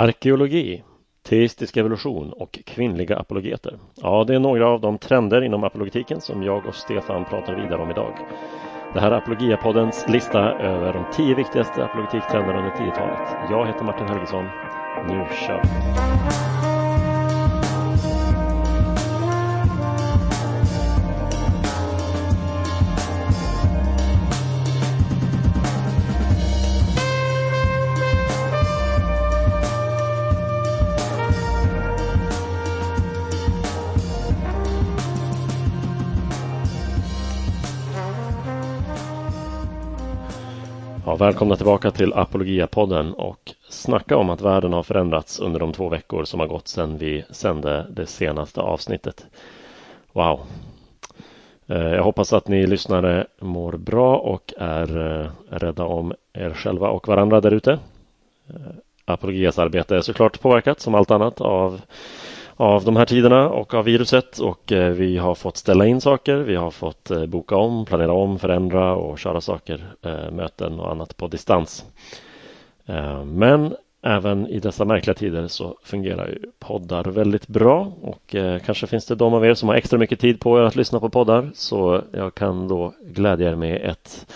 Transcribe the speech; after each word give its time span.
Arkeologi, 0.00 0.82
teistisk 1.28 1.76
evolution 1.76 2.32
och 2.32 2.58
kvinnliga 2.66 3.16
apologeter. 3.16 3.78
Ja, 4.02 4.24
det 4.24 4.34
är 4.34 4.38
några 4.38 4.68
av 4.68 4.80
de 4.80 4.98
trender 4.98 5.42
inom 5.42 5.64
apologetiken 5.64 6.20
som 6.20 6.42
jag 6.42 6.66
och 6.66 6.74
Stefan 6.74 7.24
pratar 7.24 7.54
vidare 7.54 7.82
om 7.82 7.90
idag. 7.90 8.12
Det 8.94 9.00
här 9.00 9.10
är 9.10 9.16
Apologia-poddens 9.16 10.08
lista 10.08 10.52
över 10.52 10.92
de 10.92 11.04
tio 11.12 11.34
viktigaste 11.34 11.84
apologetiktrenderna 11.84 12.58
under 12.58 12.70
10-talet. 12.70 13.50
Jag 13.50 13.66
heter 13.66 13.84
Martin 13.84 14.08
Helgesson. 14.08 14.44
Nu 15.08 15.26
kör 15.46 15.62
vi! 15.62 16.69
Välkomna 41.20 41.56
tillbaka 41.56 41.90
till 41.90 42.12
Apologia-podden 42.12 43.12
och 43.12 43.52
snacka 43.68 44.16
om 44.16 44.30
att 44.30 44.40
världen 44.40 44.72
har 44.72 44.82
förändrats 44.82 45.38
under 45.40 45.60
de 45.60 45.72
två 45.72 45.88
veckor 45.88 46.24
som 46.24 46.40
har 46.40 46.46
gått 46.46 46.68
sedan 46.68 46.98
vi 46.98 47.24
sände 47.30 47.86
det 47.90 48.06
senaste 48.06 48.60
avsnittet. 48.60 49.26
Wow! 50.12 50.40
Eh, 51.66 51.78
jag 51.78 52.02
hoppas 52.02 52.32
att 52.32 52.48
ni 52.48 52.66
lyssnare 52.66 53.26
mår 53.40 53.72
bra 53.72 54.16
och 54.16 54.52
är 54.58 55.20
eh, 55.20 55.30
rädda 55.50 55.84
om 55.84 56.12
er 56.32 56.50
själva 56.54 56.88
och 56.88 57.08
varandra 57.08 57.40
där 57.40 57.54
ute. 57.54 57.72
Eh, 58.48 58.54
Apologias 59.04 59.58
arbete 59.58 59.96
är 59.96 60.00
såklart 60.00 60.40
påverkat 60.40 60.80
som 60.80 60.94
allt 60.94 61.10
annat 61.10 61.40
av 61.40 61.80
av 62.60 62.84
de 62.84 62.96
här 62.96 63.04
tiderna 63.04 63.48
och 63.48 63.74
av 63.74 63.84
viruset 63.84 64.38
och 64.38 64.72
eh, 64.72 64.90
vi 64.90 65.16
har 65.16 65.34
fått 65.34 65.56
ställa 65.56 65.86
in 65.86 66.00
saker. 66.00 66.36
Vi 66.36 66.56
har 66.56 66.70
fått 66.70 67.10
eh, 67.10 67.26
boka 67.26 67.56
om, 67.56 67.84
planera 67.84 68.12
om, 68.12 68.38
förändra 68.38 68.94
och 68.94 69.18
köra 69.18 69.40
saker, 69.40 69.84
eh, 70.02 70.30
möten 70.30 70.80
och 70.80 70.90
annat 70.90 71.16
på 71.16 71.28
distans. 71.28 71.84
Men 73.24 73.74
även 74.02 74.46
i 74.46 74.58
dessa 74.58 74.84
märkliga 74.84 75.14
tider 75.14 75.48
så 75.48 75.76
fungerar 75.82 76.26
ju 76.26 76.38
poddar 76.58 77.04
väldigt 77.04 77.48
bra 77.48 77.92
och 78.02 78.36
kanske 78.66 78.86
finns 78.86 79.06
det 79.06 79.14
de 79.14 79.34
av 79.34 79.46
er 79.46 79.54
som 79.54 79.68
har 79.68 79.76
extra 79.76 79.98
mycket 79.98 80.20
tid 80.20 80.40
på 80.40 80.58
er 80.58 80.62
att 80.62 80.76
lyssna 80.76 81.00
på 81.00 81.08
poddar 81.08 81.50
så 81.54 82.02
jag 82.12 82.34
kan 82.34 82.68
då 82.68 82.92
glädja 83.04 83.50
er 83.50 83.54
med 83.54 83.82
ett 83.82 84.26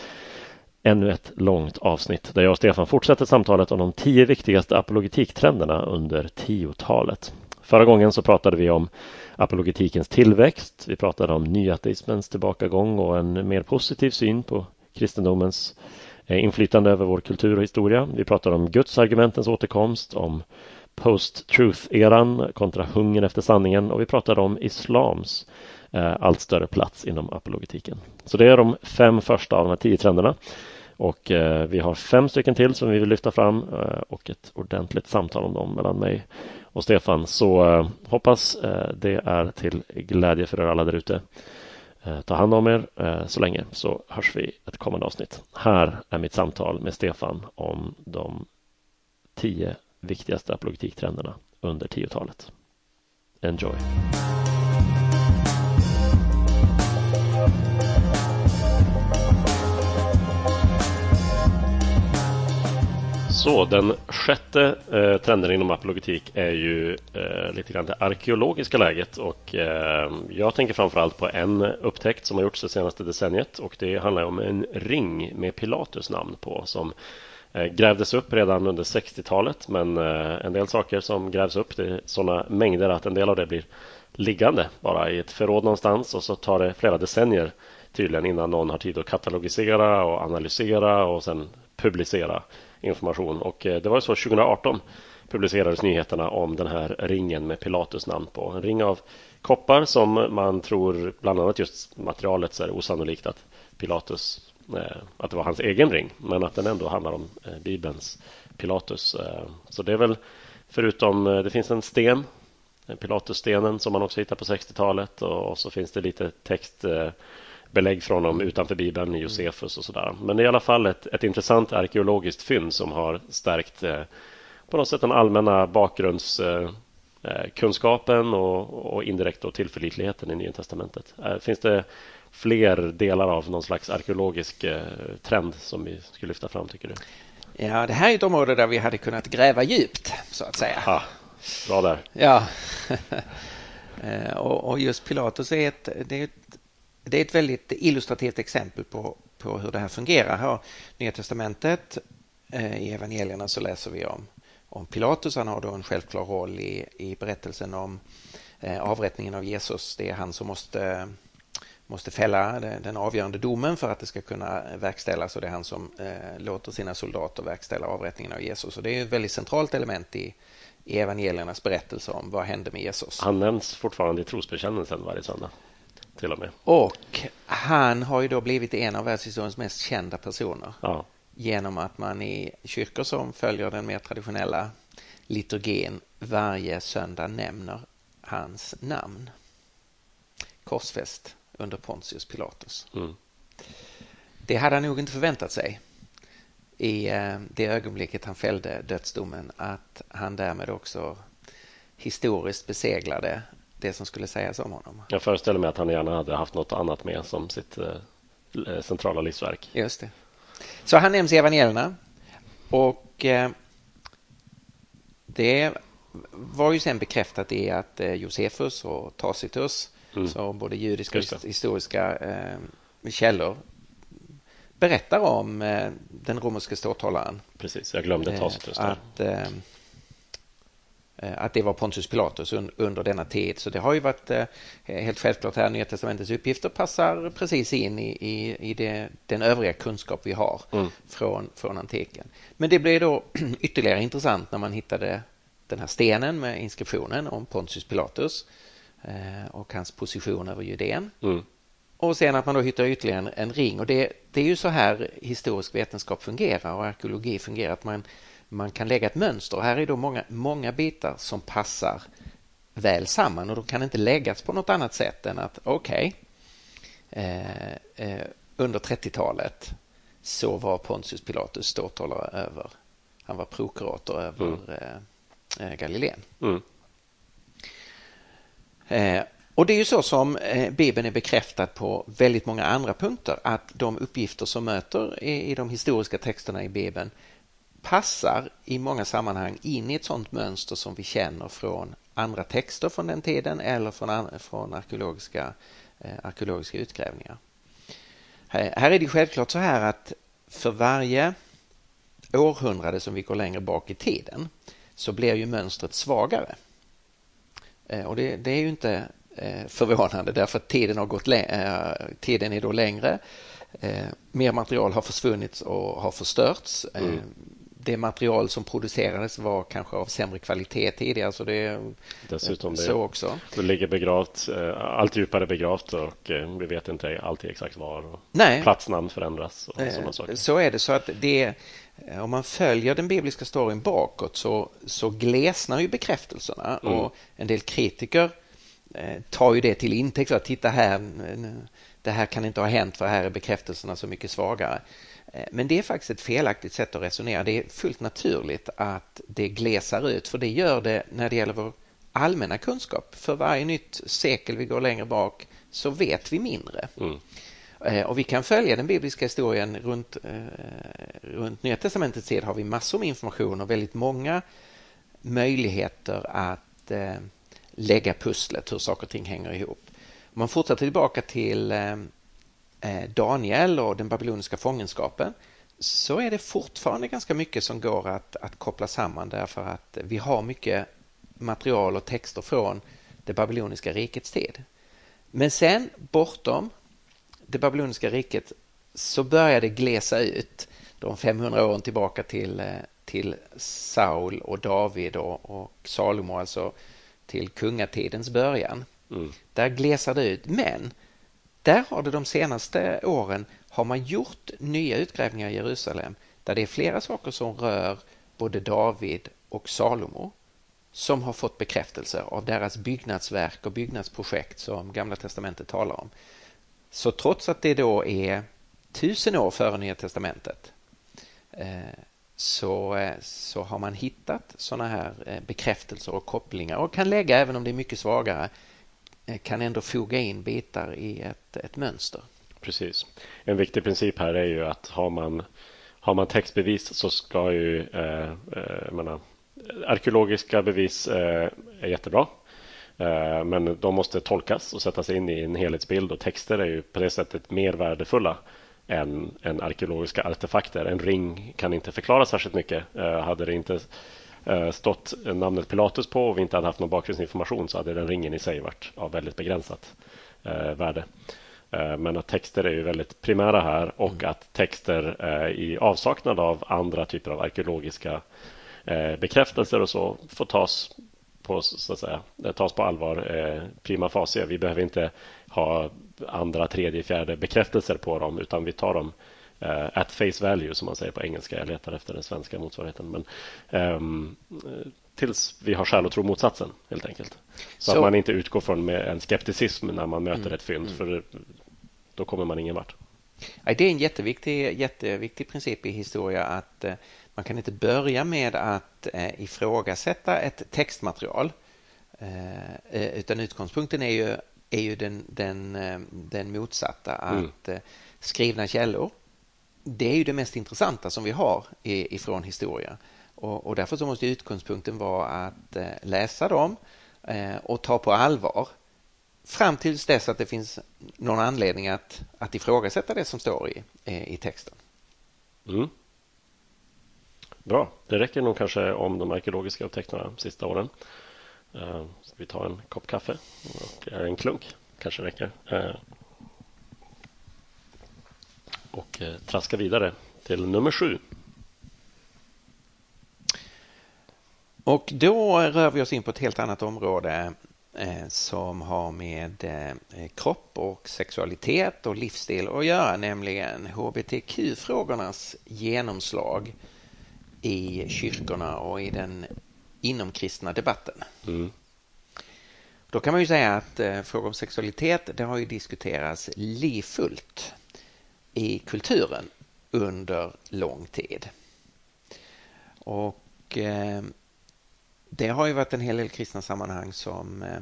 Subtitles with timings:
[0.83, 5.83] ännu ett långt avsnitt där jag och Stefan fortsätter samtalet om de tio viktigaste apologetiktrenderna
[5.83, 7.33] under tiotalet.
[7.65, 8.89] Förra gången så pratade vi om
[9.37, 10.85] apologetikens tillväxt.
[10.89, 15.77] Vi pratade om nyateismens tillbakagång och en mer positiv syn på kristendomens
[16.27, 18.09] eh, inflytande över vår kultur och historia.
[18.17, 20.43] Vi pratade om gudsargumentens återkomst, om
[20.95, 25.47] post-truth-eran kontra hungern efter sanningen och vi pratade om islams
[25.91, 27.99] eh, allt större plats inom apologetiken.
[28.25, 30.35] Så det är de fem första av de här tio trenderna.
[30.97, 33.63] Och eh, vi har fem stycken till som vi vill lyfta fram
[34.09, 36.25] och ett ordentligt samtal om dem mellan mig
[36.75, 37.27] och Stefan.
[37.27, 41.21] Så eh, hoppas eh, det är till glädje för er alla där ute.
[42.03, 45.43] Eh, ta hand om er eh, så länge så hörs vi ett kommande avsnitt.
[45.55, 48.47] Här är mitt samtal med Stefan om de
[49.35, 52.53] tio viktigaste apologetiktrenderna under tiotalet.
[53.41, 53.75] Enjoy!
[63.45, 63.65] Så.
[63.65, 69.55] Den sjätte eh, trenden inom apologetik är ju eh, lite grann det arkeologiska läget och
[69.55, 73.97] eh, jag tänker framförallt på en upptäckt som har gjorts det senaste decenniet och det
[73.97, 76.93] handlar om en ring med Pilatus namn på som
[77.53, 81.85] eh, grävdes upp redan under 60-talet men eh, en del saker som grävs upp det
[81.85, 83.65] är sådana mängder att en del av det blir
[84.13, 87.51] liggande bara i ett förråd någonstans och så tar det flera decennier
[87.93, 92.43] tydligen innan någon har tid att katalogisera och analysera och sen publicera
[92.85, 93.43] information.
[93.43, 94.81] Och eh, det var så 2018
[95.29, 98.51] publicerades nyheterna om den här ringen med Pilatus namn på.
[98.51, 99.01] En ring av
[99.43, 103.45] koppar som man tror, bland annat just materialet, så är det osannolikt att
[103.79, 107.59] Pilatus, eh, att det var hans egen ring, men att den ändå handlar om eh,
[107.63, 108.23] Bibelns
[108.57, 109.17] Pilatus.
[109.69, 110.17] Så det är väl
[110.69, 112.25] förutom, det finns en sten,
[113.01, 116.85] Pilatusstenen som man också hittar på 60-talet och så finns det lite text
[117.75, 120.15] belägg från dem utanför Bibeln, Josefus och sådär.
[120.23, 124.01] Men det är i alla fall ett, ett intressant arkeologiskt fynd som har stärkt eh,
[124.71, 130.53] på något sätt den allmänna bakgrundskunskapen eh, eh och, och, indirekt då tillförlitligheten i Nya
[130.53, 131.15] Testamentet.
[131.25, 131.85] Eh, finns det
[132.31, 134.65] fler delar av någon slags arkeologisk
[135.23, 136.95] trend som vi skulle lyfta fram, tycker du?
[137.65, 140.83] Ja, det här är ett område där vi hade kunnat gräva djupt, så att säga.
[140.87, 141.03] Ja,
[141.69, 141.99] bra där.
[142.13, 142.47] Ja,
[144.37, 146.44] och, just Pilatus är ett, det är ett
[147.05, 150.37] det är ett väldigt illustrativt exempel på, på hur det här fungerar.
[150.37, 150.59] Här
[150.99, 151.99] Nya Testamentet,
[152.53, 154.27] eh, i evangelierna så läser vi om,
[154.69, 155.37] om Pilatus.
[155.37, 158.01] Han har då en självklar roll i, i berättelsen om
[158.61, 159.97] eh, avrättningen av Jesus.
[159.97, 161.09] Det är han som måste,
[161.87, 165.65] måste fälla den avgörande domen för att det ska kunna verkställas och det är han
[165.65, 168.77] som eh, låter sina soldater verkställa avrättningen av Jesus.
[168.77, 170.35] Och det är ett väldigt centralt element i,
[170.85, 173.21] i evangeliernas berättelse om vad hände med Jesus.
[173.21, 175.51] Han nämns fortfarande i trosbekännelsen varje söndag
[176.25, 176.51] till och med.
[176.65, 180.75] Och han har ju då blivit en av världshistoriens mest kända personer.
[180.81, 181.07] Ja.
[181.35, 184.71] Genom att man i kyrkor som följer den mer traditionella
[185.27, 187.81] liturgin varje söndag nämner
[188.21, 189.31] hans namn.
[190.65, 192.87] Korsfäst under Pontius Pilatus.
[192.95, 193.17] Mm.
[194.47, 195.81] Det hade han nog inte förväntat sig
[196.79, 201.17] i eh, det ögonblicket han fällde dödsdomen att han därmed också
[201.97, 203.43] historiskt beseglade
[203.77, 205.03] det som skulle sägas om honom.
[205.09, 209.21] Jag föreställer mig att han gärna hade haft något annat med som sitt eh, centrala
[209.21, 209.71] livsverk.
[209.73, 210.11] Just det.
[210.85, 211.95] Så han nämns i evangelierna
[212.71, 213.51] och eh,
[215.27, 215.73] det
[216.33, 220.29] var ju sen bekräftat i att Josefus och Tacitus, mm.
[220.29, 222.19] så både judiska och historiska
[223.09, 223.57] källor
[224.79, 225.59] berättar om
[226.09, 227.41] den romerske ståthållaren.
[227.59, 228.85] Precis, jag glömde Tacitus där.
[228.85, 229.49] Att, Eh,
[231.17, 233.59] att det var Pontius Pilatus under denna tid.
[233.59, 234.45] Så det har ju varit eh,
[234.85, 239.73] helt självklart här, Nya Testamentets uppgifter passar precis in i, i, i det, den övriga
[239.73, 240.87] kunskap vi har mm.
[241.09, 242.29] från, från antiken.
[242.57, 243.25] Men det blev då
[243.61, 245.23] ytterligare intressant när man hittade
[245.67, 248.47] den här stenen med inskriptionen om Pontius Pilatus
[249.03, 251.11] eh, och hans position över Judeen.
[251.23, 251.43] Mm.
[251.97, 254.57] Och sen att man då hittar ytterligare en, en ring och det, det är ju
[254.57, 258.03] så här historisk vetenskap fungerar och arkeologi fungerar att man
[258.55, 259.61] man kan lägga ett mönster.
[259.61, 262.03] Här är då många, många bitar som passar
[262.75, 266.15] väl samman och de kan inte läggas på något annat sätt än att okej,
[267.11, 269.75] okay, eh, eh, under 30-talet
[270.23, 272.71] så var Pontius Pilatus ståthållare över,
[273.23, 274.61] han var prokurator över mm.
[274.69, 276.21] eh, eh Galileen.
[276.41, 276.63] Mm.
[278.89, 279.25] Eh,
[279.55, 283.41] och det är ju så som eh, Bibeln är bekräftad på väldigt många andra punkter
[283.45, 287.11] att de uppgifter som möter i, i de historiska texterna i Bibeln
[287.85, 292.89] passar i många sammanhang in i ett sådant mönster som vi känner från andra texter
[292.89, 295.55] från den tiden eller från, från arkeologiska,
[295.99, 297.37] eh, arkeologiska utgrävningar.
[298.49, 300.13] Här, här är det självklart så här att
[300.49, 301.35] för varje
[302.33, 304.49] århundrade som vi går längre bak i tiden
[304.95, 306.55] så blir ju mönstret svagare.
[307.89, 311.93] Eh, och det, det är ju inte eh, förvånande därför att tiden, har gått eh,
[312.21, 313.19] tiden är då längre.
[313.81, 316.87] Eh, mer material har försvunnit och har förstörts.
[316.95, 317.21] Eh, mm
[317.85, 321.33] det material som producerades var kanske av sämre kvalitet tidigare.
[321.33, 321.81] Så det
[322.29, 323.39] Dessutom så det, också.
[323.55, 328.19] Det ligger begravt, eh, allt djupare begravt och eh, vi vet inte alltid exakt var.
[328.33, 328.63] Nej.
[328.63, 330.35] Platsnamn förändras och sådana saker.
[330.35, 330.79] Så är det.
[330.79, 331.55] Så att det,
[332.21, 336.95] om man följer den bibliska storyn bakåt så, så glesnar ju bekräftelserna mm.
[336.95, 338.31] och en del kritiker
[338.95, 341.11] eh, tar ju det till intäkt för att titta här,
[342.03, 344.81] det här kan inte ha hänt för här är bekräftelserna så mycket svagare.
[345.35, 347.45] Eh, men det är faktiskt ett felaktigt sätt att resonera.
[347.45, 351.53] Det är fullt naturligt att det glesar ut för det gör det när det gäller
[351.53, 351.73] vår
[352.13, 353.15] allmänna kunskap.
[353.15, 356.89] För varje nytt sekel vi går längre bak så vet vi mindre.
[357.01, 357.19] Mm.
[357.81, 360.43] Eh, och vi kan följa den bibliska historien runt, eh,
[361.23, 364.43] runt Nya Testamentets tid har vi massor med information och väldigt många
[365.23, 366.61] möjligheter att
[367.71, 369.91] lägga pusslet hur saker och ting hänger ihop.
[370.35, 371.73] Om man fortsätter tillbaka till
[373.15, 375.35] Daniel och den babyloniska fångenskapen
[375.79, 380.17] så är det fortfarande ganska mycket som går att, att koppla samman därför att vi
[380.17, 380.87] har mycket
[381.35, 382.81] material och texter från
[383.25, 384.63] det babyloniska rikets tid.
[385.31, 386.71] Men sen bortom
[387.47, 388.53] det babyloniska riket
[388.95, 392.67] så börjar det glesa ut de 500 åren tillbaka till, eh,
[393.05, 396.73] till Saul och David och, och Salomo, alltså
[397.27, 398.85] till kungatidens början.
[399.11, 399.33] Mm.
[399.53, 400.47] Där glesar det ut.
[400.47, 400.93] Men
[401.65, 406.15] där har det de senaste åren har man gjort nya utgrävningar i Jerusalem
[406.45, 407.99] där det är flera saker som rör
[408.37, 410.33] både David och Salomo
[410.93, 416.11] som har fått bekräftelse av deras byggnadsverk och byggnadsprojekt som Gamla testamentet talar om.
[416.91, 418.43] Så trots att det då är
[418.93, 420.73] tusen år före Nya testamentet
[421.51, 421.79] eh,
[422.37, 427.39] så, eh, så har man hittat sådana här eh, bekräftelser och kopplingar och kan lägga,
[427.39, 428.51] även om det är mycket svagare,
[429.27, 432.21] Eh, kan ändå foga in bitar i ett, ett mönster.
[432.61, 433.07] Precis.
[433.45, 435.43] En viktig princip här är ju att har man,
[436.01, 439.21] har man textbevis så ska ju eh, eh, menar,
[439.87, 441.49] arkeologiska bevis eh,
[441.81, 442.27] är jättebra.
[442.97, 446.83] Eh, men de måste tolkas och sättas in i en helhetsbild och texter är ju
[446.83, 448.37] på det sättet mer värdefulla
[448.87, 450.85] än, än arkeologiska artefakter.
[450.85, 452.85] En ring kan inte förklara särskilt mycket.
[452.95, 453.79] Eh, hade det inte
[454.73, 458.35] stått namnet Pilatus på och vi inte hade haft någon bakgrundsinformation så hade den ringen
[458.35, 459.95] i sig varit av väldigt begränsat
[460.43, 461.05] eh, värde.
[461.71, 464.31] Eh, men att texter är ju väldigt primära här och mm.
[464.31, 468.21] att texter i avsaknad av andra typer av arkeologiska
[469.19, 470.97] bekräftelser och så får tas
[471.43, 472.21] på, så att säga,
[472.55, 474.47] tas på allvar prima facie.
[474.47, 475.11] Vi behöver inte
[475.49, 475.91] ha
[476.29, 479.13] andra, tredje, fjärde bekräftelser på dem utan vi tar dem
[479.65, 481.59] uh, at face value som man säger på engelska.
[481.59, 483.11] Jag letar efter den svenska motsvarigheten.
[483.11, 483.25] Men,
[483.95, 484.37] um,
[485.15, 487.39] tills vi har skäl att tro motsatsen helt enkelt.
[487.79, 490.63] Så, så, att man inte utgår från med en skepticism när man möter mm, ett
[490.63, 490.87] fynd.
[490.87, 490.97] Mm.
[490.97, 491.23] För
[492.15, 492.95] då kommer man ingen vart.
[493.65, 496.95] Det är en jätteviktig, jätteviktig princip i historia att eh,
[497.35, 501.53] man kan inte börja med att ifrågasätta ett textmaterial.
[502.91, 504.37] Utan utgångspunkten är ju,
[504.71, 505.73] är ju den, den,
[506.11, 507.15] den motsatta.
[507.15, 507.45] Mm.
[507.45, 507.81] Att mm.
[508.21, 509.11] skrivna källor
[509.85, 512.97] det är ju det mest intressanta som vi har ifrån historia.
[513.35, 516.77] Och, och därför så måste utgångspunkten vara att eh, läsa dem
[517.23, 518.69] eh, och ta på allvar
[519.45, 520.79] fram tills dess att det finns
[521.17, 524.75] någon anledning att, att ifrågasätta det som står i, eh, i texten.
[525.69, 525.89] Mm.
[527.59, 530.89] Bra, det räcker nog kanske om de arkeologiska upptäckterna de sista åren.
[532.23, 533.39] Ska vi ta en kopp kaffe
[533.75, 535.53] och en klunk kanske räcker.
[538.95, 541.19] Och uh, traska vidare till nummer sju.
[544.85, 547.53] Och då rör vi oss in på ett helt annat område
[547.95, 556.75] eh, som har med eh, kropp och sexualitet och livsstil att göra, nämligen hbtq-frågornas genomslag
[557.63, 559.47] i kyrkorna och i den
[560.01, 561.25] inomkristna debatten.
[561.47, 561.73] Mm.
[563.11, 567.75] Då kan man ju säga att eh, frågor om sexualitet det har ju diskuterats livfullt
[568.55, 569.51] i kulturen
[569.91, 571.49] under lång tid.
[572.99, 574.23] Och eh,
[575.31, 577.81] det har ju varit en hel del kristna sammanhang som eh,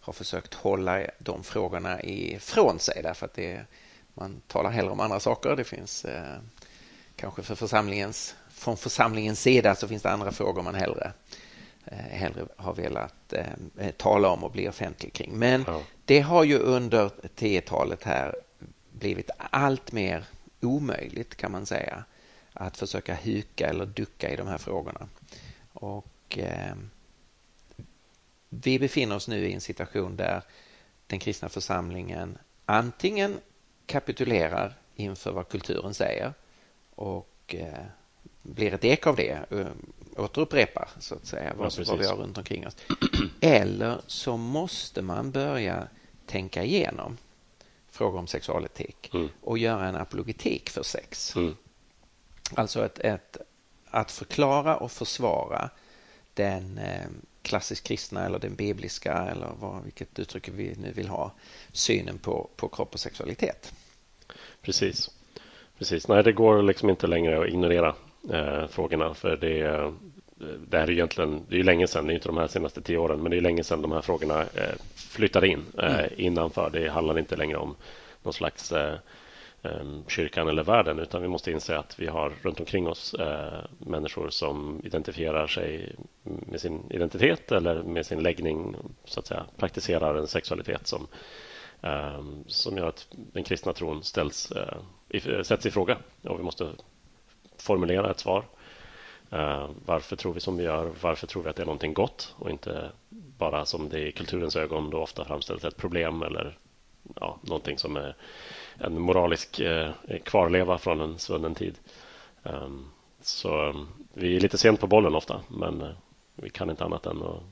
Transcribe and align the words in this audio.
har 0.00 0.12
försökt 0.12 0.54
hålla 0.54 1.06
de 1.18 1.44
frågorna 1.44 2.02
ifrån 2.02 2.78
sig 2.78 3.00
därför 3.02 3.26
att 3.26 3.34
det, 3.34 3.64
man 4.14 4.40
talar 4.46 4.70
hellre 4.70 4.90
om 4.90 5.00
andra 5.00 5.20
saker. 5.20 5.56
Det 5.56 5.64
finns 5.64 6.04
eh, 6.04 6.38
kanske 7.16 7.42
för 7.42 7.54
församlingens, 7.54 8.36
från 8.50 8.76
församlingens 8.76 9.40
sida 9.40 9.74
så 9.74 9.88
finns 9.88 10.02
det 10.02 10.10
andra 10.10 10.32
frågor 10.32 10.62
man 10.62 10.74
hellre, 10.74 11.12
hellre 11.90 12.46
har 12.56 12.74
velat 12.74 13.34
tala 13.96 14.28
om 14.28 14.44
och 14.44 14.50
bli 14.50 14.68
offentlig 14.68 15.12
kring. 15.12 15.38
Men 15.38 15.64
ja. 15.66 15.82
det 16.04 16.20
har 16.20 16.44
ju 16.44 16.58
under 16.58 17.10
10-talet 17.36 18.04
här 18.04 18.34
blivit 18.98 19.30
allt 19.36 19.92
mer 19.92 20.24
omöjligt 20.60 21.34
kan 21.34 21.52
man 21.52 21.66
säga 21.66 22.04
att 22.52 22.76
försöka 22.76 23.14
huka 23.14 23.68
eller 23.68 23.86
ducka 23.86 24.30
i 24.30 24.36
de 24.36 24.46
här 24.46 24.58
frågorna. 24.58 25.08
Och 25.72 26.38
eh, 26.38 26.74
vi 28.48 28.78
befinner 28.78 29.16
oss 29.16 29.28
nu 29.28 29.48
i 29.48 29.52
en 29.52 29.60
situation 29.60 30.16
där 30.16 30.42
den 31.06 31.18
kristna 31.18 31.48
församlingen 31.48 32.38
antingen 32.66 33.40
kapitulerar 33.86 34.74
inför 34.94 35.32
vad 35.32 35.48
kulturen 35.48 35.94
säger 35.94 36.32
och 36.94 37.54
eh, 37.58 37.84
blir 38.42 38.74
ett 38.74 38.84
ek 38.84 39.06
av 39.06 39.16
det, 39.16 39.44
eh, 39.50 39.66
återupprepar 40.16 40.88
så 40.98 41.14
att 41.14 41.26
säga 41.26 41.54
vad, 41.56 41.72
ja, 41.78 41.84
vad 41.86 41.98
vi 41.98 42.06
har 42.06 42.16
runt 42.16 42.38
omkring 42.38 42.66
oss. 42.66 42.76
Eller 43.40 44.00
så 44.06 44.36
måste 44.36 45.02
man 45.02 45.30
börja 45.30 45.88
tänka 46.26 46.64
igenom 46.64 47.16
frågor 47.98 48.18
om 48.18 48.26
sexualetik 48.26 49.10
mm. 49.14 49.28
och 49.40 49.58
göra 49.58 49.88
en 49.88 49.96
apologetik 49.96 50.70
för 50.70 50.82
sex. 50.82 51.36
Mm. 51.36 51.56
Alltså 52.54 52.84
ett, 52.84 52.98
ett, 52.98 53.36
att 53.90 54.10
förklara 54.10 54.76
och 54.76 54.92
försvara 54.92 55.70
den 56.34 56.78
eh, 56.78 57.06
klassiskt 57.42 57.86
kristna 57.86 58.26
eller 58.26 58.38
den 58.38 58.54
bibliska 58.54 59.12
eller 59.12 59.48
vad, 59.60 59.84
vilket 59.84 60.18
uttryck 60.18 60.48
vi 60.48 60.74
nu 60.78 60.92
vill 60.92 61.08
ha 61.08 61.32
synen 61.72 62.18
på, 62.18 62.50
på 62.56 62.68
kropp 62.68 62.94
och 62.94 63.00
sexualitet. 63.00 63.74
Precis. 64.62 65.10
Precis. 65.78 66.08
Nej, 66.08 66.22
det 66.22 66.32
går 66.32 66.62
liksom 66.62 66.90
inte 66.90 67.06
längre 67.06 67.40
att 67.40 67.48
ignorera 67.48 67.94
eh, 68.32 68.66
frågorna 68.66 69.14
för 69.14 69.36
det, 69.36 69.92
det 70.68 70.78
här 70.78 70.86
är 70.86 70.90
egentligen, 70.90 71.46
det 71.48 71.58
är 71.58 71.64
länge 71.64 71.86
sedan, 71.86 72.06
det 72.06 72.12
är 72.12 72.14
inte 72.14 72.28
de 72.28 72.36
här 72.36 72.46
senaste 72.46 72.82
tio 72.82 72.98
åren, 72.98 73.22
men 73.22 73.30
det 73.30 73.36
är 73.36 73.40
länge 73.40 73.64
sedan 73.64 73.82
de 73.82 73.92
här 73.92 74.00
frågorna 74.00 74.40
eh, 74.42 74.74
flyttade 74.94 75.48
in 75.48 75.64
eh, 75.78 75.98
mm. 75.98 76.10
innanför. 76.16 76.70
Det 76.70 76.88
handlar 76.88 77.18
inte 77.18 77.36
längre 77.36 77.56
om 77.56 77.76
någon 78.22 78.32
slags 78.32 78.72
eh, 78.72 78.94
kyrkan 80.08 80.48
eller 80.48 80.62
världen 80.64 80.98
utan 80.98 81.22
vi 81.22 81.28
måste 81.28 81.50
inse 81.50 81.78
att 81.78 81.98
vi 81.98 82.06
har 82.06 82.32
runt 82.42 82.60
omkring 82.60 82.88
oss 82.88 83.14
människor 83.78 84.30
som 84.30 84.80
identifierar 84.84 85.46
sig 85.46 85.96
med 86.22 86.60
sin 86.60 86.82
identitet 86.90 87.52
eller 87.52 87.82
med 87.82 88.06
sin 88.06 88.22
läggning 88.22 88.76
så 89.04 89.20
att 89.20 89.26
säga 89.26 89.44
praktiserar 89.56 90.14
en 90.14 90.26
sexualitet 90.26 90.86
som 90.86 91.06
som 92.46 92.76
gör 92.76 92.86
att 92.86 93.06
den 93.10 93.44
kristna 93.44 93.72
tron 93.72 94.02
ställs, 94.02 94.52
sätts 95.42 95.66
i 95.66 95.70
fråga 95.70 95.98
och 96.22 96.38
vi 96.38 96.42
måste 96.42 96.72
formulera 97.56 98.10
ett 98.10 98.20
svar. 98.20 98.44
Eh, 99.30 99.70
varför 99.86 100.16
tror 100.16 100.32
vi 100.32 100.40
som 100.40 100.56
vi 100.56 100.64
gör? 100.64 100.92
Varför 101.00 101.26
tror 101.26 101.42
vi 101.42 101.48
att 101.48 101.56
det 101.56 101.62
är 101.62 101.66
någonting 101.66 101.94
gott 101.94 102.34
och 102.38 102.50
inte 102.50 102.90
bara 103.38 103.64
som 103.64 103.88
det 103.88 104.08
i 104.08 104.12
kulturens 104.12 104.56
ögon 104.56 104.90
då 104.90 104.98
ofta 104.98 105.24
framställs 105.24 105.64
ett 105.64 105.76
problem 105.76 106.22
eller 106.22 106.58
ja, 107.20 107.38
någonting 107.42 107.78
som 107.78 107.96
är 107.96 108.16
en 108.78 109.00
moralisk 109.00 109.60
eh, 109.60 109.90
kvarleva 110.24 110.78
från 110.78 111.00
en 111.00 111.18
svunnen 111.18 111.54
tid. 111.54 111.74
Um, 112.42 112.90
så 113.22 113.68
um, 113.68 113.88
vi 114.14 114.36
är 114.36 114.40
lite 114.40 114.58
sent 114.58 114.80
på 114.80 114.86
bollen 114.86 115.14
ofta, 115.14 115.40
men 115.48 115.82
uh, 115.82 115.90
vi 116.34 116.50
kan 116.50 116.70
inte 116.70 116.84
annat 116.84 117.06
än 117.06 117.22
att 117.22 117.42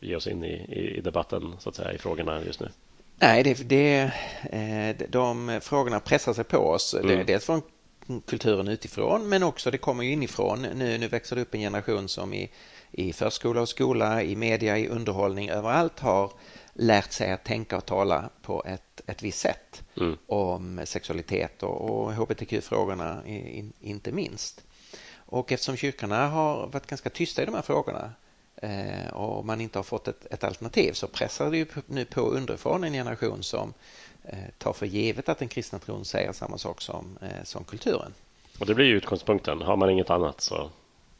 ge 0.00 0.16
oss 0.16 0.26
in 0.26 0.44
i, 0.44 0.52
i, 0.52 0.96
i 0.96 1.00
debatten 1.00 1.54
så 1.58 1.68
att 1.68 1.74
säga 1.74 1.92
i 1.92 1.98
frågorna 1.98 2.42
just 2.42 2.60
nu. 2.60 2.68
Nej, 3.20 3.42
det, 3.42 3.68
det, 3.68 4.12
de 5.08 5.60
frågorna 5.62 6.00
pressar 6.00 6.32
sig 6.32 6.44
på 6.44 6.58
oss. 6.58 6.94
Mm. 6.94 7.26
Dels 7.26 7.46
från 7.46 7.62
kulturen 8.26 8.68
utifrån 8.68 9.28
men 9.28 9.42
också 9.42 9.70
det 9.70 9.78
kommer 9.78 10.04
inifrån. 10.04 10.62
Nu, 10.62 10.98
nu 10.98 11.08
växer 11.08 11.36
det 11.36 11.42
upp 11.42 11.54
en 11.54 11.60
generation 11.60 12.08
som 12.08 12.34
i, 12.34 12.50
i 12.90 13.12
förskola 13.12 13.60
och 13.60 13.68
skola, 13.68 14.22
i 14.22 14.36
media, 14.36 14.78
i 14.78 14.88
underhållning, 14.88 15.48
överallt 15.48 16.00
har 16.00 16.32
lärt 16.72 17.12
sig 17.12 17.32
att 17.32 17.44
tänka 17.44 17.76
och 17.76 17.86
tala 17.86 18.30
på 18.42 18.64
ett, 18.66 19.00
ett 19.06 19.22
visst 19.22 19.38
sätt 19.38 19.82
mm. 19.96 20.16
om 20.26 20.80
sexualitet 20.84 21.62
och, 21.62 21.90
och 21.90 22.14
hbtq-frågorna 22.14 23.22
inte 23.80 24.12
minst. 24.12 24.64
Och 25.30 25.52
eftersom 25.52 25.76
kyrkorna 25.76 26.28
har 26.28 26.66
varit 26.66 26.86
ganska 26.86 27.10
tysta 27.10 27.42
i 27.42 27.44
de 27.44 27.54
här 27.54 27.62
frågorna 27.62 28.12
eh, 28.56 29.12
och 29.12 29.46
man 29.46 29.60
inte 29.60 29.78
har 29.78 29.84
fått 29.84 30.08
ett, 30.08 30.26
ett 30.30 30.44
alternativ 30.44 30.92
så 30.92 31.06
pressar 31.06 31.50
det 31.50 31.56
ju 31.56 31.66
nu 31.86 32.04
på 32.04 32.20
underifrån 32.20 32.84
en 32.84 32.92
generation 32.92 33.42
som 33.42 33.74
tar 34.58 34.72
för 34.72 34.86
givet 34.86 35.28
att 35.28 35.38
den 35.38 35.48
kristna 35.48 35.78
tron 35.78 36.04
säger 36.04 36.32
samma 36.32 36.58
sak 36.58 36.80
som, 36.80 37.18
eh, 37.22 37.44
som 37.44 37.64
kulturen. 37.64 38.14
Och 38.60 38.66
det 38.66 38.74
blir 38.74 38.86
ju 38.86 38.96
utgångspunkten. 38.96 39.62
Har 39.62 39.76
man 39.76 39.90
inget 39.90 40.10
annat 40.10 40.40
så, 40.40 40.70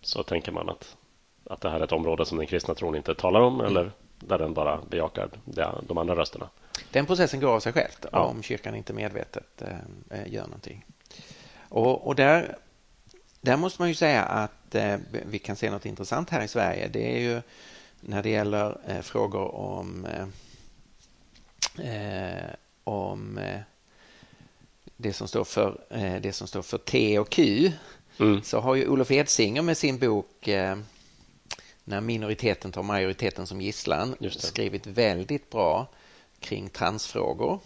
så 0.02 0.22
tänker 0.22 0.52
man 0.52 0.68
att, 0.68 0.96
att 1.44 1.60
det 1.60 1.70
här 1.70 1.80
är 1.80 1.84
ett 1.84 1.92
område 1.92 2.26
som 2.26 2.38
den 2.38 2.46
kristna 2.46 2.74
tron 2.74 2.96
inte 2.96 3.14
talar 3.14 3.40
om 3.40 3.54
mm. 3.54 3.66
eller 3.66 3.92
där 4.18 4.38
den 4.38 4.54
bara 4.54 4.80
bejakar 4.90 5.30
de 5.86 5.98
andra 5.98 6.16
rösterna. 6.16 6.48
Den 6.90 7.06
processen 7.06 7.40
går 7.40 7.54
av 7.54 7.60
sig 7.60 7.72
själv 7.72 7.90
ja. 8.12 8.18
om 8.18 8.42
kyrkan 8.42 8.74
inte 8.74 8.92
medvetet 8.92 9.62
eh, 10.10 10.32
gör 10.32 10.42
någonting. 10.42 10.84
Och, 11.68 12.06
och, 12.06 12.14
där, 12.14 12.56
där 13.40 13.56
måste 13.56 13.82
man 13.82 13.88
ju 13.88 13.94
säga 13.94 14.22
att 14.22 14.74
eh, 14.74 14.96
vi 15.10 15.38
kan 15.38 15.56
se 15.56 15.70
något 15.70 15.86
intressant 15.86 16.30
här 16.30 16.44
i 16.44 16.48
Sverige. 16.48 16.88
Det 16.88 17.16
är 17.16 17.20
ju 17.20 17.42
när 18.00 18.22
det 18.22 18.30
gäller 18.30 18.76
eh, 18.86 19.00
frågor 19.00 19.54
om, 19.54 20.06
eh, 21.78 22.50
om 22.88 23.38
eh, 23.38 23.60
det, 24.96 25.12
som 25.12 25.28
står 25.28 25.44
för, 25.44 25.80
eh, 25.90 26.20
det 26.20 26.32
som 26.32 26.46
står 26.46 26.62
för 26.62 26.78
T 26.78 27.18
och 27.18 27.30
Q 27.30 27.72
mm. 28.20 28.42
så 28.42 28.60
har 28.60 28.74
ju 28.74 28.88
Olof 28.88 29.10
Edsinger 29.10 29.62
med 29.62 29.76
sin 29.76 29.98
bok 29.98 30.48
när 31.84 32.00
minoriteten 32.00 32.72
tar 32.72 32.82
majoriteten 32.82 33.46
som 33.46 33.60
gisslan 33.60 34.16
skrivit 34.30 34.86
väldigt 34.86 35.50
bra 35.50 35.86
kring 36.40 36.68
transfrågor. 36.68 37.60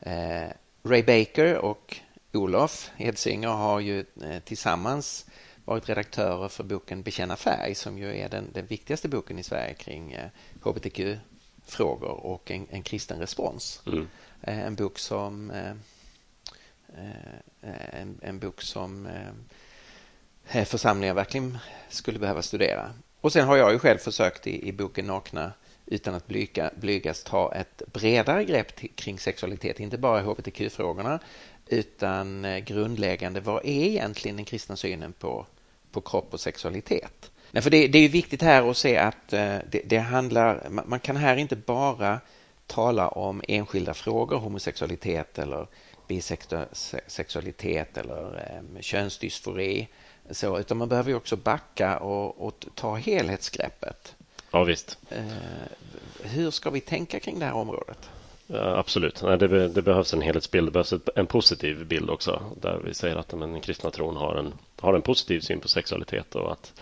Eh, 0.00 0.48
Ray 0.82 1.02
Baker 1.02 1.56
och 1.56 1.96
Olof 2.32 2.90
Edsinger 2.96 3.48
har 3.48 3.80
ju 3.80 4.04
eh, 4.22 4.38
tillsammans 4.44 5.26
varit 5.64 5.88
redaktörer 5.88 6.48
för 6.48 6.64
boken 6.64 7.02
Bekänna 7.02 7.36
färg 7.36 7.74
som 7.74 7.98
ju 7.98 8.16
är 8.16 8.28
den, 8.28 8.44
den 8.52 8.66
viktigaste 8.66 9.08
boken 9.08 9.38
i 9.38 9.42
Sverige 9.42 9.74
kring 9.74 10.12
eh, 10.12 10.28
hbtq-frågor 11.68 12.26
och 12.26 12.50
en, 12.50 12.66
en 12.70 12.82
kristen 12.82 13.18
respons. 13.18 13.82
Mm. 13.86 14.08
Eh, 14.42 14.66
en 14.66 14.74
bok 14.74 14.98
som 14.98 15.50
eh, 15.50 15.72
eh, 16.96 18.00
en, 18.00 18.20
en, 18.22 18.38
bok 18.38 18.62
som 18.62 19.08
församlingar 20.44 21.14
verkligen 21.14 21.58
skulle 21.88 22.18
behöva 22.18 22.42
studera. 22.42 22.92
Och 23.20 23.32
sen 23.32 23.46
har 23.46 23.56
jag 23.56 23.72
ju 23.72 23.78
själv 23.78 23.98
försökt 23.98 24.46
i, 24.46 24.68
i 24.68 24.72
boken 24.72 25.06
Nakna 25.06 25.52
utan 25.86 26.14
att 26.14 26.26
blyga, 26.26 26.70
blygas 26.76 27.24
ta 27.24 27.54
ett 27.54 27.82
bredare 27.92 28.44
grepp 28.44 28.96
kring 28.96 29.18
sexualitet, 29.18 29.80
inte 29.80 29.98
bara 29.98 30.20
hbtq-frågorna 30.20 31.20
utan 31.66 32.46
grundläggande, 32.64 33.40
vad 33.40 33.64
är 33.64 33.84
egentligen 33.84 34.36
den 34.36 34.44
kristna 34.44 34.76
synen 34.76 35.12
på, 35.12 35.46
på 35.92 36.00
kropp 36.00 36.34
och 36.34 36.40
sexualitet. 36.40 37.30
Nej, 37.50 37.62
för 37.62 37.70
det, 37.70 37.88
det 37.88 37.98
är 37.98 38.08
viktigt 38.08 38.42
här 38.42 38.70
att 38.70 38.76
se 38.76 38.96
att 38.96 39.32
eh, 39.32 39.56
det, 39.70 39.82
det 39.84 39.98
handlar, 39.98 40.68
man 40.68 41.00
kan 41.00 41.16
här 41.16 41.36
inte 41.36 41.56
bara 41.56 42.20
tala 42.66 43.08
om 43.08 43.42
enskilda 43.48 43.94
frågor, 43.94 44.36
homosexualitet 44.36 45.38
eller 45.38 45.66
bisexualitet 46.08 47.96
eller 47.96 48.34
eh, 48.34 48.80
könsdysfori. 48.80 49.88
Så, 50.30 50.58
utan 50.58 50.76
man 50.76 50.88
behöver 50.88 51.14
också 51.14 51.36
backa 51.36 51.98
och, 51.98 52.46
och 52.46 52.66
ta 52.74 52.94
helhetsgreppet. 52.94 54.14
Ja, 54.50 54.64
visst. 54.64 54.98
Eh, 55.10 55.22
hur 56.22 56.50
ska 56.50 56.70
vi 56.70 56.80
tänka 56.80 57.20
kring 57.20 57.38
det 57.38 57.44
här 57.44 57.54
området? 57.54 58.10
Ja, 58.46 58.76
absolut. 58.76 59.22
Nej, 59.22 59.38
det, 59.38 59.68
det, 59.68 59.82
behövs 59.82 60.14
en 60.14 60.22
helhetsbild. 60.22 60.66
Det 60.66 60.70
behövs 60.70 60.94
en 61.16 61.26
positiv 61.26 61.86
bild 61.86 62.10
också. 62.10 62.42
Där 62.60 62.80
vi 62.84 62.94
säger 62.94 63.16
att 63.16 63.28
den 63.28 63.60
kristna 63.60 63.90
tron 63.90 64.16
har 64.16 64.34
en, 64.34 64.54
har 64.80 64.94
en 64.94 65.02
positiv 65.02 65.40
syn 65.40 65.60
på 65.60 65.68
sexualitet 65.68 66.34
och 66.34 66.52
att 66.52 66.72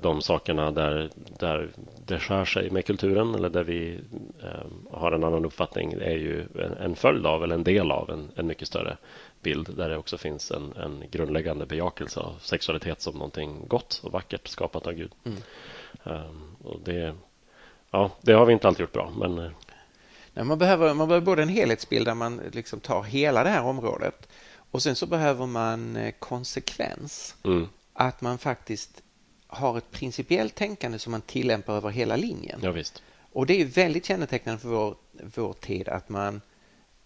de 0.00 0.22
sakerna 0.22 0.70
där, 0.70 1.10
där 1.38 1.68
det 2.06 2.18
skär 2.18 2.44
sig 2.44 2.70
med 2.70 2.86
kulturen 2.86 3.34
eller 3.34 3.50
där 3.50 3.64
vi 3.64 4.00
eh, 4.42 4.98
har 4.98 5.12
en 5.12 5.24
annan 5.24 5.44
uppfattning 5.44 5.92
är 5.92 6.16
ju 6.16 6.46
en, 6.54 6.72
en 6.72 6.96
följd 6.96 7.26
av 7.26 7.44
eller 7.44 7.54
en 7.54 7.64
del 7.64 7.90
av 7.90 8.10
en, 8.10 8.30
en 8.36 8.46
mycket 8.46 8.68
större 8.68 8.96
bild 9.42 9.76
där 9.76 9.88
det 9.88 9.96
också 9.96 10.18
finns 10.18 10.50
en, 10.50 10.72
en 10.76 11.04
grundläggande 11.10 11.66
bejakelse 11.66 12.20
av 12.20 12.34
sexualitet 12.40 13.00
som 13.00 13.14
någonting 13.14 13.64
gott 13.68 14.00
och 14.04 14.12
vackert 14.12 14.48
skapat 14.48 14.86
av 14.86 14.92
Gud. 14.92 15.12
Mm. 15.24 15.38
Um, 16.04 16.56
och 16.64 16.80
det, 16.84 17.14
ja, 17.90 18.10
det 18.20 18.32
har 18.32 18.46
vi 18.46 18.52
inte 18.52 18.68
alltid 18.68 18.80
gjort 18.80 18.92
bra, 18.92 19.12
men 19.16 19.38
eh, 19.38 19.50
Nej, 20.34 20.44
man, 20.44 20.58
behöver, 20.58 20.94
man 20.94 21.08
behöver 21.08 21.24
både 21.24 21.42
en 21.42 21.48
helhetsbild 21.48 22.06
där 22.06 22.14
man 22.14 22.40
liksom 22.52 22.80
tar 22.80 23.02
hela 23.02 23.44
det 23.44 23.50
här 23.50 23.64
området 23.64 24.28
och 24.70 24.82
sen 24.82 24.96
så 24.96 25.06
behöver 25.06 25.46
man 25.46 25.96
eh, 25.96 26.14
konsekvens. 26.18 27.36
Mm. 27.44 27.68
Att 27.92 28.20
man 28.20 28.38
faktiskt 28.38 29.02
har 29.46 29.78
ett 29.78 29.90
principiellt 29.90 30.54
tänkande 30.54 30.98
som 30.98 31.10
man 31.10 31.20
tillämpar 31.20 31.74
över 31.74 31.90
hela 31.90 32.16
linjen. 32.16 32.60
Ja, 32.62 32.70
visst. 32.70 33.02
Och 33.32 33.46
det 33.46 33.60
är 33.60 33.64
väldigt 33.64 34.04
kännetecknande 34.06 34.60
för 34.60 34.68
vår, 34.68 34.96
vår 35.12 35.52
tid 35.52 35.88
att 35.88 36.08
man, 36.08 36.40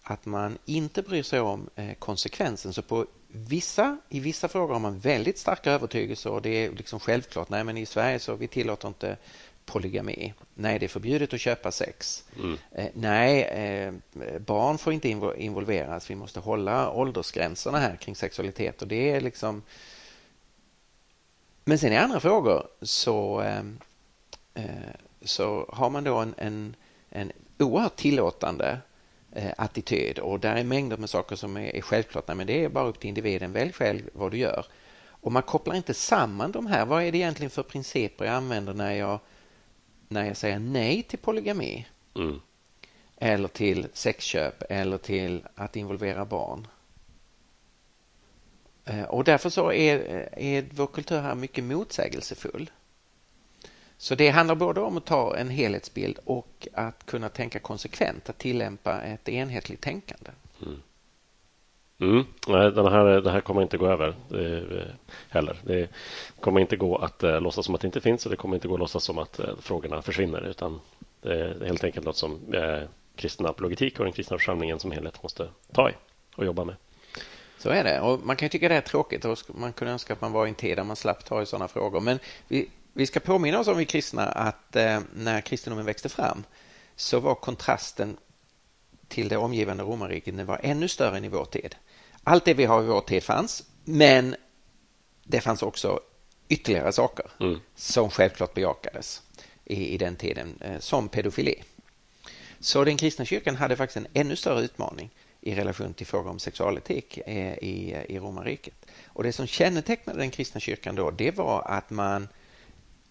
att 0.03 0.25
man 0.25 0.57
inte 0.65 1.01
bryr 1.01 1.23
sig 1.23 1.39
om 1.39 1.69
eh, 1.75 1.93
konsekvensen. 1.93 2.73
Så 2.73 2.81
på 2.81 3.05
vissa, 3.27 3.97
i 4.09 4.19
vissa 4.19 4.47
frågor 4.47 4.73
har 4.73 4.79
man 4.79 4.99
väldigt 4.99 5.37
starka 5.37 5.71
övertygelser 5.71 6.29
och 6.29 6.41
det 6.41 6.49
är 6.49 6.71
liksom 6.71 6.99
självklart. 6.99 7.49
Nej, 7.49 7.63
men 7.63 7.77
i 7.77 7.85
Sverige 7.85 8.19
så 8.19 8.35
vi 8.35 8.47
tillåter 8.47 8.87
inte 8.87 9.17
polygami. 9.65 10.33
Nej, 10.53 10.79
det 10.79 10.85
är 10.85 10.87
förbjudet 10.87 11.33
att 11.33 11.39
köpa 11.39 11.71
sex. 11.71 12.23
Mm. 12.37 12.57
Eh, 12.71 12.87
nej, 12.93 13.41
eh, 13.43 13.93
barn 14.39 14.77
får 14.77 14.93
inte 14.93 15.09
involveras. 15.37 16.09
Vi 16.09 16.15
måste 16.15 16.39
hålla 16.39 16.91
åldersgränserna 16.91 17.79
här 17.79 17.95
kring 17.95 18.15
sexualitet 18.15 18.81
och 18.81 18.87
det 18.87 19.11
är 19.11 19.21
liksom 19.21 19.63
men 21.63 21.79
sen 21.79 21.93
i 21.93 21.97
andra 21.97 22.19
frågor 22.19 22.67
så, 22.81 23.39
ehm, 23.39 23.79
eh, 24.53 24.65
så 25.21 25.65
har 25.73 25.89
man 25.89 26.03
då 26.03 26.17
en, 26.17 26.33
en, 26.37 26.75
en 27.09 27.31
oerhört 27.59 27.95
tillåtande 27.95 28.79
eh, 29.31 29.51
attityd 29.57 30.19
och 30.19 30.39
där 30.39 30.55
är 30.55 30.63
mängder 30.63 30.97
med 30.97 31.09
saker 31.09 31.35
som 31.35 31.57
är, 31.57 31.75
är 31.75 31.81
självklart. 31.81 32.27
Nej, 32.27 32.37
men 32.37 32.47
det 32.47 32.63
är 32.63 32.69
bara 32.69 32.87
upp 32.87 32.99
till 32.99 33.07
individen. 33.07 33.51
Välj 33.51 33.73
själv 33.73 34.09
vad 34.13 34.31
du 34.31 34.37
gör. 34.37 34.65
Och 35.21 35.31
man 35.31 35.43
kopplar 35.43 35.75
inte 35.75 35.93
samman 35.93 36.51
de 36.51 36.65
här. 36.65 36.85
Vad 36.85 37.03
är 37.03 37.11
det 37.11 37.17
egentligen 37.17 37.49
för 37.49 37.63
principer 37.63 38.25
jag 38.25 38.33
använder 38.33 38.73
när 38.73 38.91
jag, 38.91 39.19
när 40.07 40.25
jag 40.25 40.37
säger 40.37 40.59
nej 40.59 41.03
till 41.03 41.19
polygami? 41.19 41.87
Mm. 42.15 42.39
Eller 43.17 43.47
till 43.47 43.87
sexköp 43.93 44.63
eller 44.69 44.97
till 44.97 45.43
att 45.55 45.75
involvera 45.75 46.25
barn. 46.25 46.67
Eh, 48.85 49.03
och 49.03 49.23
därför 49.23 49.49
så 49.49 49.71
är, 49.71 49.95
eh, 50.35 50.55
är 50.55 50.65
vår 50.71 50.87
kultur 50.87 51.19
här 51.19 51.35
mycket 51.35 51.63
motsägelsefull. 51.63 52.69
Så 53.97 54.15
det 54.15 54.29
handlar 54.29 54.55
både 54.55 54.81
om 54.81 54.97
att 54.97 55.05
ta 55.05 55.37
en 55.37 55.49
helhetsbild 55.49 56.19
och 56.25 56.67
att 56.73 57.05
kunna 57.05 57.29
tänka 57.29 57.59
konsekvent, 57.59 58.29
att 58.29 58.37
tillämpa 58.37 59.01
ett 59.01 59.29
enhetligt 59.29 59.81
tänkande. 59.81 60.31
Mm. 60.65 60.81
Mm. 62.01 62.25
Nej, 62.47 62.71
den 62.71 62.85
här, 62.85 63.21
det 63.21 63.31
här 63.31 63.41
kommer 63.41 63.61
inte 63.61 63.77
gå 63.77 63.87
över 63.87 64.15
det, 64.29 64.87
heller. 65.29 65.57
Det 65.63 65.89
kommer 66.39 66.59
inte 66.59 66.75
gå 66.75 66.95
att 66.97 67.23
eh, 67.23 67.41
låtsas 67.41 67.65
som 67.65 67.75
att 67.75 67.81
det 67.81 67.87
inte 67.87 68.01
finns 68.01 68.25
och 68.25 68.29
det 68.29 68.37
kommer 68.37 68.55
inte 68.55 68.67
gå 68.67 68.73
att 68.73 68.79
låtsas 68.79 69.03
som 69.03 69.17
att 69.17 69.39
eh, 69.39 69.55
frågorna 69.59 70.01
försvinner 70.01 70.41
utan 70.41 70.79
det 71.21 71.33
är 71.33 71.65
helt 71.65 71.83
enkelt 71.83 72.05
något 72.05 72.17
som 72.17 72.53
eh, 72.53 72.79
kristen 73.15 73.45
apologetik 73.45 73.99
och 73.99 74.05
den 74.05 74.13
kristna 74.13 74.37
församlingen 74.37 74.79
som 74.79 74.91
helhet 74.91 75.23
måste 75.23 75.49
ta 75.71 75.89
i 75.89 75.93
och 76.35 76.45
jobba 76.45 76.63
med. 76.63 76.75
Så 77.61 77.69
är 77.69 77.83
det. 77.83 78.01
Och 78.01 78.19
man 78.19 78.35
kan 78.35 78.49
tycka 78.49 78.69
det 78.69 78.75
är 78.75 78.81
tråkigt 78.81 79.25
och 79.25 79.37
man 79.47 79.73
kunde 79.73 79.93
önska 79.93 80.13
att 80.13 80.21
man 80.21 80.31
var 80.31 80.45
i 80.45 80.49
en 80.49 80.55
tid 80.55 80.77
där 80.77 80.83
man 80.83 80.95
slapp 80.95 81.25
ta 81.25 81.41
i 81.41 81.45
sådana 81.45 81.67
frågor. 81.67 81.99
Men 81.99 82.19
vi, 82.47 82.69
vi 82.93 83.05
ska 83.05 83.19
påminna 83.19 83.59
oss 83.59 83.67
om 83.67 83.77
vi 83.77 83.85
kristna 83.85 84.25
att 84.25 84.75
eh, 84.75 84.99
när 85.13 85.41
kristendomen 85.41 85.85
växte 85.85 86.09
fram 86.09 86.43
så 86.95 87.19
var 87.19 87.35
kontrasten 87.35 88.17
till 89.07 89.29
det 89.29 89.37
omgivande 89.37 89.83
romarriket 89.83 90.35
var 90.35 90.59
ännu 90.63 90.87
större 90.87 91.17
än 91.17 91.25
i 91.25 91.27
vår 91.27 91.45
tid. 91.45 91.75
Allt 92.23 92.45
det 92.45 92.53
vi 92.53 92.65
har 92.65 92.83
i 92.83 92.85
vår 92.85 93.01
tid 93.01 93.23
fanns, 93.23 93.63
men 93.83 94.35
det 95.23 95.41
fanns 95.41 95.63
också 95.63 95.99
ytterligare 96.49 96.91
saker 96.91 97.25
mm. 97.39 97.59
som 97.75 98.09
självklart 98.09 98.53
bejakades 98.53 99.21
i, 99.65 99.87
i 99.87 99.97
den 99.97 100.15
tiden, 100.15 100.57
eh, 100.61 100.79
som 100.79 101.09
pedofili. 101.09 101.63
Så 102.59 102.83
den 102.83 102.97
kristna 102.97 103.25
kyrkan 103.25 103.55
hade 103.55 103.75
faktiskt 103.75 103.97
en 103.97 104.07
ännu 104.13 104.35
större 104.35 104.61
utmaning 104.61 105.09
i 105.41 105.55
relation 105.55 105.93
till 105.93 106.07
frågor 106.07 106.29
om 106.29 106.39
sexualetik 106.39 107.17
eh, 107.17 107.53
i, 107.53 108.05
i 108.09 108.19
romarriket. 108.19 108.85
Och 109.05 109.23
det 109.23 109.33
som 109.33 109.47
kännetecknade 109.47 110.19
den 110.19 110.31
kristna 110.31 110.59
kyrkan 110.59 110.95
då, 110.95 111.11
det 111.11 111.31
var 111.31 111.63
att 111.67 111.89
man 111.89 112.27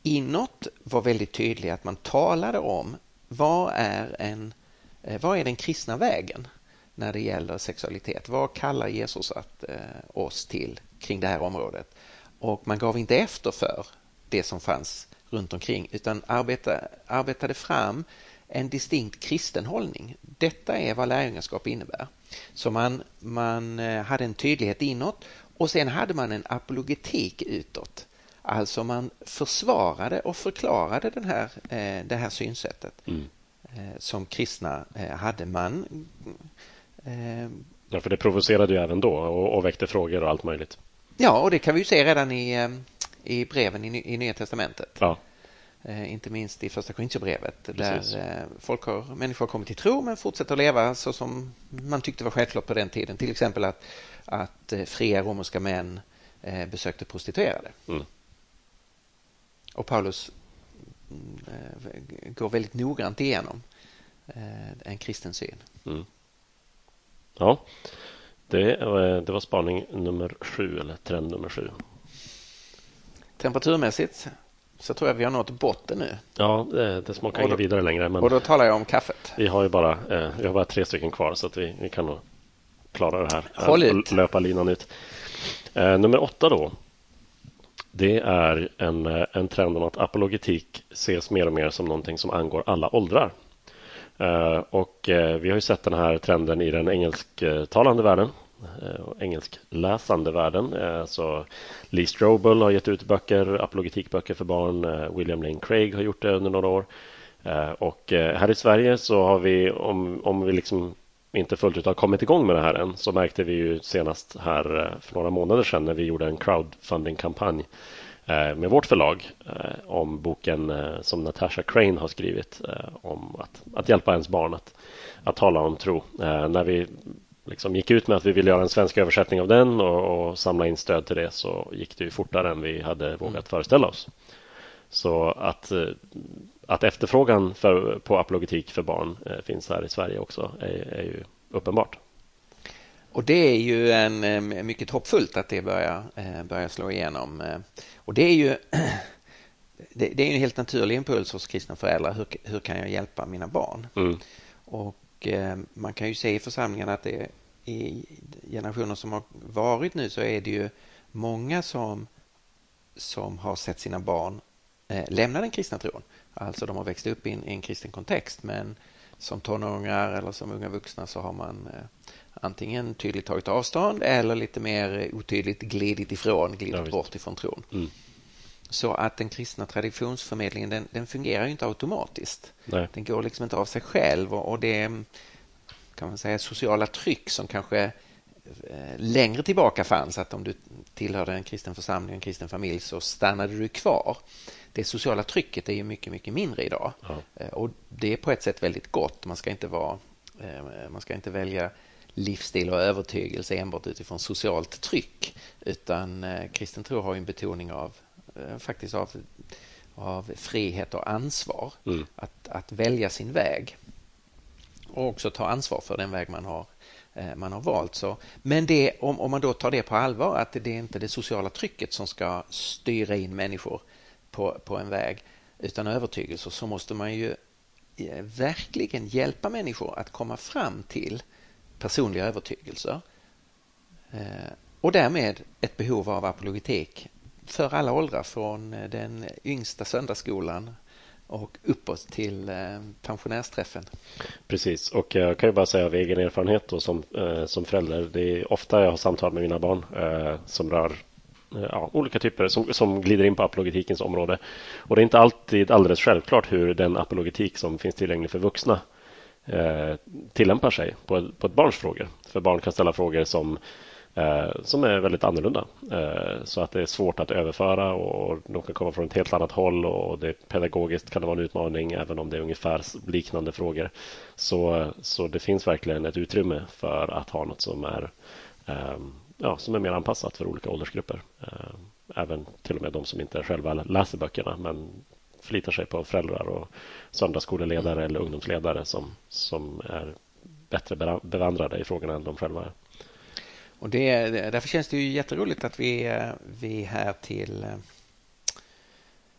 inåt 0.02 0.66
var 0.84 1.02
väldigt 1.02 1.32
tydlig 1.32 1.70
att 1.70 1.84
man 1.84 1.96
talade 1.96 2.58
om 2.58 2.96
vad 3.28 3.72
är, 3.74 4.16
en, 4.18 4.54
eh, 5.02 5.20
vad 5.20 5.38
är 5.38 5.44
den 5.44 5.56
kristna 5.56 5.96
vägen 5.96 6.48
när 6.94 7.12
det 7.12 7.20
gäller 7.20 7.58
sexualitet? 7.58 8.28
Vad 8.28 8.54
kallar 8.54 8.88
Jesus 8.88 9.30
att, 9.30 9.64
eh, 9.64 9.76
oss 10.14 10.46
till 10.46 10.80
kring 10.98 11.20
det 11.20 11.26
här 11.26 11.42
området? 11.42 11.94
Och 12.38 12.66
man 12.66 12.78
gav 12.78 12.98
inte 12.98 13.16
efter 13.16 13.50
för 13.50 13.86
det 14.28 14.42
som 14.42 14.60
fanns 14.60 15.08
runt 15.30 15.52
omkring 15.52 15.88
utan 15.90 16.22
arbeta, 16.26 16.88
arbetade 17.06 17.54
fram 17.54 18.04
en 18.48 18.68
distinkt 18.68 19.20
kristen 19.20 19.66
hållning. 19.66 20.16
Detta 20.20 20.78
är 20.78 20.94
vad 20.94 21.08
lärjungaskap 21.08 21.66
innebär. 21.66 22.08
Så 22.54 22.70
man, 22.70 23.02
man 23.18 23.78
eh, 23.78 24.02
hade 24.02 24.24
en 24.24 24.34
tydlighet 24.34 24.82
inåt 24.82 25.24
och 25.56 25.70
sen 25.70 25.88
hade 25.88 26.14
man 26.14 26.32
en 26.32 26.44
apologetik 26.46 27.42
utåt. 27.42 28.06
Alltså 28.42 28.84
man 28.84 29.10
försvarade 29.20 30.20
och 30.20 30.36
förklarade 30.36 31.10
den 31.10 31.24
här, 31.24 31.44
eh, 31.68 32.06
det 32.06 32.16
här 32.16 32.30
synsättet 32.30 32.94
mm. 33.04 33.24
Eh, 33.76 33.98
som 33.98 34.26
kristna 34.26 34.84
hade. 35.16 35.46
Man 35.46 36.06
Ja, 37.88 38.00
för 38.00 38.10
det 38.10 38.16
provocerade 38.16 38.74
ju 38.74 38.80
även 38.80 39.00
då 39.00 39.12
och, 39.12 39.56
och 39.56 39.64
väckte 39.64 39.86
frågor 39.86 40.22
och 40.22 40.30
allt 40.30 40.44
möjligt. 40.44 40.78
Ja, 41.16 41.40
och 41.40 41.50
det 41.50 41.58
kan 41.58 41.74
vi 41.74 41.80
ju 41.80 41.84
se 41.84 42.04
redan 42.04 42.32
i, 42.32 42.68
i 43.24 43.44
breven 43.44 43.84
i, 43.84 44.14
i 44.14 44.16
Nya 44.16 44.34
Testamentet. 44.34 44.96
Ja. 44.98 45.18
Eh, 45.82 46.12
inte 46.12 46.30
minst 46.30 46.64
i 46.64 46.68
första 46.68 46.92
Korintierbrevet 46.92 47.54
där 47.64 48.16
eh, 48.18 48.44
folk 48.58 48.82
har, 48.82 49.14
människor 49.14 49.46
har 49.46 49.50
kommit 49.50 49.66
till 49.66 49.76
tro 49.76 50.00
men 50.00 50.16
fortsätter 50.16 50.54
att 50.54 50.58
leva 50.58 50.94
så 50.94 51.12
som 51.12 51.54
man 51.68 52.00
tyckte 52.00 52.24
var 52.24 52.30
självklart 52.30 52.66
på 52.66 52.74
den 52.74 52.88
tiden. 52.88 53.16
Till 53.16 53.30
exempel 53.30 53.64
att, 53.64 53.84
att 54.24 54.72
eh, 54.72 54.84
fria 54.84 55.22
romerska 55.22 55.60
män 55.60 56.00
besökte 56.70 57.04
prostituerade. 57.04 57.70
Mm. 57.88 58.04
Och 59.74 59.86
Paulus 59.86 60.30
går 62.24 62.48
väldigt 62.48 62.74
noggrant 62.74 63.20
igenom 63.20 63.62
en 64.84 64.98
kristen 64.98 65.34
syn. 65.34 65.56
Mm. 65.84 66.04
Ja, 67.34 67.64
det, 68.46 68.76
det 69.20 69.32
var 69.32 69.40
spaning 69.40 69.86
nummer 69.90 70.34
sju 70.40 70.78
eller 70.78 70.96
trend 70.96 71.30
nummer 71.30 71.48
sju. 71.48 71.70
Temperaturmässigt 73.36 74.28
så 74.80 74.94
tror 74.94 75.08
jag 75.08 75.14
vi 75.14 75.24
har 75.24 75.30
nått 75.30 75.50
botten 75.50 75.98
nu. 75.98 76.16
Ja, 76.36 76.66
det, 76.70 77.00
det 77.00 77.14
smakar 77.14 77.42
inget 77.42 77.60
vidare 77.60 77.82
längre. 77.82 78.08
Men 78.08 78.22
och 78.22 78.30
då 78.30 78.40
talar 78.40 78.64
jag 78.64 78.76
om 78.76 78.84
kaffet. 78.84 79.32
Vi 79.36 79.46
har 79.46 79.62
ju 79.62 79.68
bara, 79.68 79.92
eh, 79.92 80.28
vi 80.38 80.46
har 80.46 80.54
bara 80.54 80.64
tre 80.64 80.84
stycken 80.84 81.10
kvar 81.10 81.34
så 81.34 81.46
att 81.46 81.56
vi, 81.56 81.74
vi 81.80 81.88
kan 81.88 82.06
nog 82.06 82.18
klara 82.92 83.22
det 83.22 83.34
här. 83.34 83.44
Håll 83.54 83.82
ut. 83.82 84.12
Löpa 84.12 84.38
linan 84.38 84.68
ut. 84.68 84.88
Eh, 85.74 85.98
nummer 85.98 86.22
åtta 86.22 86.48
då. 86.48 86.72
Det 87.92 88.18
är 88.18 88.68
en, 88.78 89.06
eh, 89.06 89.26
en 89.32 89.48
trend 89.48 89.76
om 89.76 89.82
att 89.82 89.98
apologetik 89.98 90.82
ses 90.90 91.30
mer 91.30 91.46
och 91.46 91.52
mer 91.52 91.70
som 91.70 91.86
någonting 91.86 92.18
som 92.18 92.30
angår 92.30 92.62
alla 92.66 92.96
åldrar. 92.96 93.32
Eh, 94.18 94.64
och 94.70 95.08
eh, 95.08 95.36
vi 95.36 95.48
har 95.48 95.54
ju 95.54 95.60
sett 95.60 95.82
den 95.82 95.94
här 95.94 96.18
trenden 96.18 96.60
i 96.60 96.70
den 96.70 96.88
engelsktalande 96.88 98.02
världen 98.02 98.28
Eh, 98.28 98.30
Eh, 98.82 99.24
engelskläsande 99.24 100.32
världen. 100.32 100.72
Eh, 100.72 101.04
så 101.04 101.44
Lee 101.90 102.06
Strobel 102.06 102.62
har 102.62 102.70
gett 102.70 102.88
ut 102.88 103.04
böcker, 103.04 103.62
apologetikböcker 103.64 104.34
för 104.34 104.44
barn. 104.44 104.84
Eh, 104.84 105.16
William 105.16 105.42
Lane 105.42 105.60
Craig 105.62 105.94
har 105.94 106.02
gjort 106.02 106.22
det 106.22 106.32
under 106.32 106.50
några 106.50 106.68
år. 106.68 106.84
Och 107.78 108.02
här 108.12 108.50
i 108.50 108.54
Sverige 108.54 108.98
så 108.98 109.22
har 109.22 109.38
vi, 109.38 109.70
om, 109.70 110.20
om 110.24 110.42
vi 110.42 110.52
liksom 110.52 110.94
inte 111.32 111.56
fullt 111.56 111.76
ut 111.76 111.86
har 111.86 111.94
kommit 111.94 112.22
igång 112.22 112.46
med 112.46 112.56
det 112.56 112.62
här 112.62 112.74
än, 112.74 112.96
så 112.96 113.12
märkte 113.12 113.44
vi 113.44 113.52
ju 113.52 113.80
senast 113.80 114.36
här 114.40 114.94
för 115.00 115.14
några 115.14 115.30
månader 115.30 115.62
sedan 115.62 115.84
när 115.84 115.94
vi 115.94 116.04
gjorde 116.04 116.26
en 116.26 116.36
crowdfunding-kampanj 116.36 117.64
med 118.26 118.70
vårt 118.70 118.86
förlag 118.86 119.30
om 119.86 120.22
boken 120.22 120.72
som 121.02 121.24
Natasha 121.24 121.62
Crane 121.62 122.00
har 122.00 122.08
skrivit 122.08 122.60
om 123.02 123.36
att, 123.38 123.62
att 123.74 123.88
hjälpa 123.88 124.12
ens 124.12 124.28
barn 124.28 124.54
att, 124.54 124.74
att 125.24 125.36
tala 125.36 125.60
om 125.60 125.76
tro. 125.76 126.02
När 126.48 126.64
vi 126.64 126.86
liksom 127.50 127.76
gick 127.76 127.90
ut 127.90 128.08
med 128.08 128.16
att 128.16 128.26
vi 128.26 128.32
ville 128.32 128.50
göra 128.50 128.62
en 128.62 128.68
svensk 128.68 128.98
översättning 128.98 129.40
av 129.40 129.48
den 129.48 129.80
och, 129.80 130.28
och 130.28 130.38
samla 130.38 130.66
in 130.66 130.76
stöd 130.76 131.06
till 131.06 131.16
det 131.16 131.30
så 131.30 131.70
gick 131.72 131.96
det 131.96 132.04
ju 132.04 132.10
fortare 132.10 132.50
än 132.50 132.60
vi 132.60 132.82
hade 132.82 133.16
vågat 133.16 133.34
mm. 133.34 133.42
föreställa 133.42 133.86
oss. 133.86 134.08
Så 134.90 135.30
att, 135.30 135.70
eh, 135.70 135.88
att 136.66 136.84
efterfrågan 136.84 137.54
för, 137.54 137.98
på 137.98 138.18
apologetik 138.18 138.70
för 138.70 138.82
barn 138.82 139.16
eh, 139.26 139.42
finns 139.44 139.68
här 139.68 139.84
i 139.84 139.88
Sverige 139.88 140.18
också 140.18 140.52
är, 140.60 140.94
är 140.94 141.02
ju 141.02 141.24
uppenbart. 141.50 141.98
Och 143.12 143.24
det 143.24 143.48
är 143.48 143.56
ju 143.56 143.92
en, 143.92 144.24
eh, 144.24 144.62
mycket 144.62 144.90
hoppfullt 144.90 145.36
att 145.36 145.48
det 145.48 145.62
börjar, 145.62 146.02
börjar 146.44 146.68
slå 146.68 146.90
igenom. 146.90 147.42
Och 147.96 148.14
det 148.14 148.22
är 148.22 148.34
ju 148.34 148.48
det, 149.94 150.22
är 150.22 150.32
en 150.34 150.40
helt 150.40 150.56
naturlig 150.56 150.96
impuls 150.96 151.32
hos 151.32 151.46
kristna 151.46 151.76
föräldrar. 151.76 152.12
Hur, 152.12 152.26
hur 152.44 152.60
kan 152.60 152.78
jag 152.78 152.90
hjälpa 152.90 153.26
mina 153.26 153.46
barn? 153.46 153.86
Mm. 153.96 154.18
Och 154.64 155.28
man 155.74 155.92
kan 155.92 156.08
ju 156.08 156.14
se 156.14 156.34
i 156.34 156.38
församlingen 156.38 156.88
att 156.88 157.02
det 157.02 157.28
i 157.64 158.04
generationer 158.50 158.94
som 158.94 159.12
har 159.12 159.22
varit 159.32 159.94
nu 159.94 160.10
så 160.10 160.20
är 160.20 160.40
det 160.40 160.50
ju 160.50 160.68
många 161.12 161.62
som, 161.62 162.06
som 162.96 163.38
har 163.38 163.56
sett 163.56 163.80
sina 163.80 163.98
barn 163.98 164.40
eh, 164.88 165.04
lämna 165.08 165.40
den 165.40 165.50
kristna 165.50 165.78
tron. 165.78 166.02
Alltså 166.34 166.66
de 166.66 166.76
har 166.76 166.84
växt 166.84 167.06
upp 167.06 167.26
i 167.26 167.32
en, 167.32 167.48
i 167.48 167.50
en 167.50 167.60
kristen 167.60 167.90
kontext 167.90 168.42
men 168.42 168.76
som 169.18 169.40
tonåringar 169.40 170.12
eller 170.12 170.32
som 170.32 170.52
unga 170.52 170.68
vuxna 170.68 171.06
så 171.06 171.20
har 171.20 171.32
man 171.32 171.68
eh, 171.74 172.10
antingen 172.34 172.94
tydligt 172.94 173.26
tagit 173.26 173.48
avstånd 173.48 174.02
eller 174.02 174.34
lite 174.34 174.60
mer 174.60 175.10
otydligt 175.12 175.60
glidit 175.60 176.12
ifrån, 176.12 176.56
glidit 176.56 176.80
ja, 176.84 176.90
bort 176.90 177.14
ifrån 177.14 177.34
tron. 177.34 177.62
Mm. 177.72 177.90
Så 178.70 178.94
att 178.94 179.16
den 179.16 179.28
kristna 179.28 179.66
traditionsförmedlingen 179.66 180.70
den, 180.70 180.88
den 180.90 181.06
fungerar 181.06 181.46
inte 181.46 181.66
automatiskt. 181.66 182.52
Nej. 182.64 182.88
Den 182.94 183.04
går 183.04 183.22
liksom 183.22 183.42
inte 183.42 183.56
av 183.56 183.64
sig 183.64 183.82
själv 183.82 184.34
och, 184.34 184.48
och 184.48 184.60
det 184.60 185.04
kan 186.00 186.08
man 186.08 186.18
säga 186.18 186.38
sociala 186.38 186.86
tryck 186.86 187.30
som 187.30 187.46
kanske 187.46 187.92
eh, 188.70 188.96
längre 188.96 189.42
tillbaka 189.42 189.84
fanns 189.84 190.18
att 190.18 190.34
om 190.34 190.44
du 190.44 190.54
tillhörde 190.94 191.32
en 191.32 191.42
kristen 191.42 191.74
församling, 191.74 192.14
en 192.14 192.20
kristen 192.20 192.48
familj 192.48 192.80
så 192.80 193.00
stannade 193.00 193.58
du 193.58 193.68
kvar. 193.68 194.16
Det 194.72 194.84
sociala 194.84 195.22
trycket 195.22 195.68
är 195.68 195.72
ju 195.72 195.84
mycket, 195.84 196.12
mycket 196.12 196.34
mindre 196.34 196.64
idag 196.64 196.92
ja. 197.08 197.22
Eh, 197.34 197.48
och 197.48 197.70
det 197.88 198.12
är 198.12 198.16
på 198.16 198.30
ett 198.30 198.42
sätt 198.42 198.62
väldigt 198.62 198.92
gott. 198.92 199.26
Man 199.26 199.36
ska 199.36 199.50
inte 199.50 199.66
vara, 199.66 199.98
eh, 200.40 200.88
man 200.90 201.00
ska 201.00 201.14
inte 201.14 201.30
välja 201.30 201.70
livsstil 202.14 202.70
och 202.70 202.80
övertygelse 202.80 203.56
enbart 203.56 203.86
utifrån 203.86 204.18
socialt 204.18 204.80
tryck 204.80 205.36
utan 205.60 206.26
kristen 206.52 206.84
tro 206.84 207.00
har 207.00 207.14
en 207.14 207.24
betoning 207.24 207.72
av 207.72 207.96
faktiskt 208.58 208.94
av, 208.94 209.10
av 209.94 210.32
frihet 210.36 210.94
och 210.94 211.10
ansvar 211.10 211.72
mm. 211.86 212.06
att, 212.16 212.48
att 212.48 212.72
välja 212.72 213.10
sin 213.10 213.32
väg 213.32 213.76
och 214.94 215.08
också 215.08 215.30
ta 215.30 215.48
ansvar 215.48 215.80
för 215.80 215.96
den 215.96 216.10
väg 216.10 216.28
man 216.28 216.44
har, 216.44 216.66
eh, 217.14 217.34
man 217.36 217.52
har 217.52 217.60
valt. 217.60 217.94
Så, 217.94 218.16
men 218.42 218.66
det, 218.66 218.92
om, 219.00 219.20
om 219.20 219.30
man 219.30 219.40
då 219.40 219.52
tar 219.52 219.70
det 219.70 219.82
på 219.82 219.96
allvar, 219.96 220.36
att 220.36 220.52
det 220.52 220.66
är 220.66 220.78
inte 220.78 220.98
det 220.98 221.08
sociala 221.08 221.50
trycket 221.50 221.92
som 221.92 222.06
ska 222.06 222.42
styra 222.48 223.16
in 223.16 223.36
människor 223.36 223.80
på, 224.30 224.60
på 224.64 224.78
en 224.78 224.88
väg, 224.88 225.24
utan 225.58 225.86
övertygelser, 225.86 226.50
så 226.50 226.66
måste 226.66 226.94
man 226.94 227.14
ju 227.14 227.34
eh, 227.96 228.22
verkligen 228.22 229.06
hjälpa 229.06 229.48
människor 229.48 229.98
att 229.98 230.10
komma 230.10 230.36
fram 230.36 230.82
till 230.82 231.22
personliga 231.78 232.24
övertygelser. 232.24 233.00
Eh, 234.10 234.52
och 234.80 234.92
därmed 234.92 235.40
ett 235.60 235.76
behov 235.76 236.10
av 236.10 236.24
apologetik 236.24 237.08
för 237.46 237.74
alla 237.74 237.92
åldrar, 237.92 238.22
från 238.22 238.70
den 238.70 239.24
yngsta 239.44 239.84
söndagsskolan 239.84 240.74
och 241.30 241.58
uppåt 241.64 242.08
till 242.08 242.48
eh, 242.48 242.56
pensionärsträffen. 243.02 243.82
Precis, 244.48 244.90
och 244.90 245.14
jag 245.14 245.38
kan 245.38 245.48
ju 245.48 245.52
bara 245.52 245.66
säga 245.66 245.86
av 245.86 245.94
egen 245.94 246.18
erfarenhet 246.18 246.68
då, 246.68 246.80
som, 246.80 247.02
eh, 247.16 247.44
som 247.46 247.64
förälder. 247.64 248.08
Det 248.12 248.40
är 248.40 248.52
ofta 248.52 248.84
jag 248.84 248.90
har 248.90 248.96
samtal 248.96 249.32
med 249.32 249.42
mina 249.42 249.58
barn 249.58 249.84
eh, 249.96 250.34
som 250.46 250.70
rör 250.70 250.92
ja, 251.50 251.90
olika 251.92 252.18
typer 252.18 252.48
som, 252.48 252.72
som 252.72 253.00
glider 253.00 253.24
in 253.24 253.34
på 253.34 253.42
apologetikens 253.42 254.00
område. 254.00 254.38
Och 254.76 254.96
det 254.96 255.00
är 255.00 255.02
inte 255.02 255.18
alltid 255.18 255.70
alldeles 255.70 256.00
självklart 256.00 256.52
hur 256.52 256.74
den 256.74 256.96
apologetik 256.96 257.58
som 257.58 257.78
finns 257.78 257.94
tillgänglig 257.94 258.30
för 258.30 258.38
vuxna 258.38 258.80
eh, 259.44 259.94
tillämpar 260.32 260.70
sig 260.70 260.94
på, 261.06 261.28
på 261.38 261.46
ett 261.46 261.54
barns 261.54 261.76
frågor. 261.76 262.08
För 262.28 262.40
barn 262.40 262.60
kan 262.60 262.72
ställa 262.72 262.92
frågor 262.92 263.24
som 263.24 263.58
som 264.62 264.84
är 264.84 264.98
väldigt 264.98 265.24
annorlunda. 265.24 265.64
Eh, 265.92 266.44
så 266.44 266.60
att 266.60 266.70
det 266.70 266.82
är 266.82 266.86
svårt 266.86 267.20
att 267.20 267.30
överföra 267.30 267.92
och 267.94 268.38
de 268.46 268.62
kan 268.62 268.74
komma 268.74 268.92
från 268.92 269.04
ett 269.04 269.12
helt 269.12 269.32
annat 269.32 269.52
håll 269.52 269.86
och 269.86 270.18
det 270.18 270.48
pedagogiskt 270.48 271.10
kan 271.10 271.22
det 271.22 271.26
vara 271.26 271.38
en 271.38 271.44
utmaning 271.44 271.92
även 271.92 272.18
om 272.18 272.30
det 272.30 272.36
är 272.36 272.40
ungefär 272.40 272.82
liknande 273.06 273.52
frågor. 273.52 273.90
Så, 274.34 274.92
så 275.00 275.28
det 275.28 275.38
finns 275.38 275.66
verkligen 275.66 276.06
ett 276.06 276.16
utrymme 276.16 276.62
för 276.68 277.08
att 277.14 277.30
ha 277.30 277.44
något 277.44 277.60
som 277.60 277.84
är 277.84 278.10
eh, 278.66 278.98
ja, 279.36 279.56
som 279.58 279.74
är 279.74 279.78
mer 279.78 279.92
anpassat 279.92 280.36
för 280.36 280.46
olika 280.46 280.70
åldersgrupper. 280.70 281.22
Eh, 281.40 281.74
även 282.16 282.46
till 282.62 282.76
och 282.76 282.82
med 282.82 282.92
de 282.92 283.04
som 283.04 283.20
inte 283.20 283.42
själva 283.42 283.74
läser 283.74 284.18
böckerna 284.18 284.56
men 284.56 284.88
förlitar 285.42 285.72
sig 285.72 285.86
på 285.86 286.04
föräldrar 286.04 286.48
och 286.48 286.68
söndagsskoleledare 287.10 288.04
eller 288.04 288.20
ungdomsledare 288.20 288.84
som, 288.84 289.04
som 289.28 289.80
är 289.84 290.14
bättre 290.70 291.18
bevandrade 291.22 291.78
i 291.78 291.84
frågorna 291.84 292.14
än 292.14 292.24
de 292.24 292.36
själva 292.36 292.60
är. 292.60 292.72
Och 293.80 293.90
det, 293.90 294.28
därför 294.30 294.68
känns 294.68 294.88
det 294.88 294.96
ju 294.96 295.08
jätteroligt 295.08 295.64
att 295.64 295.80
vi, 295.80 296.20
vi 296.60 296.82
här 296.82 297.12
till 297.12 297.66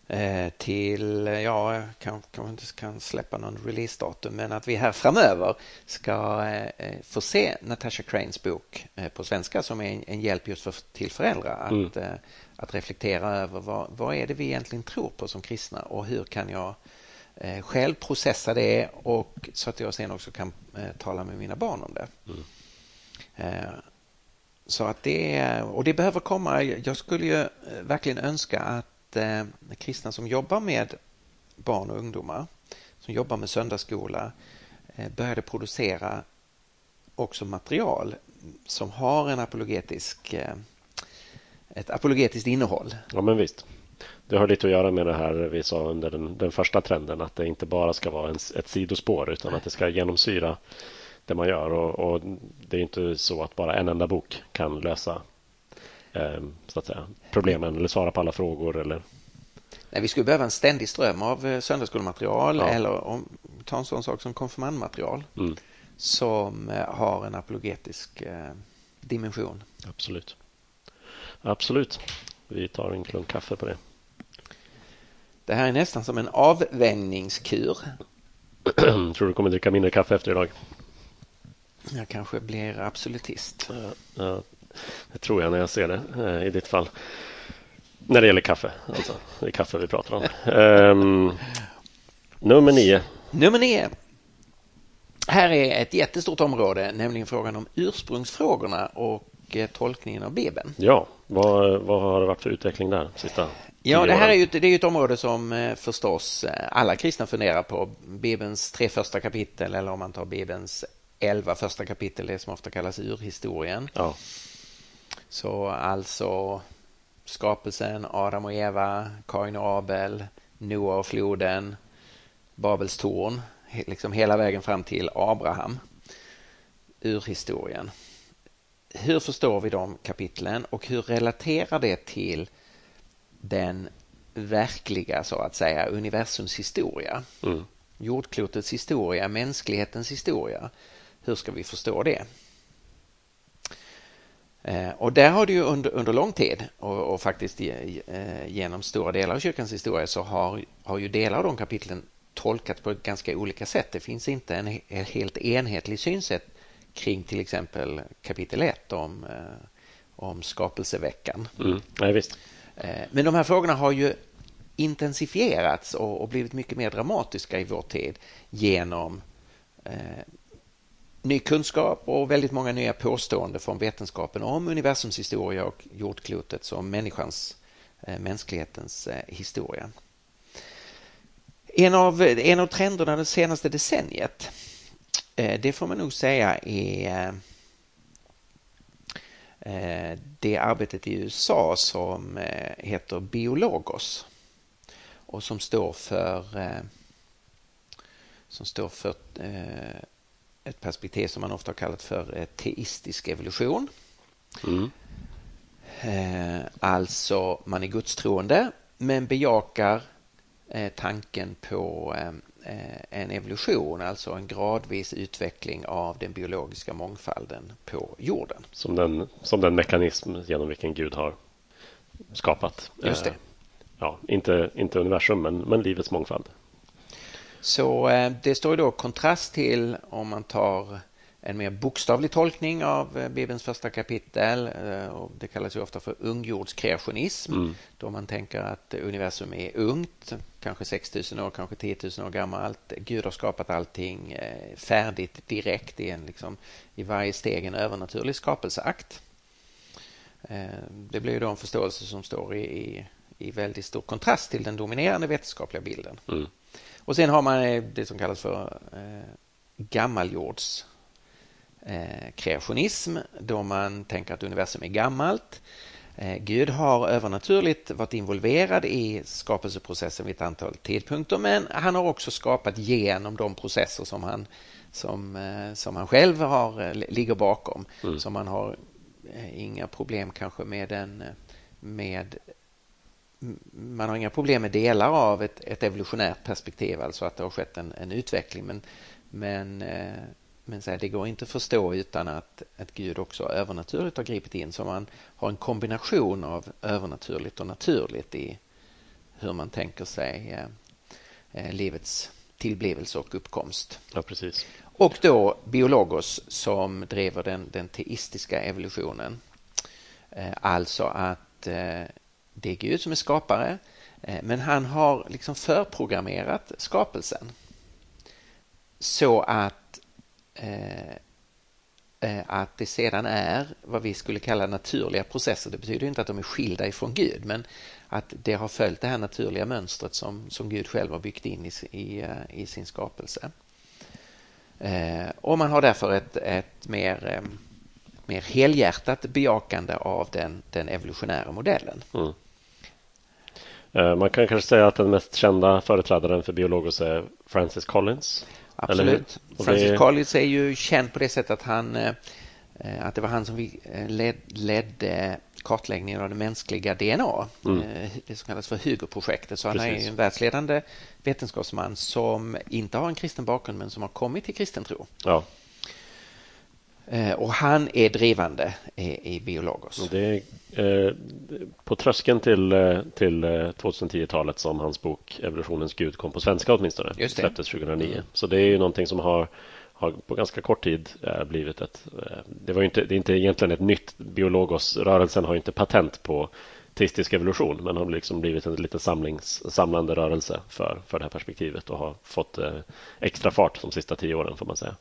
eh, 0.08 0.49
till, 0.58 1.27
ja, 1.27 1.82
kanske 1.99 2.49
inte 2.49 2.65
kan 2.75 2.99
släppa 2.99 3.38
någon 3.38 3.60
releasedatum, 3.65 4.36
men 4.36 4.51
att 4.51 4.67
vi 4.67 4.75
här 4.75 4.91
framöver 4.91 5.56
ska 5.86 6.45
eh, 6.77 6.95
få 7.04 7.21
se 7.21 7.58
Natasha 7.62 8.04
Cranes 8.04 8.43
bok 8.43 8.88
eh, 8.95 9.08
på 9.08 9.23
svenska 9.23 9.63
som 9.63 9.82
är 9.82 10.04
en 10.08 10.21
hjälp 10.21 10.47
just 10.47 10.63
för, 10.63 10.75
till 10.93 11.12
föräldrar 11.12 11.58
att, 11.60 11.95
mm. 11.95 12.17
att 12.56 12.73
reflektera 12.73 13.30
över 13.30 13.60
vad, 13.60 13.91
vad 13.91 14.15
är 14.15 14.27
det 14.27 14.34
vi 14.34 14.45
egentligen 14.45 14.84
tror 14.84 15.12
på 15.17 15.27
som 15.27 15.41
kristna 15.41 15.82
och 15.82 16.06
hur 16.06 16.23
kan 16.23 16.49
jag 16.49 16.75
själv 17.62 17.93
processa 17.93 18.54
det 18.54 18.89
och 18.93 19.49
så 19.54 19.69
att 19.69 19.80
jag 19.80 19.93
sen 19.93 20.12
också 20.12 20.32
kan 20.32 20.54
tala 20.97 21.23
med 21.23 21.38
mina 21.38 21.56
barn 21.56 21.82
om 21.82 21.93
det. 21.93 22.08
Mm. 22.27 23.82
Så 24.71 24.84
att 24.84 25.03
det, 25.03 25.62
och 25.62 25.84
det 25.84 25.93
behöver 25.93 26.19
komma. 26.19 26.63
Jag 26.63 26.97
skulle 26.97 27.25
ju 27.25 27.41
eh, 27.41 27.47
verkligen 27.81 28.17
önska 28.17 28.60
att 28.60 29.15
eh, 29.15 29.43
kristna 29.77 30.12
som 30.12 30.27
jobbar 30.27 30.60
med 30.60 30.93
barn 31.55 31.89
och 31.89 31.97
ungdomar, 31.97 32.47
som 32.99 33.13
jobbar 33.13 33.38
med 33.38 33.49
söndagsskola, 33.49 34.31
eh, 34.95 35.10
började 35.15 35.41
producera 35.41 36.23
också 37.15 37.45
material 37.45 38.15
som 38.67 38.91
har 38.91 39.29
en 39.29 39.39
apologetisk, 39.39 40.34
eh, 40.34 40.53
ett 41.75 41.89
apologetiskt 41.89 42.47
innehåll. 42.47 42.95
Ja, 43.13 43.21
men 43.21 43.38
visst. 43.38 43.65
Det 44.27 44.38
har 44.38 44.47
lite 44.47 44.67
att 44.67 44.71
göra 44.71 44.91
med 44.91 45.05
det 45.05 45.13
här 45.13 45.34
vi 45.34 45.63
sa 45.63 45.89
under 45.89 46.12
den, 46.12 46.38
den 46.38 46.51
första 46.51 46.81
trenden, 46.81 47.21
att 47.21 47.36
det 47.36 47.47
inte 47.47 47.65
bara 47.65 47.93
ska 47.93 48.10
vara 48.10 48.29
en, 48.29 48.38
ett 48.55 48.67
sidospår 48.67 49.31
utan 49.31 49.55
att 49.55 49.63
det 49.63 49.69
ska 49.69 49.89
genomsyra 49.89 50.57
det 51.32 51.36
man 51.36 51.48
gör 51.48 51.74
och, 51.74 52.00
och, 52.00 52.22
det 52.70 52.78
är 52.78 52.82
inte 52.82 53.17
så 53.17 53.44
att 53.44 53.56
bara 53.56 53.76
en 53.76 53.88
enda 53.88 54.08
bok 54.08 54.44
kan 54.52 54.80
lösa 54.80 55.22
eh, 56.13 56.41
så 56.67 56.80
att 56.80 56.86
säga, 56.86 57.08
problemen 57.32 57.76
eller 57.76 57.88
svara 57.88 58.12
på 58.12 58.20
alla 58.20 58.32
frågor 58.32 58.78
eller 58.78 59.02
Nej, 59.89 60.02
vi 60.02 60.08
skulle 60.08 60.24
behöva 60.24 60.44
en 60.44 60.52
ständig 60.52 60.89
ström 60.89 61.22
av 61.22 61.48
eh, 61.48 61.60
söndagsskolematerial 61.60 62.58
ja. 62.58 62.67
eller 62.67 62.89
om, 62.89 63.30
ta 63.65 63.78
en 63.78 63.86
sån 63.86 64.04
sak 64.04 64.22
som 64.22 64.34
konfirmandmaterial 64.34 65.24
mm. 65.38 65.56
som 65.98 66.70
eh, 66.70 66.94
har 66.96 67.26
en 67.26 67.36
apologetisk 67.36 68.22
eh, 68.22 68.52
dimension. 69.02 69.63
Absolut. 69.88 70.38
Absolut. 71.41 72.00
Vi 72.48 72.67
tar 72.67 72.91
en 72.91 73.04
klunk 73.04 73.28
kaffe 73.28 73.56
på 73.56 73.65
det. 73.65 73.78
Det 75.46 75.54
här 75.54 75.67
är 75.67 75.72
nästan 75.72 76.04
som 76.04 76.17
en 76.17 76.28
avvänjningskur. 76.28 77.78
Tror 79.13 79.28
du 79.28 79.34
kommer 79.34 79.50
dricka 79.50 79.72
mindre 79.72 79.91
kaffe 79.91 80.15
efter 80.15 80.32
idag? 80.32 80.50
Jag 81.89 82.08
kanske 82.08 82.39
blir 82.39 82.80
absolutist. 82.80 83.70
Ja, 83.70 83.91
ja, 84.15 84.41
det 85.12 85.20
tror 85.20 85.41
jag 85.41 85.52
när 85.52 85.60
jag 85.60 85.70
ser 85.70 85.88
det 85.88 86.02
eh, 86.17 86.48
i 86.48 86.50
ditt 86.50 86.67
fall. 86.67 86.89
När 88.08 88.22
det 88.22 88.28
gäller 88.28 88.41
kaffe. 88.41 88.72
Alltså, 88.88 89.13
det 89.39 89.46
är 89.46 89.52
kaffe 89.52 89.78
vi 89.78 89.88
pratar 89.88 90.15
om. 90.15 90.24
um, 90.54 91.38
nummer 92.39 92.72
nio. 92.72 93.02
Nummer 93.32 93.60
nio. 93.60 93.89
Här 95.28 95.50
är 95.50 95.82
ett 95.82 95.94
jättestort 95.94 96.39
område, 96.39 96.91
nämligen 96.91 97.28
frågan 97.28 97.56
om 97.56 97.67
ursprungsfrågorna 97.76 98.86
och 98.86 99.28
eh, 99.50 99.70
tolkningen 99.70 100.24
av 100.24 100.32
Bibeln. 100.32 100.74
Ja, 100.78 101.08
vad, 101.28 101.82
vad 101.82 102.02
har 102.02 102.22
det 102.22 102.28
varit 102.28 102.41
för 102.41 102.50
utveckling 102.50 102.89
där 102.89 103.10
sista 103.15 103.48
Ja, 103.84 104.06
det 104.06 104.13
här 104.13 104.30
är 104.30 104.34
ju, 104.34 104.46
det 104.46 104.67
är 104.67 104.76
ett 104.76 104.84
område 104.84 105.17
som 105.17 105.54
eh, 105.54 105.76
förstås 105.76 106.46
alla 106.72 106.96
kristna 106.96 107.26
funderar 107.26 107.63
på. 107.63 107.89
Bibelns 108.08 108.72
tre 108.72 108.89
första 108.89 109.20
kapitel 109.20 109.76
eller 109.76 109.91
om 109.91 110.00
man 110.00 110.13
tar 110.13 110.26
Bibelns 110.26 110.86
11 111.21 111.55
första 111.55 111.86
kapitel, 111.86 112.27
det 112.27 112.39
som 112.39 112.53
ofta 112.53 112.69
kallas 112.69 112.99
urhistorien. 112.99 113.89
Ja. 113.93 114.15
Så 115.29 115.67
alltså 115.67 116.62
skapelsen, 117.25 118.05
Adam 118.10 118.45
och 118.45 118.53
Eva, 118.53 119.12
Kain 119.27 119.55
och 119.55 119.77
Abel, 119.77 120.25
Noa 120.57 120.95
och 120.95 121.05
floden, 121.05 121.75
Babels 122.55 122.97
torn, 122.97 123.41
liksom 123.71 124.12
hela 124.12 124.38
vägen 124.38 124.62
fram 124.62 124.84
till 124.84 125.10
Abraham 125.15 125.79
ur 127.01 127.21
historien. 127.21 127.91
Hur 128.93 129.19
förstår 129.19 129.62
vi 129.62 129.69
de 129.69 129.97
kapitlen 130.03 130.65
och 130.65 130.88
hur 130.88 131.01
relaterar 131.01 131.79
det 131.79 132.05
till 132.05 132.49
den 133.41 133.89
verkliga, 134.34 135.23
så 135.23 135.36
att 135.36 135.55
säga, 135.55 135.86
universums 135.86 136.55
historia? 136.55 137.23
Mm. 137.43 137.65
Jordklotets 137.97 138.73
historia, 138.73 139.27
mänsklighetens 139.27 140.12
historia. 140.12 140.69
Hur 141.23 141.36
ska 141.36 141.51
vi 141.51 141.63
förstå 141.63 142.03
det? 142.03 142.25
Eh, 144.63 144.89
och 144.89 145.13
där 145.13 145.29
har 145.29 145.45
det 145.45 145.53
ju 145.53 145.62
under, 145.62 145.89
under 145.89 146.13
lång 146.13 146.34
tid 146.34 146.63
och, 146.77 147.13
och 147.13 147.21
faktiskt 147.21 147.62
eh, 147.62 148.47
genom 148.47 148.81
stora 148.81 149.12
delar 149.12 149.36
av 149.36 149.39
kyrkans 149.39 149.73
historia 149.73 150.07
så 150.07 150.21
har, 150.21 150.65
har 150.84 150.97
ju 150.97 151.07
delar 151.07 151.38
av 151.38 151.43
de 151.43 151.57
kapitlen 151.57 152.03
tolkats 152.34 152.81
på 152.81 152.93
ganska 153.03 153.38
olika 153.38 153.65
sätt. 153.65 153.91
Det 153.91 153.99
finns 153.99 154.27
inte 154.27 154.55
en, 154.55 154.79
en 154.88 155.05
helt 155.05 155.38
enhetlig 155.38 155.99
synsätt 155.99 156.47
kring 156.93 157.23
till 157.23 157.39
exempel 157.39 158.01
kapitel 158.21 158.62
1 158.62 158.93
om, 158.93 159.23
eh, 159.23 159.67
om 160.15 160.41
skapelseveckan. 160.41 161.47
Mm. 161.60 161.81
Ja, 161.99 162.12
visst. 162.12 162.38
Men 163.12 163.25
de 163.25 163.36
här 163.36 163.43
frågorna 163.43 163.73
har 163.73 163.91
ju 163.91 164.13
intensifierats 164.75 165.93
och, 165.93 166.21
och 166.21 166.29
blivit 166.29 166.53
mycket 166.53 166.77
mer 166.77 166.91
dramatiska 166.91 167.60
i 167.60 167.63
vår 167.63 167.81
tid 167.81 168.19
genom 168.49 169.21
ny 171.21 171.39
kunskap 171.39 172.01
och 172.05 172.31
väldigt 172.31 172.51
många 172.51 172.71
nya 172.71 172.93
påståenden 172.93 173.62
från 173.62 173.77
vetenskapen 173.77 174.43
om 174.43 174.67
universums 174.67 175.19
historia 175.19 175.65
och 175.65 175.88
jordklotets 175.97 176.71
och 176.71 176.84
människans, 176.84 177.57
eh, 178.01 178.19
mänsklighetens 178.19 179.07
eh, 179.07 179.23
historia. 179.27 179.89
En 181.67 181.93
av, 181.93 182.21
en 182.21 182.60
av 182.60 182.67
trenderna 182.67 183.15
det 183.15 183.25
senaste 183.25 183.69
decenniet, 183.69 184.51
eh, 185.36 185.60
det 185.60 185.73
får 185.73 185.88
man 185.88 185.97
nog 185.97 186.13
säga 186.13 186.57
är 186.57 187.34
det 190.39 190.57
arbetet 190.57 191.07
i 191.07 191.13
USA 191.13 191.75
som 191.77 192.39
heter 192.77 193.19
Biologos 193.19 194.25
och 195.25 195.43
som 195.43 195.60
står 195.60 195.93
för 195.93 196.45
som 198.47 198.65
står 198.65 198.89
för 198.89 199.15
ett 200.63 200.82
perspektiv 200.82 201.28
som 201.28 201.41
man 201.41 201.52
ofta 201.52 201.69
har 201.69 201.76
kallat 201.76 202.04
för 202.04 202.38
eh, 202.38 202.45
teistisk 202.45 203.28
evolution. 203.28 203.88
Mm. 204.67 204.91
Eh, 206.02 206.65
alltså 206.80 207.62
man 207.65 207.84
är 207.84 207.88
gudstroende 207.88 208.71
men 208.97 209.26
bejakar 209.26 210.02
eh, 210.69 210.91
tanken 210.95 211.56
på 211.69 212.15
en 213.10 213.32
evolution, 213.32 214.02
alltså 214.02 214.32
en 214.32 214.47
gradvis 214.47 215.13
utveckling 215.13 215.86
av 215.86 216.17
den 216.17 216.34
biologiska 216.34 216.93
mångfalden 216.93 217.71
på 217.86 218.15
jorden. 218.17 218.65
Som 218.71 218.95
den, 218.95 219.28
som 219.41 219.62
den 219.62 219.76
mekanism 219.76 220.36
genom 220.47 220.67
vilken 220.67 220.93
Gud 220.93 221.15
har 221.15 221.36
skapat. 222.34 222.91
Just 223.04 223.24
det. 223.24 223.34
Ja, 224.00 224.17
inte, 224.28 224.71
inte 224.76 225.00
universum, 225.00 225.41
men, 225.41 225.58
men 225.58 225.82
livets 225.82 226.12
mångfald. 226.12 226.50
Så 227.62 228.10
eh, 228.10 228.32
det 228.43 228.56
står 228.56 228.78
då 228.78 228.91
kontrast 228.91 229.54
till 229.54 229.97
om 230.10 230.28
man 230.28 230.43
tar 230.43 231.00
en 231.41 231.58
mer 231.58 231.69
bokstavlig 231.69 232.32
tolkning 232.32 232.84
av 232.84 233.17
eh, 233.17 233.30
Bibelns 233.30 233.63
första 233.63 233.89
kapitel. 233.89 234.67
Eh, 234.67 235.08
och 235.08 235.32
det 235.39 235.47
kallas 235.47 235.76
ju 235.76 235.82
ofta 235.82 236.00
för 236.00 236.15
ungjordskreationism. 236.19 237.54
Mm. 237.54 237.76
Då 237.97 238.10
man 238.10 238.28
tänker 238.28 238.62
att 238.62 238.93
universum 238.93 239.54
är 239.54 239.78
ungt, 239.78 240.34
kanske 240.60 240.86
6000 240.86 241.39
år, 241.39 241.50
kanske 241.50 241.76
10 241.76 241.95
000 242.17 242.28
år 242.28 242.32
gammalt. 242.32 242.93
Gud 242.97 243.24
har 243.24 243.32
skapat 243.32 243.69
allting 243.69 244.38
färdigt 244.76 245.47
direkt 245.47 246.00
i, 246.00 246.10
en, 246.10 246.26
liksom, 246.26 246.58
i 246.95 247.04
varje 247.04 247.34
steg 247.34 247.65
en 247.65 247.76
övernaturlig 247.76 248.36
skapelseakt. 248.36 249.21
Det 250.89 251.19
blir 251.19 251.34
ju 251.34 251.39
då 251.39 251.50
en 251.50 251.58
förståelse 251.58 252.06
som 252.06 252.24
står 252.24 252.56
i, 252.56 252.62
i, 252.62 253.06
i 253.38 253.52
väldigt 253.52 253.86
stor 253.86 254.02
kontrast 254.02 254.52
till 254.52 254.63
den 254.63 254.76
dominerande 254.76 255.28
vetenskapliga 255.28 255.82
bilden. 255.82 256.19
Mm. 256.28 256.47
Och 257.12 257.15
sen 257.15 257.30
har 257.30 257.41
man 257.41 257.63
eh, 257.63 257.84
det 257.84 258.06
som 258.06 258.17
kallas 258.17 258.41
för 258.41 258.80
eh, 258.93 259.34
gammaljords 259.78 260.86
eh, 261.82 262.32
kreationism 262.36 263.17
då 263.39 263.63
man 263.63 264.06
tänker 264.06 264.34
att 264.34 264.43
universum 264.43 264.84
är 264.84 264.88
gammalt. 264.88 265.62
Eh, 266.15 266.38
Gud 266.38 266.69
har 266.69 267.08
övernaturligt 267.08 267.91
varit 267.91 268.13
involverad 268.13 268.86
i 268.86 269.21
skapelseprocessen 269.26 270.26
vid 270.26 270.36
ett 270.36 270.41
antal 270.41 270.76
tidpunkter 270.76 271.38
men 271.38 271.67
han 271.71 271.95
har 271.95 272.04
också 272.04 272.32
skapat 272.32 272.78
genom 272.78 273.36
de 273.36 273.56
processer 273.56 274.04
som 274.04 274.24
han, 274.24 274.47
som, 274.91 275.36
eh, 275.36 275.74
som 275.74 275.95
han 275.95 276.08
själv 276.08 276.41
har, 276.41 276.93
ligger 276.93 277.36
bakom. 277.36 277.86
Mm. 278.04 278.19
Så 278.19 278.30
man 278.30 278.47
har 278.47 278.76
inga 279.54 279.88
problem 279.88 280.32
kanske 280.32 280.63
med, 280.63 280.91
en, 280.91 281.24
med 281.80 282.36
man 283.71 284.10
har 284.10 284.15
inga 284.15 284.30
problem 284.30 284.62
med 284.62 284.71
delar 284.71 285.10
av 285.10 285.43
ett, 285.43 285.62
ett 285.63 285.84
evolutionärt 285.84 286.43
perspektiv, 286.43 287.01
alltså 287.01 287.25
att 287.25 287.38
det 287.38 287.43
har 287.43 287.49
skett 287.49 287.77
en, 287.77 287.93
en 287.97 288.12
utveckling. 288.12 288.65
Men, 288.65 288.82
men, 289.30 289.82
eh, 289.82 290.13
men 290.65 290.82
så 290.82 290.91
här, 290.91 290.97
det 290.97 291.10
går 291.10 291.27
inte 291.27 291.45
att 291.45 291.49
förstå 291.49 291.93
utan 291.93 292.27
att, 292.27 292.63
att 292.77 292.93
Gud 292.93 293.19
också 293.19 293.43
övernaturligt 293.43 294.17
har 294.17 294.23
gripit 294.23 294.56
in. 294.56 294.71
Så 294.71 294.86
man 294.86 295.08
har 295.36 295.49
en 295.49 295.56
kombination 295.56 296.43
av 296.43 296.65
övernaturligt 296.82 297.60
och 297.60 297.67
naturligt 297.67 298.36
i 298.36 298.60
hur 299.39 299.54
man 299.54 299.69
tänker 299.69 300.06
sig 300.06 300.51
eh, 300.51 301.63
eh 301.63 301.73
livets 301.73 302.32
tillblivelse 302.58 303.19
och 303.19 303.36
uppkomst. 303.36 303.99
Ja, 304.13 304.21
precis. 304.21 304.65
Och 304.84 305.17
då 305.21 305.58
biologos 305.65 306.41
som 306.47 307.06
driver 307.10 307.43
den, 307.43 307.69
den 307.71 307.88
teistiska 307.88 308.62
evolutionen. 308.62 309.41
Eh, 310.30 310.54
alltså 310.62 311.04
att 311.04 311.67
eh, 311.67 312.04
det 312.54 312.70
är 312.70 312.76
Gud 312.76 313.02
som 313.02 313.12
är 313.12 313.16
skapare, 313.16 313.78
eh, 314.22 314.40
men 314.44 314.60
han 314.60 314.86
har 314.86 315.28
liksom 315.30 315.56
förprogrammerat 315.56 316.72
skapelsen 316.78 317.52
så 319.00 319.42
att, 319.42 320.00
eh, 320.54 321.16
eh, 322.20 322.44
att 322.48 322.78
det 322.78 322.86
sedan 322.86 323.26
är 323.26 323.68
vad 323.82 324.02
vi 324.02 324.14
skulle 324.14 324.40
kalla 324.40 324.68
naturliga 324.68 325.24
processer. 325.24 325.72
Det 325.72 325.78
betyder 325.78 326.08
inte 326.08 326.22
att 326.22 326.28
de 326.28 326.38
är 326.38 326.44
skilda 326.44 326.88
ifrån 326.88 327.14
Gud, 327.14 327.46
men 327.46 327.68
att 328.08 328.34
det 328.44 328.54
har 328.54 328.68
följt 328.68 329.02
det 329.02 329.08
här 329.08 329.18
naturliga 329.18 329.66
mönstret 329.66 330.16
som, 330.16 330.50
som 330.50 330.70
Gud 330.70 330.88
själv 330.88 331.12
har 331.12 331.20
byggt 331.20 331.46
in 331.46 331.66
i, 331.66 331.72
i, 331.98 332.22
eh, 332.22 332.60
i 332.60 332.66
sin 332.66 332.86
skapelse. 332.86 333.52
Och 335.42 335.58
man 335.58 335.72
har 335.72 335.82
därför 335.82 336.12
ett, 336.12 336.38
ett 336.38 336.88
mer 336.88 337.44
mer 338.32 338.41
helhjärtat 338.41 339.22
bejakande 339.22 339.96
av 339.96 340.28
den, 340.32 340.62
den 340.70 340.89
evolutionära 340.89 341.52
modellen. 341.52 342.04
Mm. 342.13 342.34
Eh, 343.94 344.15
man 344.15 344.30
kan 344.30 344.48
kanske 344.48 344.67
säga 344.67 344.88
att 344.88 344.96
den 344.96 345.10
mest 345.10 345.36
kända 345.36 345.82
företrädaren 345.82 346.44
för 346.44 346.54
Biologos 346.54 347.02
är 347.02 347.24
Francis 347.46 347.86
Collins. 347.86 348.46
Absolut. 348.76 349.39
Francis 349.58 349.89
det... 349.89 349.98
Collins 349.98 350.36
är 350.36 350.46
ju 350.46 350.76
känd 350.76 351.13
på 351.13 351.20
det 351.20 351.30
sättet 351.30 351.52
att 351.52 351.62
han 351.62 351.96
eh, 351.96 352.13
att 353.02 353.15
det 353.15 353.22
var 353.22 353.30
han 353.30 353.46
som 353.46 353.70
led, 354.08 354.36
ledde 354.46 355.38
kartläggningen 355.63 356.22
av 356.22 356.30
det 356.30 356.36
mänskliga 356.36 356.96
DNA, 356.96 357.48
mm. 357.65 357.82
Eh, 357.82 358.10
det 358.28 358.36
som 358.36 358.48
kallas 358.48 358.67
för 358.67 358.78
Hugo-projektet. 358.78 359.60
Så 359.60 359.72
Precis. 359.72 359.82
han 359.82 359.96
är 359.96 360.08
en 360.08 360.15
världsledande 360.15 360.82
vetenskapsman 361.24 361.96
som 361.96 362.58
inte 362.70 362.98
har 362.98 363.08
en 363.08 363.15
kristen 363.15 363.46
bakgrund 363.46 363.80
men 363.80 363.89
som 363.89 364.02
har 364.02 364.10
kommit 364.10 364.44
till 364.44 364.56
kristen 364.56 364.84
tro. 364.84 365.06
Ja. 365.26 365.44
Eh, 367.12 367.34
och 367.34 367.50
han 367.50 367.89
är 367.93 368.10
drivande 368.10 368.74
i, 368.95 369.36
i 369.36 369.39
Biologos. 369.39 370.10
Det 370.12 370.41
är 370.76 371.08
eh, 371.08 371.13
på 371.84 371.95
tröskeln 371.95 372.39
till, 372.39 372.71
eh, 372.71 373.02
till 373.15 373.45
2010-talet 373.45 374.60
som 374.60 374.80
hans 374.80 375.02
bok 375.02 375.39
Evolutionens 375.43 375.93
Gud 375.93 376.17
kom 376.17 376.32
på 376.32 376.39
svenska 376.39 376.74
åtminstone. 376.74 377.12
Just 377.17 377.36
det. 377.36 377.41
Släpptes 377.41 377.67
2009. 377.67 378.06
Mm. 378.06 378.24
Så 378.34 378.47
det 378.47 378.58
är 378.58 378.65
ju 378.65 378.78
någonting 378.78 379.08
som 379.08 379.19
har, 379.19 379.47
har 379.93 380.12
på 380.12 380.36
ganska 380.36 380.62
kort 380.62 380.84
tid 380.84 381.10
blivit 381.50 381.82
ett... 381.82 382.04
Det, 382.45 382.74
var 382.74 382.84
inte, 382.84 383.04
det 383.04 383.15
är 383.15 383.17
inte 383.17 383.34
egentligen 383.34 383.71
ett 383.71 383.80
nytt 383.80 384.17
Biologos-rörelsen 384.17 385.45
har 385.45 385.56
inte 385.56 385.71
patent 385.71 386.24
på 386.24 386.50
teistisk 386.93 387.34
evolution 387.34 387.84
men 387.84 387.97
har 387.97 388.06
liksom 388.06 388.41
blivit 388.41 388.65
en 388.65 388.75
liten 388.75 388.99
samlings, 388.99 389.73
samlande 389.73 390.15
rörelse 390.15 390.62
för, 390.69 391.01
för 391.08 391.19
det 391.19 391.25
här 391.25 391.30
perspektivet 391.30 391.89
och 391.89 391.97
har 391.97 392.15
fått 392.23 392.58
eh, 392.58 392.80
extra 393.19 393.51
fart 393.51 393.82
de 393.82 393.91
sista 393.91 394.15
tio 394.15 394.36
åren 394.36 394.58
får 394.58 394.65
man 394.65 394.77
säga. 394.77 394.95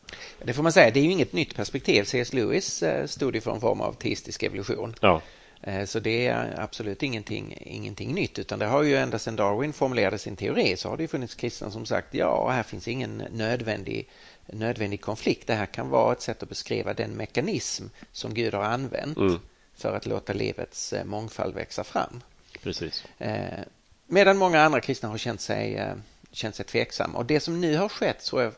Det 0.44 0.52
får 0.52 0.62
man 0.62 0.72
säga, 0.72 0.90
det 0.90 1.00
är 1.00 1.04
ju 1.04 1.10
inget 1.10 1.32
nytt 1.32 1.56
perspektiv. 1.56 2.04
C.S. 2.04 2.32
Lewis 2.32 2.82
eh, 2.82 3.06
stod 3.06 3.34
ju 3.34 3.40
för 3.40 3.50
en 3.50 3.60
form 3.60 3.80
av 3.80 3.92
teistisk 3.92 4.42
evolution. 4.42 4.94
Ja. 5.00 5.20
Eh, 5.62 5.84
så 5.84 6.00
det 6.00 6.26
är 6.26 6.60
absolut 6.60 7.02
ingenting, 7.02 7.58
ingenting 7.60 8.14
nytt 8.14 8.38
utan 8.38 8.58
det 8.58 8.66
har 8.66 8.82
ju 8.82 8.96
ända 8.96 9.18
sedan 9.18 9.36
Darwin 9.36 9.72
formulerade 9.72 10.18
sin 10.18 10.36
teori 10.36 10.76
så 10.76 10.88
har 10.88 10.96
det 10.96 11.08
funnits 11.08 11.34
kristna 11.34 11.70
som 11.70 11.86
sagt 11.86 12.14
ja, 12.14 12.48
här 12.50 12.62
finns 12.62 12.88
ingen 12.88 13.24
nödvändig, 13.30 14.08
nödvändig 14.46 15.00
konflikt. 15.00 15.46
Det 15.46 15.54
här 15.54 15.66
kan 15.66 15.88
vara 15.88 16.12
ett 16.12 16.22
sätt 16.22 16.42
att 16.42 16.48
beskriva 16.48 16.94
den 16.94 17.10
mekanism 17.10 17.84
som 18.12 18.34
Gud 18.34 18.54
har 18.54 18.64
använt 18.64 19.16
mm 19.16 19.40
för 19.80 19.96
att 19.96 20.06
låta 20.06 20.32
livets 20.32 20.94
mångfald 21.04 21.54
växa 21.54 21.84
fram. 21.84 22.22
Precis. 22.62 23.04
Medan 24.06 24.36
många 24.36 24.62
andra 24.62 24.80
kristna 24.80 25.08
har 25.08 25.18
känt 25.18 25.40
sig, 25.40 25.94
känt 26.32 26.54
sig 26.54 26.64
tveksamma. 26.66 27.18
Och 27.18 27.26
det 27.26 27.40
som 27.40 27.60
nu 27.60 27.76
har 27.76 27.88
skett, 27.88 28.22
så 28.22 28.40
jag 28.40 28.52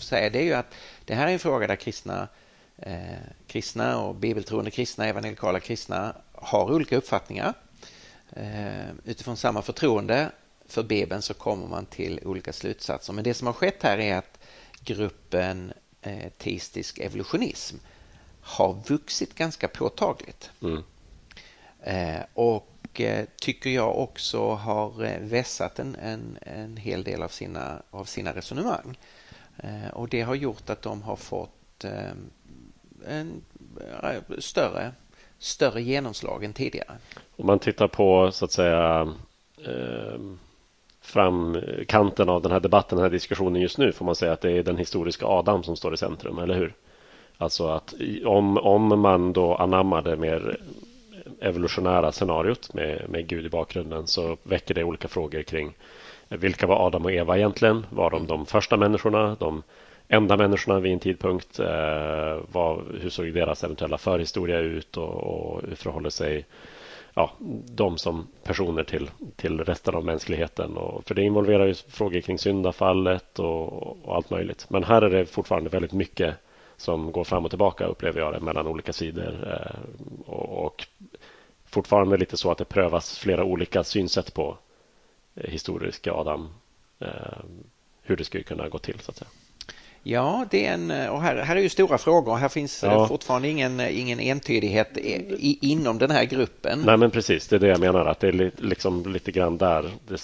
säga, 0.00 0.30
det 0.30 0.38
är 0.38 0.44
ju 0.44 0.54
att 0.54 0.74
det 1.04 1.14
här 1.14 1.28
är 1.28 1.32
en 1.32 1.38
fråga 1.38 1.66
där 1.66 1.76
kristna, 1.76 2.28
eh, 2.76 3.18
kristna 3.46 3.98
och 3.98 4.14
bibeltroende 4.14 4.70
kristna, 4.70 5.06
evangelikala 5.06 5.60
kristna 5.60 6.16
har 6.32 6.72
olika 6.72 6.96
uppfattningar. 6.96 7.54
Eh, 8.32 8.88
utifrån 9.04 9.36
samma 9.36 9.62
förtroende 9.62 10.30
för 10.66 10.82
Bibeln 10.82 11.22
så 11.22 11.34
kommer 11.34 11.66
man 11.66 11.86
till 11.86 12.20
olika 12.24 12.52
slutsatser. 12.52 13.12
Men 13.12 13.24
det 13.24 13.34
som 13.34 13.46
har 13.46 13.54
skett 13.54 13.82
här 13.82 13.98
är 13.98 14.16
att 14.16 14.38
gruppen 14.80 15.72
eh, 16.02 16.28
teistisk 16.38 16.98
evolutionism 16.98 17.76
har 18.48 18.76
vuxit 18.88 19.34
ganska 19.34 19.68
påtagligt. 19.68 20.50
Mm. 20.62 20.82
Eh, 21.80 22.22
och 22.34 23.00
eh, 23.00 23.26
tycker 23.40 23.70
jag 23.70 23.98
också 23.98 24.50
har 24.50 25.04
eh, 25.04 25.20
vässat 25.20 25.78
en, 25.78 25.96
en, 26.02 26.38
en 26.40 26.76
hel 26.76 27.04
del 27.04 27.22
av 27.22 27.28
sina, 27.28 27.82
av 27.90 28.04
sina 28.04 28.32
resonemang. 28.32 28.98
Eh, 29.56 29.90
och 29.92 30.08
det 30.08 30.22
har 30.22 30.34
gjort 30.34 30.70
att 30.70 30.82
de 30.82 31.02
har 31.02 31.16
fått 31.16 31.84
eh, 31.84 32.12
en 33.08 33.42
större, 34.38 34.92
större 35.38 35.82
genomslag 35.82 36.44
än 36.44 36.52
tidigare. 36.52 36.98
Om 37.36 37.46
man 37.46 37.58
tittar 37.58 37.88
på 37.88 38.30
så 38.32 38.44
att 38.44 38.52
säga 38.52 39.14
framkanten 41.00 42.28
av 42.28 42.42
den 42.42 42.52
här 42.52 42.60
debatten, 42.60 42.96
den 42.96 43.04
här 43.04 43.10
diskussionen 43.10 43.62
just 43.62 43.78
nu 43.78 43.92
får 43.92 44.04
man 44.04 44.14
säga 44.14 44.32
att 44.32 44.40
det 44.40 44.52
är 44.52 44.62
den 44.62 44.76
historiska 44.76 45.26
Adam 45.26 45.62
som 45.62 45.76
står 45.76 45.94
i 45.94 45.96
centrum, 45.96 46.38
eller 46.38 46.54
hur? 46.54 46.74
Alltså 47.38 47.68
att 47.68 47.94
om, 48.24 48.58
om 48.58 49.00
man 49.00 49.32
då 49.32 49.54
anammar 49.54 50.02
det 50.02 50.16
mer 50.16 50.56
evolutionära 51.40 52.12
scenariot 52.12 52.74
med, 52.74 53.04
med 53.08 53.26
Gud 53.26 53.46
i 53.46 53.48
bakgrunden 53.48 54.06
så 54.06 54.36
väcker 54.42 54.74
det 54.74 54.84
olika 54.84 55.08
frågor 55.08 55.42
kring 55.42 55.72
vilka 56.28 56.66
var 56.66 56.86
Adam 56.86 57.04
och 57.04 57.12
Eva 57.12 57.36
egentligen? 57.36 57.86
Var 57.90 58.10
de 58.10 58.26
de 58.26 58.46
första 58.46 58.76
människorna? 58.76 59.36
De 59.38 59.62
enda 60.08 60.36
människorna 60.36 60.80
vid 60.80 60.92
en 60.92 60.98
tidpunkt? 60.98 61.58
Eh, 61.58 62.38
vad, 62.52 62.82
hur 63.00 63.10
såg 63.10 63.34
deras 63.34 63.64
eventuella 63.64 63.98
förhistoria 63.98 64.58
ut 64.58 64.96
och, 64.96 65.14
och 65.14 65.62
hur 65.68 65.74
förhåller 65.74 66.10
sig 66.10 66.46
ja, 67.14 67.30
de 67.74 67.98
som 67.98 68.26
personer 68.44 68.84
till, 68.84 69.10
till 69.36 69.60
resten 69.60 69.94
av 69.94 70.04
mänskligheten. 70.04 70.76
Och, 70.76 71.04
för 71.04 71.14
det 71.14 71.22
involverar 71.22 71.66
ju 71.66 71.74
frågor 71.74 72.20
kring 72.20 72.38
syndafallet 72.38 73.38
och, 73.38 73.82
och, 74.06 74.16
allt 74.16 74.30
möjligt. 74.30 74.66
Men 74.70 74.84
här 74.84 75.02
är 75.02 75.10
det 75.10 75.26
fortfarande 75.26 75.70
väldigt 75.70 75.92
mycket 75.92 76.34
som 76.78 77.12
går 77.12 77.24
fram 77.24 77.44
och 77.44 77.50
tillbaka 77.50 77.84
upplever 77.84 78.20
jag 78.20 78.32
det 78.32 78.40
mellan 78.40 78.66
olika 78.66 78.92
sidor. 78.92 79.48
Eh, 79.52 80.30
och, 80.32 80.86
fortfarande 81.66 82.16
lite 82.16 82.36
så 82.36 82.50
att 82.50 82.58
det 82.58 82.64
prövas 82.64 83.18
flera 83.18 83.44
olika 83.44 83.84
synsätt 83.84 84.34
på 84.34 84.58
eh, 85.34 85.50
historiska 85.50 86.12
Adam. 86.12 86.48
Eh, 86.98 87.08
hur 88.02 88.16
det 88.16 88.24
skulle 88.24 88.44
kunna 88.44 88.68
gå 88.68 88.78
till 88.78 89.00
så 89.00 89.10
att 89.10 89.16
säga. 89.16 89.28
Ja, 90.02 90.46
det 90.50 90.66
är 90.66 90.74
en, 90.74 90.90
och 90.90 91.22
här, 91.22 91.36
här 91.36 91.56
är 91.56 91.60
ju 91.60 91.68
stora 91.68 91.98
frågor. 91.98 92.36
Här 92.36 92.48
finns 92.48 92.82
ja. 92.82 93.08
fortfarande 93.08 93.48
ingen, 93.48 93.80
ingen 93.80 94.20
entydighet 94.20 94.96
i, 94.96 95.58
inom 95.60 95.98
den 95.98 96.10
här 96.10 96.24
gruppen. 96.24 96.82
Nej, 96.86 96.96
men 96.96 97.10
precis. 97.10 97.48
Det 97.48 97.56
är 97.56 97.60
det 97.60 97.68
jag 97.68 97.80
menar. 97.80 98.06
Att 98.06 98.20
det 98.20 98.28
är 98.28 98.52
liksom 98.56 99.12
lite 99.12 99.32
grann 99.32 99.58
där, 99.58 99.90
det, 100.08 100.20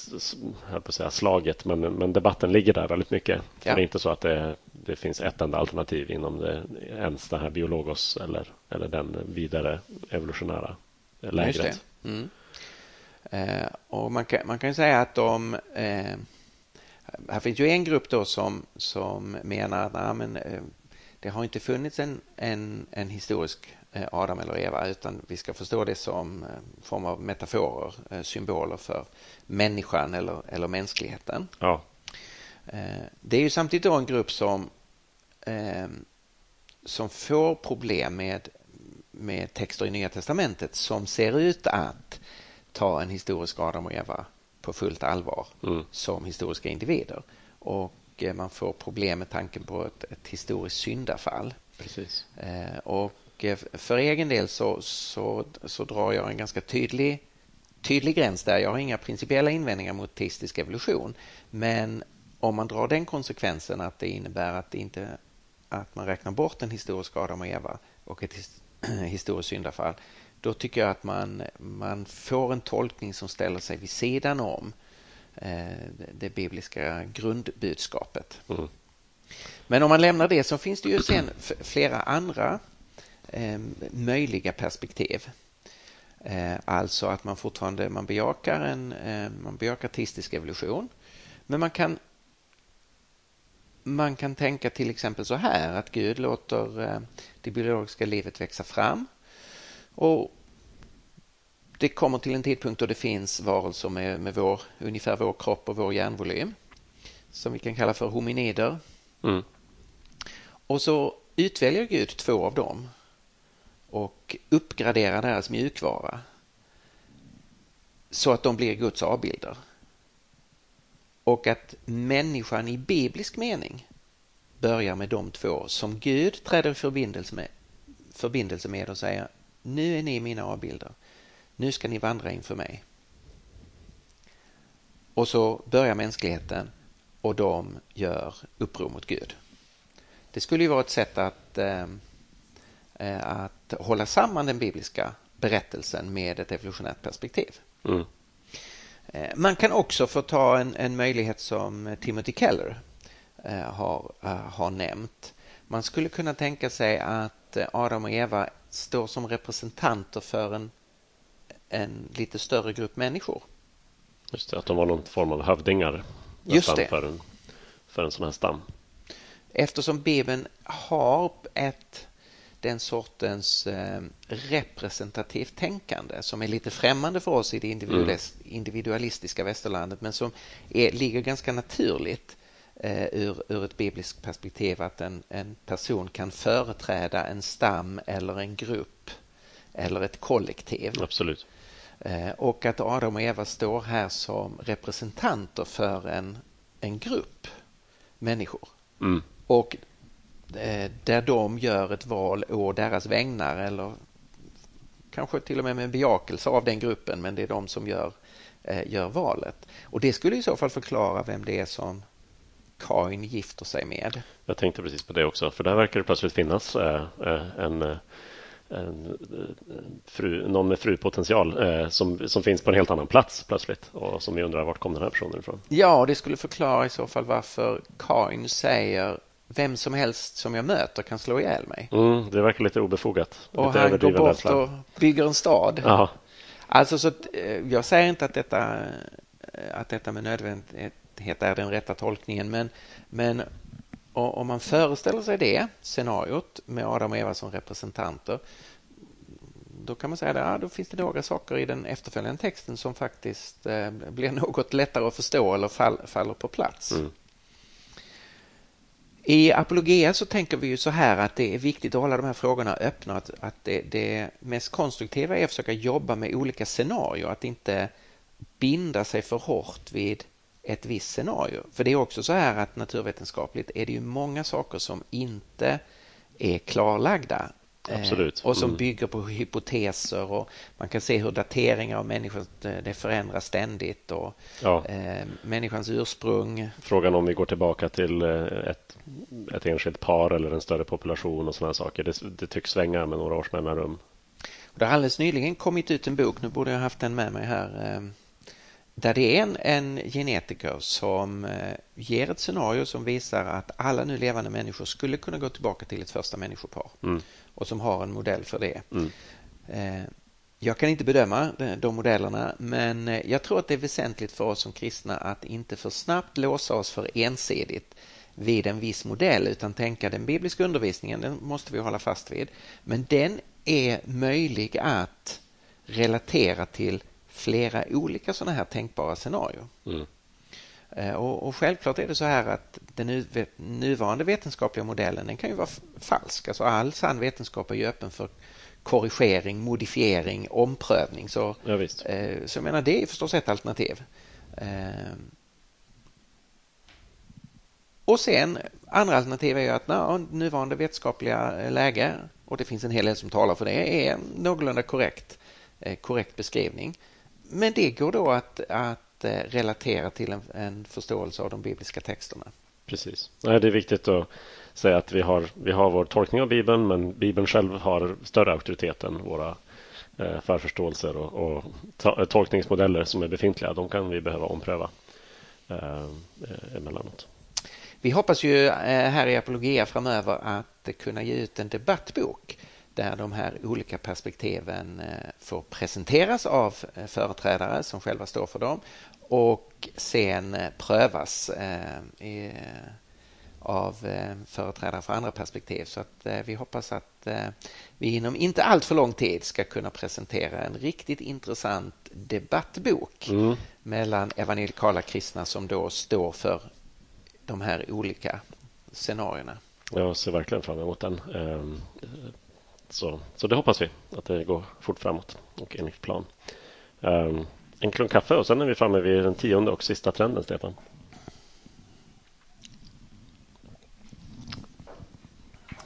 jag 0.73 0.85
på 0.85 0.89
att 0.89 0.95
säga 0.95 1.11
slaget, 1.11 1.65
men, 1.65 1.81
men 1.81 2.13
debatten 2.13 2.53
ligger 2.53 2.73
där 2.73 2.89
väldigt 2.89 3.11
mycket. 3.11 3.43
Ja. 3.63 3.75
Det 3.75 3.81
är 3.81 3.83
inte 3.83 3.99
så 3.99 4.11
att 4.11 4.21
det, 4.21 4.57
det 4.87 4.97
finns 4.97 5.21
ett 5.21 5.41
enda 5.41 5.59
alternativ 5.59 6.11
inom 6.11 6.39
det, 6.39 6.63
ens 6.89 7.29
det 7.29 7.39
här 7.39 7.51
biologos 7.51 8.17
eller, 8.17 8.49
eller 8.69 8.89
den 8.89 9.17
vidare 9.27 9.81
evolutionära 10.11 10.77
lägret. 11.21 11.85
Mm. 12.05 12.29
Eh, 13.31 13.69
och 13.89 14.13
man 14.13 14.25
kan, 14.25 14.47
man 14.47 14.59
kan 14.59 14.75
säga 14.75 15.01
att 15.01 15.15
de 15.15 15.55
eh, 15.75 16.17
här 17.29 17.41
finns 17.41 17.59
ju 17.59 17.69
en 17.69 17.85
grupp 17.85 18.09
då 18.09 18.25
som, 18.25 18.67
som 18.77 19.37
menar 19.43 19.87
att 19.87 19.93
nej, 19.93 20.15
men, 20.15 20.37
eh, 20.37 20.63
det 21.21 21.29
har 21.29 21.45
inte 21.45 21.61
funnits 21.61 21.99
en, 21.99 22.21
en, 22.37 22.87
en 22.91 23.11
historisk 23.11 23.77
eh, 23.93 24.09
Adam 24.13 24.39
eller 24.39 24.59
Eva 24.59 24.87
utan 24.87 25.23
vi 25.29 25.37
ska 25.37 25.55
förstå 25.55 25.85
det 25.85 25.95
som 25.95 26.43
eh, 26.43 26.49
form 26.83 27.05
av 27.05 27.21
metaforer, 27.21 28.23
symboler 28.23 28.77
för 28.77 29.05
människan 29.47 30.15
eller, 30.15 30.43
eller 30.49 30.69
mänskligheten. 30.69 31.49
Ja. 31.59 31.83
Det 33.21 33.37
är 33.37 33.41
ju 33.41 33.51
samtidigt 33.51 33.87
en 33.87 34.07
grupp 34.07 34.33
som, 34.33 34.71
som 36.85 37.09
får 37.09 37.55
problem 37.55 38.17
med, 38.17 38.49
med 39.11 39.55
texter 39.55 39.87
i 39.87 39.91
Nya 39.91 40.09
Testamentet 40.09 40.75
som 40.75 41.07
ser 41.07 41.39
ut 41.39 41.67
att 41.67 42.21
ta 42.73 43.03
en 43.03 43.11
historisk 43.11 43.61
Adam 43.61 43.87
och 43.87 43.93
Eva 43.93 44.27
på 44.61 44.73
fullt 44.73 45.03
allvar 45.03 45.47
mm. 45.63 45.85
som 45.91 46.25
historiska 46.25 46.69
individer. 46.69 47.23
Och 47.59 47.93
eh, 48.17 48.35
man 48.35 48.51
får 48.51 48.73
problem 48.73 49.19
med 49.19 49.31
tanken 49.31 49.63
på 49.63 49.87
ett, 49.87 50.05
ett 50.05 50.29
historiskt 50.29 50.77
syndafall. 50.77 51.55
Precis. 51.79 52.27
Eh, 52.37 52.79
och 52.85 53.45
eh, 53.45 53.59
för 53.73 53.99
egen 53.99 54.29
del 54.29 54.49
så, 54.49 54.83
så, 54.83 55.45
så 55.65 55.85
drar 55.85 56.13
jag 56.13 56.31
en 56.31 56.37
ganska 56.37 56.61
tydlig, 56.61 57.23
tydlig 57.83 58.15
gräns 58.15 58.43
där. 58.43 58.59
Jag 58.59 58.71
har 58.71 58.79
inga 58.79 58.99
principiella 58.99 59.51
invändningar 59.51 59.93
mot 59.93 60.15
teistisk 60.15 60.59
evolution. 60.59 61.15
Men 61.51 62.05
om 62.41 62.55
man 62.55 62.69
drar 62.69 62.89
den 62.89 63.05
konsekvensen 63.05 63.81
att 63.81 63.99
det 63.99 64.09
innebär 64.09 64.53
att, 64.53 64.71
det 64.71 64.79
inte, 64.79 65.19
att 65.69 65.95
man 65.95 66.07
räknar 66.07 66.33
bort 66.33 66.63
en 66.63 66.71
historisk 66.71 67.17
Adam 67.17 67.41
och 67.41 67.47
Eva 67.47 67.79
och 68.05 68.23
ett 68.23 68.35
historiskt 69.05 69.49
syndafall 69.49 69.95
då 70.41 70.55
tycker 70.55 70.81
jag 70.81 70.91
att 70.91 71.05
man, 71.05 71.43
man 71.59 72.05
får 72.05 72.53
en 72.53 72.61
tolkning 72.61 73.15
som 73.15 73.29
ställer 73.29 73.61
sig 73.61 73.77
vid 73.77 73.91
sidan 73.91 74.41
om 74.41 74.73
eh, 75.35 75.67
det 76.13 76.35
bibliska 76.35 77.05
grundbudskapet. 77.05 78.41
Mm. 78.49 78.69
Men 79.67 79.83
om 79.83 79.89
man 79.89 80.01
lämnar 80.01 80.29
det 80.29 80.45
så 80.45 80.59
finns 80.59 80.83
det 80.83 80.89
ju 80.89 81.03
sen 81.03 81.31
flera 81.61 82.01
andra 82.01 82.59
eh, 83.29 83.59
möjliga 83.91 84.53
perspektiv. 84.53 85.29
Eh, 86.21 86.55
alltså 86.65 87.07
att 87.07 87.25
man 87.25 87.37
fortfarande 87.37 87.89
man 87.89 88.07
bejakar, 88.07 88.61
en, 88.61 88.93
eh, 88.93 89.31
man 89.43 89.57
bejakar 89.57 89.89
teistisk 89.89 90.35
evolution. 90.35 90.89
Men 91.47 91.61
man 91.61 91.71
kan 91.71 91.99
man 93.85 94.17
kan 94.17 94.35
tänka 94.35 94.71
till 94.71 94.91
exempel 94.91 95.25
så 95.25 95.35
här 95.35 95.77
att 95.77 95.91
Gud 95.91 96.19
låter 96.19 96.83
eh, 96.83 97.01
det 97.41 97.51
biologiska 97.51 98.07
livet 98.07 98.41
växa 98.41 98.65
fram 98.65 99.07
och 99.95 100.33
det 101.79 101.89
kommer 101.89 102.19
till 102.19 102.35
en 102.35 102.43
tidpunkt 102.43 102.81
då 102.81 102.87
det 102.87 102.95
finns 102.95 103.41
varelser 103.41 103.89
med, 103.89 104.21
med 104.21 104.35
vår, 104.35 104.61
ungefär 104.79 105.17
vår 105.17 105.35
kropp 105.39 105.69
och 105.69 105.77
vår 105.77 105.95
hjärnvolym 105.95 106.55
som 107.31 107.53
vi 107.53 107.59
kan 107.59 107.75
kalla 107.75 107.95
för 107.95 108.07
hominider. 108.07 108.79
Mm. 109.23 109.43
Och 110.67 110.83
så 110.83 111.15
utväljer 111.37 111.85
Gud 111.85 112.09
två 112.09 112.45
av 112.45 112.55
dem 112.55 112.89
och 113.91 114.37
uppgraderar 114.49 115.23
deras 115.23 115.51
mjukvara 115.51 116.21
så 118.11 118.33
att 118.33 118.43
de 118.43 118.57
blir 118.57 118.75
Guds 118.75 119.03
avbilder. 119.03 119.57
Och 121.25 121.47
att 121.47 121.75
människan 121.85 122.69
i 122.69 122.79
biblisk 122.79 123.37
mening 123.37 123.89
börjar 124.59 124.95
med 124.95 125.09
de 125.09 125.31
två 125.31 125.69
som 125.69 125.99
Gud 125.99 126.45
träder 126.45 126.71
i 126.71 126.75
förbindelse 126.75 127.35
med, 127.35 127.49
förbindelse 128.13 128.69
med 128.69 128.91
och 128.91 128.99
säger 128.99 129.29
nu 129.63 129.99
är 129.99 130.03
ni 130.03 130.21
mina 130.21 130.45
avbilder. 130.45 130.93
Nu 131.57 131.73
ska 131.73 131.89
ni 131.89 131.99
vandra 131.99 132.33
inför 132.33 132.55
mig. 132.55 132.85
Och 135.15 135.29
så 135.29 135.63
börjar 135.67 135.95
mänskligheten 135.95 136.71
och 137.21 137.35
de 137.35 137.77
gör 137.95 138.35
uppror 138.59 138.89
mot 138.89 139.07
Gud. 139.07 139.37
Det 140.31 140.41
skulle 140.41 140.65
ju 140.65 140.69
vara 140.69 140.81
ett 140.81 140.91
sätt 140.91 141.19
att, 141.19 141.59
eh, 141.59 141.87
eh 142.95 143.27
att 143.27 143.75
hålla 143.79 144.07
samman 144.07 144.47
den 144.47 144.59
bibliska 144.59 145.15
berättelsen 145.37 146.13
med 146.13 146.41
ett 146.41 146.53
evolutionärt 146.53 147.03
perspektiv. 147.03 147.61
Mm. 147.85 148.05
Eh, 149.15 149.31
man 149.37 149.57
kan 149.57 149.73
också 149.73 150.07
få 150.07 150.23
ta 150.23 150.59
en, 150.59 150.77
en 150.77 150.97
möjlighet 150.97 151.41
som 151.41 151.97
Timothy 152.01 152.33
Keller 152.33 152.81
eh, 153.45 153.59
har, 153.59 154.13
eh, 154.23 154.29
har 154.31 154.71
nämnt. 154.71 155.35
Man 155.67 155.83
skulle 155.83 156.09
kunna 156.09 156.35
tänka 156.35 156.71
sig 156.71 156.99
att 156.99 157.57
Adam 157.73 158.05
och 158.05 158.11
Eva 158.11 158.49
står 158.71 159.07
som 159.07 159.29
representanter 159.29 160.21
för 160.21 160.55
en, 160.55 160.71
en 161.69 162.09
lite 162.15 162.39
större 162.39 162.73
grupp 162.73 162.97
människor. 162.97 163.43
Just 164.33 164.51
det, 164.51 164.59
att 164.59 164.67
de 164.67 164.77
var 164.77 164.87
någon 164.87 165.03
form 165.05 165.33
av 165.33 165.43
hövdingar 165.43 166.03
Just 166.45 166.77
det. 166.77 166.87
För, 166.87 167.03
en, 167.07 167.21
för 167.87 168.05
en 168.05 168.11
sån 168.11 168.25
här 168.25 168.33
stam. 168.33 168.63
Eftersom 169.53 170.01
Bibeln 170.01 170.47
har 170.65 171.33
ett 171.55 172.07
den 172.65 172.81
sortens 172.81 173.67
eh, 173.67 174.03
representativt 174.29 175.57
tänkande 175.57 176.23
som 176.23 176.43
är 176.43 176.49
lite 176.49 176.71
främmande 176.71 177.21
för 177.21 177.31
oss 177.31 177.55
i 177.55 177.59
det 177.59 177.69
individualistiska 178.45 179.45
västerlandet 179.45 180.01
men 180.01 180.13
som 180.13 180.31
är, 180.69 180.93
ligger 180.93 181.21
ganska 181.21 181.53
naturligt 181.53 182.37
eh, 182.77 183.05
ur, 183.05 183.43
ur 183.49 183.65
ett 183.65 183.77
bibliskt 183.77 184.23
perspektiv 184.23 184.83
att 184.83 185.01
en, 185.01 185.23
en 185.29 185.57
person 185.67 186.09
kan 186.09 186.31
företräda 186.31 187.27
en 187.27 187.43
stam 187.43 188.01
eller 188.07 188.41
en 188.41 188.57
grupp 188.57 189.11
eller 189.73 190.01
ett 190.01 190.21
kollektiv. 190.21 190.93
Absolut. 191.03 191.47
Eh, 192.01 192.31
och 192.31 192.67
att 192.67 192.81
Adam 192.81 193.17
och 193.17 193.23
Eva 193.23 193.45
står 193.45 193.81
här 193.81 194.09
som 194.09 194.59
representanter 194.63 195.65
för 195.65 196.09
en, 196.09 196.39
en 196.81 196.99
grupp 196.99 197.47
människor. 198.19 198.69
Mm. 199.01 199.23
Och 199.47 199.77
där 201.05 201.23
de 201.23 201.59
gör 201.59 201.93
ett 201.93 202.07
val 202.07 202.45
å 202.49 202.73
deras 202.73 203.07
vägnar 203.07 203.57
eller 203.57 203.93
kanske 205.11 205.41
till 205.41 205.59
och 205.59 205.65
med 205.65 205.77
med 205.77 205.85
en 205.85 205.91
bejakelse 205.91 206.51
av 206.51 206.65
den 206.65 206.79
gruppen 206.79 207.23
men 207.23 207.35
det 207.35 207.43
är 207.43 207.49
de 207.49 207.69
som 207.69 207.87
gör, 207.87 208.13
eh, 208.63 208.93
gör 208.93 209.09
valet. 209.09 209.67
Och 209.85 210.01
det 210.01 210.13
skulle 210.13 210.37
i 210.37 210.43
så 210.43 210.57
fall 210.57 210.71
förklara 210.71 211.23
vem 211.23 211.45
det 211.45 211.61
är 211.61 211.67
som 211.67 212.03
Kain 212.79 213.25
gifter 213.25 213.65
sig 213.65 213.85
med. 213.85 214.23
Jag 214.45 214.57
tänkte 214.57 214.83
precis 214.83 215.03
på 215.03 215.13
det 215.13 215.25
också 215.25 215.51
för 215.51 215.65
där 215.65 215.75
verkar 215.75 216.01
det 216.01 216.05
plötsligt 216.05 216.33
finnas 216.33 216.77
en 217.59 217.99
en 218.69 219.19
fru, 220.05 220.49
någon 220.49 220.69
med 220.69 220.79
frupotential 220.79 221.63
eh, 221.63 221.89
som, 221.89 222.29
som 222.29 222.43
finns 222.43 222.63
på 222.63 222.71
en 222.71 222.77
helt 222.77 222.91
annan 222.91 223.07
plats 223.07 223.45
plötsligt 223.45 223.91
och 223.93 224.23
som 224.23 224.35
vi 224.35 224.43
undrar 224.43 224.65
vart 224.65 224.79
kom 224.79 224.95
den 224.95 225.03
här 225.03 225.11
personen 225.11 225.39
ifrån? 225.39 225.61
Ja, 225.69 226.07
det 226.07 226.15
skulle 226.15 226.37
förklara 226.37 226.87
i 226.87 226.89
så 226.89 227.07
fall 227.07 227.25
varför 227.25 227.81
Kain 227.99 228.49
säger 228.49 229.19
vem 229.55 229.77
som 229.77 229.95
helst 229.95 230.37
som 230.37 230.55
jag 230.55 230.65
möter 230.65 231.03
kan 231.03 231.19
slå 231.19 231.41
ihjäl 231.41 231.67
mig. 231.67 231.89
Mm, 231.93 232.31
det 232.31 232.43
verkar 232.43 232.65
lite 232.65 232.81
obefogat. 232.81 233.49
Och 233.53 233.67
lite 233.67 233.79
han 233.79 233.91
går 233.91 234.13
bort 234.13 234.29
rädsla. 234.29 234.57
och 234.57 234.69
bygger 234.99 235.27
en 235.27 235.35
stad. 235.35 235.83
Aha. 235.85 236.11
Alltså, 236.67 236.99
så 236.99 237.09
att, 237.09 237.27
eh, 237.33 237.69
jag 237.69 237.85
säger 237.85 238.09
inte 238.09 238.25
att 238.25 238.35
detta, 238.35 238.77
eh, 239.53 239.81
att 239.81 239.89
detta 239.89 240.13
med 240.13 240.25
nödvändighet 240.25 241.43
är 241.43 241.55
den 241.55 241.71
rätta 241.71 241.95
tolkningen, 241.95 242.51
men, 242.51 242.69
men 243.09 243.43
om 244.13 244.47
man 244.47 244.61
föreställer 244.61 245.23
sig 245.23 245.39
det 245.39 245.67
scenariot 245.83 246.61
med 246.67 246.87
Adam 246.87 247.13
och 247.13 247.19
Eva 247.19 247.35
som 247.35 247.51
representanter 247.51 248.39
då 249.85 249.95
kan 249.95 250.11
man 250.11 250.17
säga 250.17 250.31
att 250.31 250.37
ja, 250.37 250.59
då 250.59 250.69
finns 250.69 250.89
det 250.89 250.97
några 250.97 251.23
saker 251.23 251.59
i 251.59 251.67
den 251.67 251.87
efterföljande 251.87 252.41
texten 252.41 252.77
som 252.77 252.95
faktiskt 252.95 253.67
eh, 253.67 253.91
blir 253.91 254.33
något 254.33 254.73
lättare 254.73 255.05
att 255.05 255.15
förstå 255.15 255.55
eller 255.55 255.69
fall, 255.69 255.99
faller 256.07 256.35
på 256.35 256.49
plats. 256.49 256.93
Mm. 256.93 257.11
I 259.27 259.53
Apologia 259.53 260.15
så 260.15 260.27
tänker 260.27 260.57
vi 260.57 260.67
ju 260.67 260.77
så 260.77 260.91
här 260.91 261.17
att 261.17 261.37
det 261.37 261.55
är 261.55 261.59
viktigt 261.59 261.95
att 261.95 262.01
hålla 262.01 262.17
de 262.17 262.27
här 262.27 262.33
frågorna 262.33 262.75
öppna. 262.75 263.17
Att, 263.17 263.31
att 263.41 263.55
det, 263.63 263.81
det 263.81 264.31
mest 264.39 264.69
konstruktiva 264.69 265.39
är 265.39 265.45
att 265.45 265.51
försöka 265.51 265.73
jobba 265.73 266.17
med 266.17 266.35
olika 266.35 266.67
scenarier. 266.67 267.27
Att 267.27 267.45
inte 267.45 267.89
binda 268.59 269.05
sig 269.05 269.23
för 269.23 269.37
hårt 269.37 269.93
vid 269.93 270.25
ett 270.63 270.87
visst 270.87 271.11
scenario. 271.11 271.63
För 271.73 271.85
det 271.85 271.93
är 271.93 271.97
också 271.97 272.23
så 272.23 272.33
här 272.33 272.57
att 272.57 272.77
naturvetenskapligt 272.77 273.71
är 273.75 273.87
det 273.87 273.93
ju 273.93 274.01
många 274.01 274.45
saker 274.45 274.79
som 274.79 275.03
inte 275.11 275.79
är 276.39 276.59
klarlagda. 276.59 277.53
Eh, 277.89 278.01
Absolut. 278.01 278.41
och 278.45 278.57
som 278.57 278.71
mm. 278.71 278.77
bygger 278.77 279.07
på 279.07 279.23
hypoteser 279.23 280.33
och 280.33 280.51
man 280.77 280.89
kan 280.89 281.01
se 281.01 281.19
hur 281.19 281.31
dateringar 281.31 281.99
av 281.99 282.07
människor 282.07 282.45
det 282.61 282.95
förändras 282.95 283.45
ständigt 283.45 284.11
och 284.11 284.35
ja. 284.63 284.85
eh, 284.87 285.27
människans 285.43 285.89
ursprung. 285.89 286.69
Frågan 286.81 287.15
om 287.15 287.27
vi 287.27 287.35
går 287.35 287.47
tillbaka 287.47 287.89
till 287.89 288.23
eh, 288.23 288.43
ett, 288.43 288.99
ett 289.55 289.67
enskilt 289.67 290.01
par 290.01 290.31
eller 290.31 290.51
en 290.51 290.61
större 290.61 290.85
population 290.85 291.49
och 291.49 291.55
sådana 291.55 291.75
saker. 291.75 292.05
Det, 292.05 292.21
det 292.39 292.47
tycks 292.47 292.71
svänga 292.71 293.07
med 293.07 293.19
några 293.19 293.35
års 293.35 293.53
mellanrum. 293.53 293.99
Det 294.75 294.85
har 294.85 294.93
alldeles 294.93 295.19
nyligen 295.19 295.55
kommit 295.55 295.91
ut 295.91 296.07
en 296.07 296.17
bok, 296.17 296.43
nu 296.43 296.49
borde 296.49 296.71
jag 296.71 296.79
haft 296.79 296.99
den 296.99 297.15
med 297.15 297.33
mig 297.33 297.47
här, 297.47 298.01
där 298.95 299.15
det 299.15 299.39
är 299.39 299.43
en, 299.43 299.57
en 299.61 300.11
genetiker 300.11 300.77
som 300.79 301.45
eh, 301.45 301.75
ger 301.95 302.31
ett 302.31 302.39
scenario 302.39 302.87
som 302.87 303.05
visar 303.05 303.45
att 303.45 303.71
alla 303.77 304.05
nu 304.05 304.17
levande 304.17 304.51
människor 304.51 304.85
skulle 304.85 305.17
kunna 305.17 305.39
gå 305.39 305.49
tillbaka 305.49 305.87
till 305.87 306.03
ett 306.03 306.11
första 306.11 306.37
människopar 306.37 306.91
mm. 307.03 307.23
och 307.55 307.67
som 307.67 307.81
har 307.81 308.03
en 308.03 308.13
modell 308.13 308.45
för 308.45 308.59
det. 308.59 308.83
Mm. 308.93 309.11
Eh, 309.69 310.05
jag 310.59 310.79
kan 310.79 310.89
inte 310.89 311.05
bedöma 311.05 311.53
de 311.79 311.95
modellerna 311.95 312.55
men 312.59 313.09
eh, 313.09 313.31
jag 313.31 313.43
tror 313.43 313.59
att 313.59 313.69
det 313.69 313.75
är 313.75 313.79
väsentligt 313.79 314.33
för 314.33 314.45
oss 314.45 314.61
som 314.61 314.73
kristna 314.73 315.17
att 315.17 315.45
inte 315.45 315.77
för 315.77 315.91
snabbt 315.91 316.39
låsa 316.39 316.75
oss 316.75 316.91
för 316.91 317.11
ensidigt 317.15 317.95
vid 318.35 318.67
en 318.67 318.81
viss 318.81 319.05
modell 319.05 319.47
utan 319.47 319.73
tänka 319.73 320.11
den 320.11 320.27
bibliska 320.27 320.65
undervisningen 320.65 321.21
den 321.21 321.39
måste 321.43 321.73
vi 321.73 321.79
hålla 321.79 321.99
fast 321.99 322.31
vid. 322.31 322.49
Men 322.85 323.07
den 323.09 323.41
är 323.65 324.01
möjlig 324.05 324.79
att 324.79 325.41
relatera 325.87 326.67
till 326.67 327.03
flera 327.35 327.85
olika 327.91 328.33
sådana 328.33 328.57
här 328.57 328.65
tänkbara 328.65 329.17
scenarier. 329.17 329.67
Mm. 329.87 330.07
Eh, 330.91 331.15
och, 331.15 331.49
och, 331.49 331.57
självklart 331.57 331.99
är 331.99 332.09
det 332.09 332.15
så 332.15 332.25
här 332.25 332.47
att 332.47 332.79
den 332.95 333.27
nuvarande 333.57 334.25
vetenskapliga 334.25 334.85
modellen 334.85 335.27
den 335.27 335.37
kan 335.37 335.51
ju 335.51 335.57
vara 335.57 335.69
falsk. 335.99 336.49
Alltså 336.49 336.65
all 336.65 336.93
sann 336.93 337.21
vetenskap 337.21 337.71
är 337.71 337.75
ju 337.75 337.87
öppen 337.87 338.11
för 338.11 338.29
korrigering, 338.83 339.59
modifiering, 339.59 340.49
omprövning. 340.51 341.29
Så, 341.29 341.57
ja. 341.65 341.83
Eh, 341.83 342.47
så 342.47 342.59
jag 342.59 342.65
menar, 342.65 342.83
det 342.83 343.03
är 343.03 343.07
förstås 343.07 343.35
ett 343.35 343.49
alternativ. 343.49 344.03
Eh, 344.57 345.15
och 348.05 348.21
sen 348.21 348.59
andra 348.87 349.17
alternativ 349.17 349.59
är 349.59 349.63
ju 349.63 349.69
att 349.69 349.89
na, 349.89 350.19
nuvarande 350.31 350.77
vetenskapliga 350.77 351.71
läge 351.71 352.15
och 352.45 352.57
det 352.57 352.65
finns 352.65 352.85
en 352.85 352.91
hel 352.91 353.05
del 353.05 353.17
som 353.17 353.31
talar 353.31 353.55
för 353.55 353.65
det 353.65 354.09
är 354.09 354.19
någorlunda 354.37 354.83
korrekt, 354.83 355.39
korrekt 356.01 356.37
beskrivning. 356.37 356.99
Men 357.55 357.73
det 357.73 357.91
går 357.91 358.13
då 358.13 358.31
att, 358.31 358.61
att 358.69 359.25
eh, 359.25 359.41
relatera 359.49 360.11
till 360.11 360.33
en, 360.33 360.43
en 360.55 360.85
förståelse 360.85 361.43
av 361.43 361.51
de 361.51 361.63
bibliska 361.63 362.01
texterna. 362.01 362.47
Precis. 362.87 363.31
Nej, 363.43 363.61
det 363.61 363.67
är 363.67 363.71
viktigt 363.71 364.09
att 364.09 364.29
säga 364.75 364.97
att 364.97 365.13
vi 365.13 365.21
har, 365.21 365.45
vi 365.55 365.73
har 365.73 365.91
vår 365.91 366.05
tolkning 366.05 366.43
av 366.43 366.49
Bibeln 366.49 366.87
men 366.87 367.19
Bibeln 367.19 367.47
själv 367.47 367.73
har 367.73 368.17
större 368.23 368.53
auktoritet 368.53 369.05
än 369.05 369.23
våra 369.23 369.57
eh, 370.19 370.41
förförståelser 370.41 371.17
och, 371.17 371.33
och 371.33 371.65
to 371.97 372.27
tolkningsmodeller 372.27 373.05
som 373.05 373.23
är 373.23 373.29
befintliga. 373.29 373.73
De 373.73 373.89
kan 373.89 374.09
vi 374.09 374.21
behöva 374.21 374.47
ompröva 374.47 374.91
eh, 375.69 376.07
emellanåt. 376.77 377.27
Vi 378.01 378.11
hoppas 378.11 378.45
ju 378.45 378.67
eh, 378.67 379.11
här 379.11 379.27
i 379.27 379.37
Apologia 379.37 379.87
framöver 379.87 380.39
att 380.43 380.89
kunna 380.99 381.23
ge 381.23 381.35
ut 381.35 381.59
en 381.59 381.69
debattbok 381.69 382.59
där 382.95 383.17
de 383.17 383.33
här 383.33 383.59
olika 383.65 383.99
perspektiven 383.99 385.01
eh, 385.01 385.31
får 385.39 385.63
presenteras 385.63 386.47
av 386.47 386.75
eh, 386.95 387.07
företrädare 387.07 387.83
som 387.83 388.01
själva 388.01 388.27
står 388.27 388.47
för 388.47 388.59
dem 388.59 388.81
och 389.21 389.89
sen 389.97 390.55
eh, 390.55 390.71
prövas 390.79 391.51
av 393.59 393.97
företrädare 394.47 395.03
för 395.03 395.13
andra 395.13 395.31
perspektiv. 395.31 395.85
Så 395.85 396.01
att 396.01 396.27
vi 396.45 396.55
hoppas 396.55 396.93
att 396.93 397.29
vi 397.99 398.15
inom 398.17 398.37
inte 398.37 398.65
allt 398.65 398.85
för 398.85 398.95
lång 398.95 399.13
tid 399.13 399.45
ska 399.45 399.65
kunna 399.65 399.91
presentera 399.91 400.65
en 400.65 400.75
riktigt 400.75 401.21
intressant 401.21 401.95
debattbok 402.13 403.29
mm. 403.29 403.57
mellan 403.83 404.31
evangelikala 404.37 405.03
kristna 405.03 405.45
som 405.45 405.67
då 405.67 405.91
står 405.91 406.33
för 406.33 406.61
de 407.47 407.61
här 407.61 407.91
olika 407.91 408.41
scenarierna. 408.93 409.59
Jag 409.91 410.17
ser 410.17 410.33
verkligen 410.33 410.63
fram 410.63 410.79
emot 410.79 411.01
den. 411.01 411.21
Ehm, 412.85 412.91
så, 412.91 413.21
så 413.37 413.47
det 413.47 413.57
hoppas 413.57 413.83
vi 413.83 413.89
att 414.17 414.25
det 414.25 414.45
går 414.45 414.63
fort 414.81 414.99
framåt 414.99 415.39
och 415.61 415.77
enligt 415.79 416.01
plan. 416.01 416.25
Um, 417.01 417.47
en 417.81 417.91
klunk 417.91 418.13
kaffe 418.13 418.35
och 418.35 418.47
sen 418.47 418.61
är 418.61 418.67
vi 418.67 418.75
framme 418.75 419.01
vid 419.01 419.23
den 419.23 419.35
tionde 419.35 419.71
och 419.71 419.83
sista 419.83 420.13
trenden, 420.13 420.43
Stefan. 420.43 420.75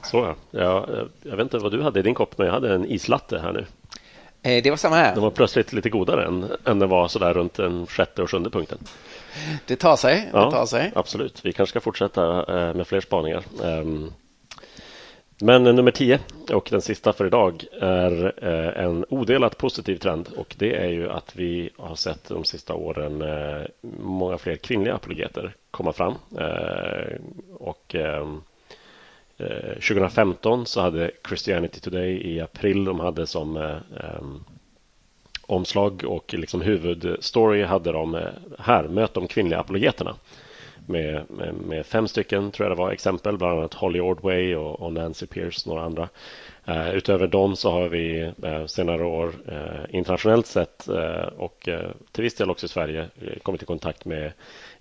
Så 0.03 0.17
ja. 0.17 0.35
ja. 0.51 0.87
Jag 1.21 1.35
vet 1.35 1.43
inte 1.43 1.57
vad 1.57 1.71
du 1.71 1.81
hade 1.81 1.99
i 1.99 2.03
din 2.03 2.15
kopp, 2.15 2.37
men 2.37 2.47
jag 2.47 2.53
hade 2.53 2.73
en 2.73 2.85
islatte 2.85 3.39
här 3.39 3.53
nu. 3.53 3.65
Eh, 4.41 4.63
det 4.63 4.69
var 4.69 4.77
samma 4.77 4.95
här. 4.95 5.13
Den 5.13 5.23
var 5.23 5.31
plötsligt 5.31 5.73
lite 5.73 5.89
godare 5.89 6.25
än, 6.25 6.51
än 6.65 6.79
den 6.79 6.89
var 6.89 7.07
sådär 7.07 7.33
runt 7.33 7.53
den 7.53 7.87
sjätte 7.87 8.21
och 8.21 8.31
sjunde 8.31 8.49
punkten. 8.49 8.77
Det 9.65 9.75
tar 9.75 9.95
sig. 9.95 10.29
Ja, 10.33 10.45
det 10.45 10.51
tar 10.51 10.65
sig. 10.65 10.91
Absolut. 10.95 11.45
Vi 11.45 11.53
kanske 11.53 11.71
ska 11.71 11.79
fortsätta 11.79 12.37
eh, 12.39 12.75
med 12.75 12.87
fler 12.87 13.01
spaningar. 13.01 13.43
Um, 13.61 14.13
men 15.41 15.63
nummer 15.63 15.91
10 15.91 16.19
och 16.53 16.67
den 16.71 16.81
sista 16.81 17.13
för 17.13 17.27
idag 17.27 17.63
är 17.81 18.33
eh, 18.43 18.85
en 18.85 19.05
odelat 19.09 19.57
positiv 19.57 19.97
trend 19.97 20.29
och 20.37 20.55
det 20.57 20.75
är 20.75 20.89
ju 20.89 21.09
att 21.09 21.35
vi 21.35 21.69
har 21.77 21.95
sett 21.95 22.29
de 22.29 22.43
sista 22.43 22.73
åren 22.73 23.21
eh, 23.21 23.65
många 23.99 24.37
fler 24.37 24.55
kvinnliga 24.55 24.95
apologeter 24.95 25.55
komma 25.71 25.93
fram. 25.93 26.13
Eh, 26.37 27.15
och 27.53 27.95
2015 29.75 30.65
så 30.65 30.81
hade 30.81 31.11
Christianity 31.27 31.79
Today 31.79 32.33
i 32.33 32.41
april, 32.41 32.85
de 32.85 32.99
hade 32.99 33.27
som 33.27 33.79
omslag 35.41 36.03
och 36.05 36.33
liksom 36.33 36.61
huvudstory 36.61 37.63
hade 37.63 37.91
de 37.91 38.21
här, 38.59 38.87
möt 38.87 39.13
de 39.13 39.27
kvinnliga 39.27 39.59
apologeterna 39.59 40.15
med, 40.89 41.23
med, 41.29 41.53
med, 41.53 41.85
fem 41.85 42.07
stycken 42.07 42.51
tror 42.51 42.69
jag 42.69 42.77
det 42.77 42.81
var 42.81 42.91
exempel, 42.91 43.37
bland 43.37 43.59
annat 43.59 43.73
Holly 43.73 43.99
Ordway 43.99 44.55
och, 44.55 44.81
och 44.81 44.93
Nancy 44.93 45.25
Pierce 45.25 45.61
och 45.65 45.67
några 45.67 45.85
andra. 45.85 46.09
Eh, 46.65 46.95
utöver 46.95 47.27
dem 47.27 47.55
så 47.55 47.71
har 47.71 47.89
vi 47.89 48.31
eh, 48.43 48.65
senare 48.65 49.03
år 49.03 49.33
eh, 49.47 49.95
internationellt 49.95 50.47
sett 50.47 50.87
eh, 50.87 51.27
och 51.37 51.67
eh, 51.67 51.91
till 52.11 52.23
viss 52.23 52.35
del 52.35 52.49
också 52.49 52.65
i 52.65 52.69
Sverige 52.69 53.01
eh, 53.21 53.39
kommit 53.43 53.63
i 53.63 53.65
kontakt 53.65 54.05
med 54.05 54.31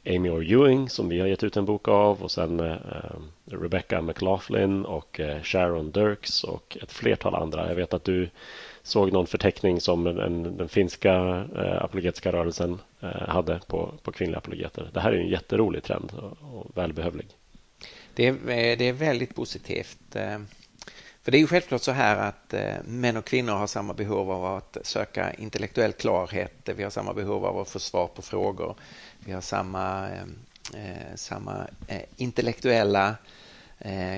Amy 0.07 0.31
Orr 0.31 0.53
Ewing 0.53 0.89
som 0.89 1.09
vi 1.09 1.21
har 1.21 1.27
gett 1.27 1.45
ut 1.45 1.57
en 1.57 1.65
bok 1.65 1.89
av 1.89 2.23
och 2.23 2.31
sen 2.31 2.79
Rebecca 3.45 4.03
McLaughlin 4.03 4.85
och 4.85 5.21
Sharon 5.43 5.91
Dirks 5.91 6.45
och 6.45 6.77
ett 6.83 6.93
flertal 6.93 7.35
andra. 7.35 7.69
Jag 7.69 7.75
vet 7.75 7.95
att 7.95 8.05
du 8.05 8.29
såg 8.89 9.13
någon 9.13 9.27
förteckning 9.27 9.81
som 9.81 10.05
den, 10.05 10.57
den 10.57 10.69
finska 10.69 11.15
eh, 11.57 11.85
apologetiska 11.85 12.33
rörelsen 12.33 12.79
eh, 13.01 13.29
hade 13.29 13.61
på, 13.67 13.95
på 14.03 14.13
kvinnliga 14.13 14.39
apologeter. 14.39 14.91
Det 14.95 15.01
här 15.01 15.13
är 15.13 15.17
en 15.17 15.29
jätterolig 15.29 15.83
trend 15.83 16.13
och, 16.13 16.59
och 16.59 16.77
välbehövlig. 16.79 17.27
Det 18.15 18.27
är, 18.27 18.33
eh, 18.33 18.79
det 18.79 18.85
är 18.85 18.93
väldigt 18.93 19.35
positivt. 19.35 19.99
För 21.23 21.33
det 21.33 21.39
är 21.39 21.41
ju 21.41 21.47
självklart 21.47 21.83
så 21.83 21.93
här 21.93 22.17
att 22.17 22.55
män 22.85 23.17
och 23.17 23.25
kvinnor 23.25 23.53
har 23.53 23.67
samma 23.67 23.95
behov 23.95 24.31
av 24.31 24.45
att 24.45 24.77
söka 24.83 25.33
intellektuell 25.33 25.93
klarhet. 25.93 26.69
Vi 26.77 26.83
har 26.83 26.91
samma 26.91 27.15
behov 27.15 27.45
av 27.45 27.59
att 27.59 27.69
få 27.69 27.79
svar 27.79 28.07
på 28.07 28.23
frågor. 28.23 28.77
Vi 29.25 29.33
har 29.33 29.41
samma, 29.41 30.09
samma 31.15 31.67
intellektuella 32.17 33.09
eh, 33.09 33.15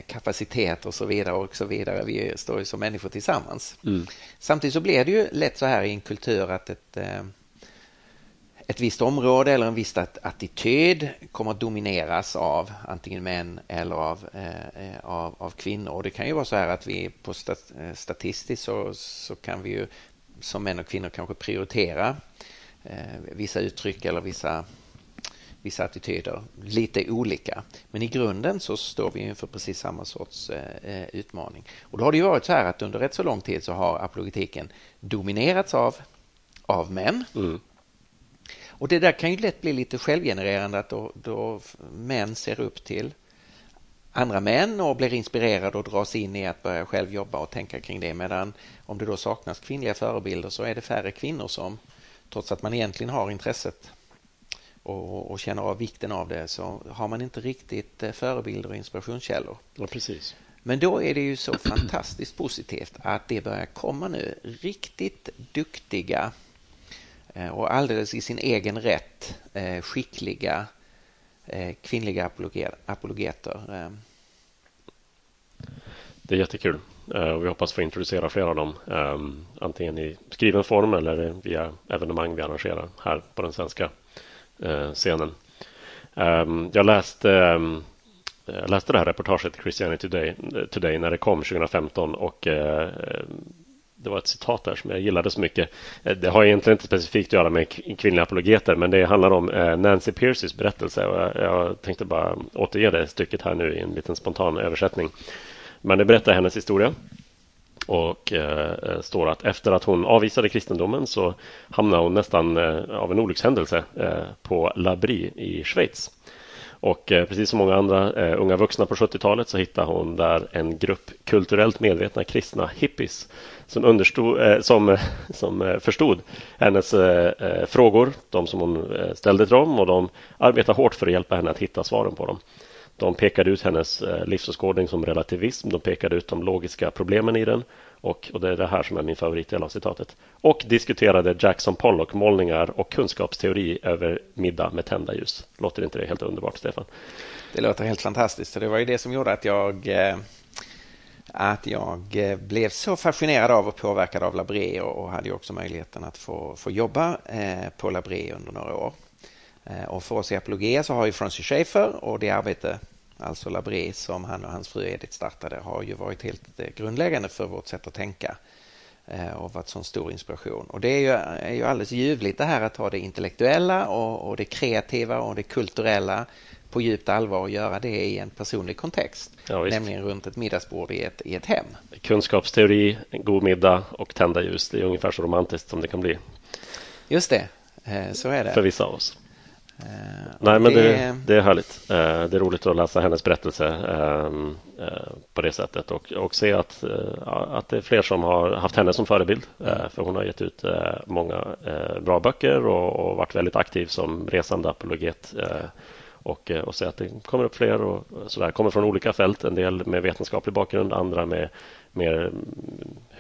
kapacitet 0.07 0.87
och 0.87 0.95
så 0.95 1.05
vidare 1.05 1.35
och 1.35 1.57
så 1.57 1.65
vidare. 1.65 2.05
Vi 2.05 2.33
står 2.37 2.59
ju 2.59 2.65
som 2.65 2.81
människor 2.81 3.09
tillsammans. 3.09 3.77
Mm. 3.85 4.07
Samtidigt 4.39 4.75
så 4.75 4.81
blir 4.81 5.05
det 5.05 5.11
ju 5.11 5.29
lätt 5.33 5.59
så 5.59 5.67
här 5.67 5.83
i 5.83 5.91
en 5.91 6.01
kultur 6.01 6.51
att 6.51 6.71
ett 6.71 6.97
eh, 6.97 7.23
ett 8.71 8.81
visst 8.81 9.03
område 9.03 9.53
eller 9.53 9.67
en 9.67 9.75
viss 9.75 9.97
attityd 9.97 11.09
kommer 11.33 11.51
att 11.51 11.61
domineras 11.61 12.37
av 12.37 12.73
antingen 12.89 13.23
män 13.23 13.61
eller 13.69 13.95
av, 13.95 14.29
eh, 14.33 14.99
av, 15.03 15.35
av, 15.39 15.51
kvinnor. 15.51 15.93
Och 15.93 16.03
det 16.03 16.11
kan 16.11 16.27
ju 16.27 16.33
vara 16.33 16.45
så 16.45 16.57
här 16.57 16.69
att 16.69 16.87
vi 16.87 17.11
på 17.23 17.35
stat, 17.35 17.73
eh, 17.81 17.95
statistiskt 17.95 18.63
så, 18.63 18.95
så 18.95 19.37
kan 19.37 19.63
vi 19.63 19.71
ju 19.71 19.87
som 20.41 20.63
män 20.63 20.79
och 20.79 20.87
kvinnor 20.87 21.09
kanske 21.09 21.35
prioritera 21.35 22.17
eh, 22.85 23.21
vissa 23.33 23.61
uttryck 23.61 24.05
eller 24.05 24.21
vissa, 24.21 24.65
vissa 25.63 25.85
attityder 25.85 26.43
lite 26.63 27.11
olika. 27.11 27.63
Men 27.91 28.03
i 28.03 28.07
grunden 28.07 28.61
så 28.61 28.77
står 28.77 29.11
vi 29.11 29.21
inför 29.21 29.47
precis 29.47 29.79
samma 29.79 30.05
sorts 30.05 30.51
eh, 30.51 31.09
utmaning. 31.13 31.65
Och 31.83 31.99
då 31.99 32.05
har 32.05 32.13
det 32.13 32.19
ju 32.19 32.25
varit 32.25 32.45
så 32.45 32.53
här 32.53 32.65
att 32.65 32.83
under 32.83 32.99
rätt 32.99 33.15
så 33.15 33.23
lång 33.23 33.41
tid 33.41 33.65
så 33.65 33.73
har 33.73 33.99
apologetiken 33.99 34.73
dominerats 35.01 35.75
av, 35.75 35.97
av 36.63 36.93
män. 36.93 37.25
Mm. 37.35 37.61
Och 38.69 38.89
det 38.89 38.99
där 38.99 39.13
kan 39.13 39.31
ju 39.31 39.37
lätt 39.37 39.61
bli 39.61 39.73
lite 39.73 39.99
självgenererande 39.99 40.79
att 40.79 40.89
då, 40.89 41.13
då 41.15 41.61
män 41.93 42.35
ser 42.35 42.61
upp 42.61 42.85
till 42.85 43.15
andra 44.13 44.41
män 44.41 44.81
och 44.81 44.97
blir 44.97 45.15
inspirerade 45.15 45.79
och 45.79 45.85
dras 45.85 46.17
in 46.17 46.37
i 46.37 46.47
att 46.47 46.63
börja 46.63 46.87
själv 46.87 47.15
jobba 47.15 47.39
och 47.39 47.51
tänka 47.51 47.81
kring 47.81 48.01
det. 48.01 48.15
Medan 48.15 48.53
om 48.87 48.99
det 48.99 49.05
då 49.05 49.17
saknas 49.17 49.61
kvinnliga 49.61 49.95
förebilder 49.95 50.49
så 50.49 50.63
är 50.63 50.75
det 50.75 50.81
färre 50.81 51.11
kvinnor 51.11 51.49
som, 51.49 51.79
trots 52.31 52.53
att 52.53 52.63
man 52.63 52.75
egentligen 52.75 53.11
har 53.11 53.31
intresset 53.31 53.91
och, 54.83 55.31
och 55.31 55.41
känner 55.41 55.63
av 55.63 55.79
vikten 55.79 56.13
av 56.13 56.29
det, 56.29 56.49
så 56.49 56.83
har 56.91 57.09
man 57.09 57.23
inte 57.23 57.41
riktigt 57.41 58.03
eh, 58.03 58.13
förebilder 58.13 58.69
och 58.69 58.77
inspirationskällor. 58.77 59.57
Ja, 59.75 59.87
precis. 59.87 60.37
Men 60.63 60.79
då 60.79 61.03
är 61.03 61.15
det 61.15 61.21
ju 61.21 61.37
så 61.37 61.59
fantastiskt 61.59 62.37
positivt 62.37 62.95
att 62.99 63.29
det 63.29 63.45
börjar 63.45 63.67
komma 63.67 64.09
nu 64.09 64.35
riktigt 64.43 65.29
duktiga 65.53 66.33
Eh, 67.35 67.49
och 67.49 67.75
alldeles 67.75 68.15
i 68.15 68.21
sin 68.21 68.39
egen 68.39 68.81
rätt 68.81 69.39
eh, 69.53 69.83
skickliga 69.83 70.67
kvinnliga 71.83 72.31
apologeter. 72.87 73.91
Det 76.23 76.35
är 76.35 76.39
jättekul. 76.39 76.79
Vi 77.41 77.49
hoppas 77.49 77.73
få 77.73 77.83
introducera 77.83 78.29
flera 78.29 78.49
av 78.49 78.55
dem 78.55 78.75
antingen 79.61 79.99
i 79.99 80.17
skriven 80.31 80.65
form 80.65 80.95
eller 80.95 81.35
via 81.43 81.73
evenemang 81.89 82.35
vi 82.35 82.43
arrangerar 82.43 82.89
här 83.05 83.23
på 83.35 83.43
den 83.43 83.53
svenska 83.53 83.91
Eh, 84.63 84.93
scenen. 84.93 85.31
Ehm, 86.15 86.71
jag 86.73 86.87
läste 86.87 87.33
ehm, 87.33 87.83
jag 88.45 88.71
läste 88.71 88.93
det 88.93 88.99
här 88.99 89.05
reportaget 89.05 89.59
i 89.59 89.63
Christianity 89.63 90.09
Today, 90.09 90.35
eh, 90.55 90.65
Today 90.65 90.99
när 90.99 91.11
det 91.11 91.19
kom 91.19 91.43
2015 91.43 92.15
och 92.15 92.47
eh, 92.47 92.89
det 93.95 94.11
var 94.11 94.19
ett 94.19 94.27
citat 94.27 94.65
där 94.65 94.75
som 94.75 94.91
jag 94.91 95.01
gillade 95.01 95.31
så 95.31 95.41
mycket. 95.41 95.71
Det 96.03 96.29
har 96.29 96.45
egentligen 96.45 96.75
inte 96.75 96.87
specifikt 96.87 97.29
att 97.29 97.33
göra 97.33 97.51
med 97.51 97.69
kvinnliga 97.99 98.23
apologeter 98.23 98.77
men 98.77 98.91
det 98.91 99.05
handlar 99.05 99.31
om 99.31 99.47
Nancy 99.79 100.13
Piercys 100.13 100.57
berättelse 100.57 101.07
och 101.07 101.43
jag 101.43 101.83
tänkte 101.83 102.05
bara 102.05 102.37
återge 102.55 102.91
det 102.91 103.07
stycket 103.07 103.43
här 103.43 103.55
nu 103.55 103.75
i 103.75 103.79
en 103.81 103.91
liten 103.91 104.17
spontan 104.17 104.59
översättning. 104.59 105.11
Men 105.81 105.99
det 105.99 106.05
berättar 106.05 106.33
hennes 106.33 106.57
historia 106.57 106.95
och 107.87 108.33
eh, 108.33 108.71
eh, 108.83 109.01
står 109.01 109.29
att 109.29 109.45
efter 109.45 109.73
att 109.73 109.85
hon 109.85 110.05
avvisade 110.05 110.49
kristendomen 110.49 111.07
så 111.07 111.35
hamnade 111.71 112.03
hon 112.03 112.15
nästan 112.15 112.57
eh, 112.57 112.91
av 112.91 113.13
en 113.13 113.19
olyckshändelse 113.19 113.85
eh, 113.97 114.25
på 114.43 114.73
Labri 114.77 115.31
i 115.37 115.65
Schweiz. 115.65 116.11
Och 116.83 117.13
eh, 117.13 117.25
precis 117.25 117.51
som 117.51 117.59
många 117.59 117.75
andra 117.75 118.13
eh, 118.13 118.41
unga 118.41 118.57
vuxna 118.57 118.87
på 118.87 118.95
70-talet 118.95 119.49
så 119.49 119.59
hittade 119.59 119.87
hon 119.87 120.17
där 120.17 120.49
en 120.53 120.79
grupp 120.79 121.11
kulturellt 121.25 121.81
medvetna 121.81 122.25
kristna 122.25 122.71
hippies 122.77 123.29
som, 123.67 123.85
understod, 123.85 124.41
eh, 124.41 124.61
som, 124.61 124.97
som 125.31 125.63
eh, 125.63 125.79
förstod 125.79 126.21
hennes 126.59 126.95
eh, 126.95 127.67
frågor, 127.67 128.13
de 128.31 128.47
som 128.47 128.61
hon 128.61 128.93
ställde 129.15 129.47
till 129.47 129.55
dem 129.55 129.81
och 129.81 129.87
de 129.87 130.09
arbetade 130.39 130.77
hårt 130.77 130.95
för 130.95 131.07
att 131.07 131.13
hjälpa 131.13 131.37
henne 131.37 131.51
att 131.51 131.59
hitta 131.59 131.85
svaren 131.85 132.15
på 132.15 132.27
dem. 132.27 132.39
De 133.01 133.15
pekade 133.15 133.51
ut 133.51 133.63
hennes 133.63 134.03
eh, 134.03 134.25
livsåskådning 134.25 134.89
som 134.89 135.07
relativism, 135.07 135.69
de 135.69 135.81
pekade 135.81 136.17
ut 136.17 136.29
de 136.29 136.43
logiska 136.43 136.91
problemen 136.91 137.37
i 137.37 137.45
den 137.45 137.65
och, 138.01 138.31
och 138.35 138.41
det 138.41 138.49
är 138.49 138.57
det 138.57 138.67
här 138.67 138.83
som 138.83 138.97
är 138.97 139.03
min 139.03 139.17
favoritdel 139.17 139.63
av 139.63 139.69
citatet. 139.69 140.17
Och 140.41 140.65
diskuterade 140.67 141.37
Jackson 141.39 141.77
Pollock-målningar 141.77 142.81
och 142.81 142.93
kunskapsteori 142.93 143.79
över 143.83 144.23
middag 144.35 144.71
med 144.71 144.85
tända 144.85 145.15
ljus. 145.15 145.47
Låter 145.59 145.83
inte 145.85 145.99
det 145.99 146.07
helt 146.07 146.23
underbart, 146.23 146.59
Stefan? 146.59 146.85
Det 147.53 147.61
låter 147.61 147.85
helt 147.85 148.01
fantastiskt. 148.01 148.61
Det 148.61 148.69
var 148.69 148.79
ju 148.79 148.85
det 148.85 148.99
som 148.99 149.13
gjorde 149.13 149.33
att 149.33 149.45
jag 149.45 149.89
eh, 149.89 150.17
att 151.27 151.67
jag 151.67 152.17
eh, 152.17 152.37
blev 152.37 152.69
så 152.69 152.97
fascinerad 152.97 153.51
av 153.51 153.69
och 153.69 153.77
påverkad 153.77 154.23
av 154.23 154.35
Labré 154.35 154.81
och 154.81 155.11
hade 155.11 155.33
också 155.33 155.53
möjligheten 155.53 156.05
att 156.05 156.19
få, 156.19 156.57
få 156.57 156.71
jobba 156.71 157.19
på 157.77 157.91
Labré 157.91 158.33
under 158.33 158.53
några 158.53 158.77
år. 158.77 158.93
Och 159.89 160.03
för 160.03 160.15
oss 160.15 160.33
i 160.33 160.37
Apologia 160.37 160.83
så 160.83 160.95
har 160.95 161.07
ju 161.07 161.13
Francis 161.13 161.47
Schaeffer 161.47 162.05
och 162.05 162.19
det 162.19 162.31
arbete 162.31 162.79
alltså 163.23 163.51
Labré 163.51 163.93
som 163.93 164.25
han 164.25 164.45
och 164.45 164.51
hans 164.51 164.69
fru 164.69 164.89
Edith 164.89 165.13
startade, 165.13 165.57
har 165.57 165.83
ju 165.83 165.95
varit 165.95 166.23
helt 166.23 166.61
eh, 166.61 166.67
grundläggande 166.77 167.29
för 167.29 167.47
vårt 167.47 167.67
sätt 167.67 167.87
att 167.87 167.95
tänka 167.95 168.37
eh, 169.07 169.33
och 169.33 169.55
varit 169.55 169.69
sån 169.69 169.85
stor 169.85 170.13
inspiration. 170.13 170.67
Och 170.67 170.81
det 170.81 170.89
är 170.89 171.01
ju, 171.01 171.09
är 171.49 171.55
ju 171.55 171.65
alldeles 171.65 171.93
ljuvligt 171.93 172.39
det 172.39 172.45
här 172.45 172.61
att 172.61 172.77
ha 172.77 172.91
det 172.91 172.99
intellektuella 172.99 173.89
och, 173.89 174.29
och 174.29 174.37
det 174.37 174.45
kreativa 174.45 175.19
och 175.19 175.35
det 175.35 175.43
kulturella 175.43 176.27
på 176.71 176.81
djupt 176.81 177.09
allvar 177.09 177.39
och 177.39 177.51
göra 177.51 177.81
det 177.81 178.05
i 178.05 178.19
en 178.19 178.31
personlig 178.31 178.77
kontext. 178.77 179.31
Ja, 179.49 179.65
nämligen 179.65 180.03
runt 180.03 180.27
ett 180.27 180.37
middagsbord 180.37 180.91
i 180.91 181.03
ett, 181.03 181.23
i 181.25 181.35
ett 181.35 181.47
hem. 181.47 181.65
Kunskapsteori, 182.01 182.99
en 183.11 183.25
god 183.25 183.43
middag 183.43 183.85
och 183.91 184.15
tända 184.15 184.43
ljus. 184.43 184.69
Det 184.69 184.79
är 184.79 184.83
ungefär 184.83 185.11
så 185.11 185.23
romantiskt 185.23 185.69
som 185.69 185.81
det 185.81 185.89
kan 185.89 186.01
bli. 186.01 186.19
Just 187.09 187.31
det, 187.31 187.49
eh, 187.85 188.13
så 188.13 188.29
är 188.29 188.45
det. 188.45 188.53
För 188.53 188.63
vissa 188.63 188.85
av 188.85 188.95
oss. 188.95 189.20
Eh, 189.83 190.33
Nej, 190.39 190.61
men 190.61 190.75
det, 190.75 190.83
det, 190.83 191.17
det, 191.27 191.37
är 191.37 191.41
härligt. 191.41 191.91
Eh, 191.91 191.97
det 191.97 192.37
är 192.37 192.39
roligt 192.39 192.67
att 192.67 192.77
läsa 192.77 193.01
hennes 193.01 193.25
berättelse 193.25 193.67
ehm, 193.67 194.57
eh, 194.81 195.13
på 195.35 195.43
det 195.43 195.53
sättet 195.53 195.91
och, 195.91 196.13
och 196.13 196.35
se 196.35 196.53
att, 196.53 196.85
att 197.27 197.69
det 197.69 197.77
är 197.77 197.81
fler 197.81 198.03
som 198.03 198.23
har 198.23 198.51
haft 198.53 198.77
henne 198.77 198.93
som 198.93 199.07
förebild. 199.07 199.47
Mm. 199.61 199.91
För 199.91 200.03
hon 200.03 200.17
har 200.17 200.25
gett 200.25 200.43
ut 200.43 200.65
många 201.07 201.45
bra 202.01 202.21
böcker 202.21 202.67
och, 202.67 203.11
och 203.11 203.17
varit 203.17 203.35
väldigt 203.35 203.57
aktiv 203.57 203.87
som 203.87 204.29
resande 204.29 204.71
apologet 204.71 205.35
och, 206.23 206.51
och 206.51 206.75
se 206.75 206.85
att 206.85 206.97
det 206.97 207.25
kommer 207.27 207.45
upp 207.45 207.55
fler 207.55 207.83
och 207.83 208.05
sådär. 208.27 208.51
Kommer 208.51 208.71
från 208.71 208.85
olika 208.85 209.13
fält, 209.13 209.45
en 209.45 209.55
del 209.55 209.87
med 209.87 210.03
vetenskaplig 210.03 210.53
bakgrund, 210.53 210.93
andra 210.93 211.27
med 211.27 211.49
mer 211.93 212.31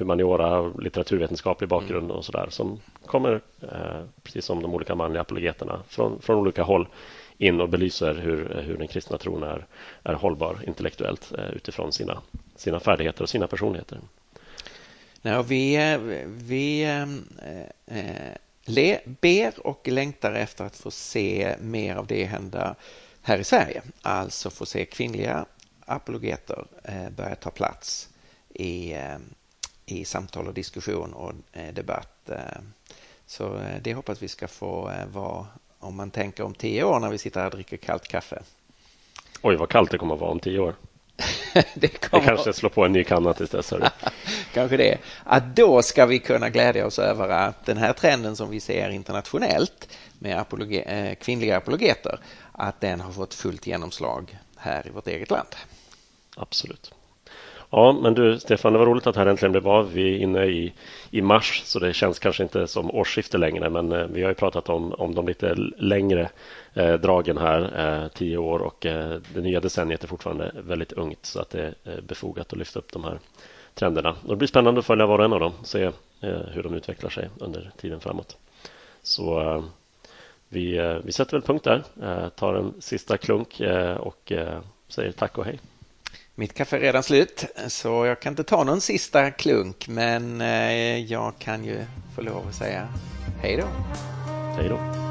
humaniora, 0.01 0.73
litteraturvetenskaplig 0.79 1.69
bakgrund 1.69 2.05
mm. 2.05 2.17
och 2.17 2.25
sådär 2.25 2.47
som 2.51 2.81
kommer, 3.07 3.41
eh, 3.63 4.05
precis 4.23 4.45
som 4.45 4.63
de 4.63 4.75
olika 4.75 4.95
manliga 4.95 5.21
apologeterna, 5.21 5.83
från, 5.89 6.21
från 6.21 6.37
olika 6.37 6.63
håll 6.63 6.89
in 7.39 7.61
och 7.61 7.69
belyser 7.69 8.15
hur, 8.15 8.63
hur 8.67 8.77
den 8.77 8.89
kristna 8.89 9.19
tron 9.19 9.43
är, 9.43 9.67
är 10.03 10.15
hållbar 10.15 10.59
intellektuellt 10.67 11.33
eh, 11.39 11.51
utifrån 11.51 11.93
sina, 11.93 12.23
sina 12.57 12.81
färdigheter 12.81 13.23
och 13.23 13.29
sina 13.29 13.47
personligheter. 13.47 13.99
Ja, 15.23 15.43
vi 15.43 15.99
vi 16.27 16.83
eh, 16.83 17.03
eh, 17.99 18.35
le, 18.65 19.01
ber 19.21 19.67
och 19.67 19.89
längtar 19.89 20.33
efter 20.33 20.65
att 20.65 20.77
få 20.77 20.91
se 20.91 21.57
mer 21.61 21.97
av 21.97 22.07
det 22.07 22.25
hända 22.25 22.75
här 23.23 23.39
i 23.39 23.45
Sverige. 23.45 23.83
Alltså 24.03 24.51
få 24.51 24.67
se 24.67 24.85
kvinnliga 24.85 25.47
apologeter 25.87 26.65
eh, 26.85 27.11
börja 27.11 27.35
ta 27.35 27.51
plats 27.51 28.09
i, 28.55 28.93
eh, 28.93 29.19
i 29.93 30.05
samtal 30.05 30.47
och 30.47 30.55
diskussion 30.55 31.13
och 31.13 31.33
eh, 31.53 31.75
debatt. 31.75 32.31
Eh, 32.31 32.39
så 33.27 33.61
det 33.83 33.95
hoppas 33.95 34.23
vi 34.23 34.29
ska 34.29 34.49
få 34.49 34.93
vara 35.13 35.47
om 35.79 35.97
man 35.97 36.11
tänker 36.11 36.45
om 36.45 36.55
tio 36.55 36.85
år 36.85 37.01
när 37.01 37.11
vi 37.11 37.19
sitter 37.19 37.41
här 37.41 37.47
och 37.47 37.55
dricker 37.55 37.77
kallt 37.77 38.09
kaffe. 38.09 38.43
Oj, 39.43 39.57
vad 39.57 39.69
kallt 39.69 39.91
det 39.91 39.99
kommer 39.99 40.15
att 40.15 40.21
vara 40.21 40.31
om 40.31 40.41
tio 40.41 40.59
år. 40.59 40.75
det, 41.75 41.89
kommer... 41.89 42.23
det 42.23 42.29
kanske 42.29 42.53
slår 42.53 42.71
på 42.71 42.85
en 42.85 42.93
ny 42.93 43.05
kanna 43.05 43.35
tills 43.35 43.51
dess. 43.51 43.73
kanske 44.55 44.77
det, 44.77 44.99
att 45.25 45.57
då 45.57 45.83
ska 45.83 46.07
vi 46.07 46.19
kunna 46.19 46.51
glädja 46.51 46.87
oss 46.87 46.99
över 46.99 47.29
att 47.29 47.67
den 47.67 47.77
här 47.77 47.93
trenden 47.93 48.37
som 48.37 48.51
vi 48.51 48.61
ser 48.61 48.91
internationellt 48.91 49.89
med 50.19 50.39
apologe, 50.39 50.83
eh, 50.83 51.15
kvinnliga 51.15 51.57
apologeter, 51.57 52.21
att 52.53 52.81
den 52.81 53.01
har 53.01 53.13
fått 53.13 53.35
fullt 53.35 53.67
genomslag 53.67 54.39
här 54.57 54.87
i 54.87 54.91
vårt 54.91 55.07
eget 55.07 55.31
land. 55.31 55.49
Absolut. 56.37 56.93
Ja, 57.73 57.93
men 58.03 58.15
du 58.15 58.39
Stefan, 58.39 58.73
det 58.73 58.79
var 58.79 58.87
roligt 58.87 59.07
att 59.07 59.15
det 59.15 59.21
här 59.21 59.27
äntligen 59.27 59.53
blev 59.53 59.69
av. 59.69 59.93
Vi 59.93 60.15
är 60.15 60.19
inne 60.19 60.45
i, 60.45 60.73
i 61.11 61.23
mars 61.23 61.63
så 61.65 61.79
det 61.79 61.93
känns 61.93 62.19
kanske 62.19 62.43
inte 62.43 62.67
som 62.67 62.91
årsskifte 62.91 63.39
längre 63.39 63.71
men 63.71 63.93
eh, 63.93 64.07
vi 64.07 64.23
har 64.23 64.29
ju 64.29 64.35
pratat 64.35 64.69
om, 64.69 64.93
om 64.93 65.15
de 65.15 65.27
lite 65.29 65.55
längre 65.79 66.31
eh, 66.75 66.95
dragen 66.95 67.39
här, 67.39 67.63
eh, 68.03 68.09
tio 68.09 68.37
år 68.37 68.59
och 68.59 68.87
eh, 68.87 69.21
det 69.35 69.41
nya 69.41 69.61
decenniet 69.61 70.05
är 70.05 70.09
fortfarande 70.09 70.53
väldigt 70.55 70.93
ungt 70.93 71.27
så 71.27 71.41
att 71.41 71.51
det 71.51 71.63
är 71.63 71.75
eh, 71.85 72.01
befogat 72.01 72.53
att 72.53 72.59
lyfta 72.59 72.79
upp 72.79 72.93
de 72.93 73.05
här 73.05 73.19
trenderna. 73.75 74.11
Och 74.11 74.29
det 74.29 74.37
blir 74.37 74.49
spännande 74.49 74.79
att 74.79 74.87
följa 74.87 75.07
var 75.07 75.19
och 75.19 75.25
en 75.25 75.33
av 75.33 75.41
dem 75.41 75.53
se 75.63 75.83
eh, 76.21 76.41
hur 76.53 76.63
de 76.63 76.75
utvecklar 76.75 77.11
sig 77.11 77.29
under 77.39 77.71
tiden 77.77 78.01
framåt. 78.01 78.37
Så 79.03 79.41
eh, 79.41 79.65
vi, 80.49 80.79
eh, 80.79 80.97
vi 81.05 81.13
sätter 81.13 81.33
väl 81.33 81.43
punkt 81.43 81.65
där, 81.65 81.83
eh, 82.03 82.29
tar 82.29 82.55
en 82.55 82.75
sista 82.79 83.17
klunk 83.17 83.63
och 83.99 84.33
säger 84.89 85.13
tack 85.13 85.39
och 85.39 85.45
hej. 85.45 85.59
Mitt 86.41 86.55
kaffe 86.55 86.77
är 86.77 86.81
redan 86.81 87.03
slut 87.03 87.45
så 87.69 88.07
jag 88.07 88.21
kan 88.21 88.33
inte 88.33 88.45
ta 88.45 88.65
någon 88.65 88.81
sista 88.81 89.31
klunk 89.31 89.89
men 89.89 90.41
eh, 90.41 90.99
jag 90.99 91.33
kan 91.39 91.65
ju 91.65 91.85
få 92.15 92.23
lov 92.23 92.49
att 92.49 92.55
säga 92.55 92.89
hej 93.43 93.57
då. 93.57 93.67
Hej 94.57 94.69
då. 94.69 95.10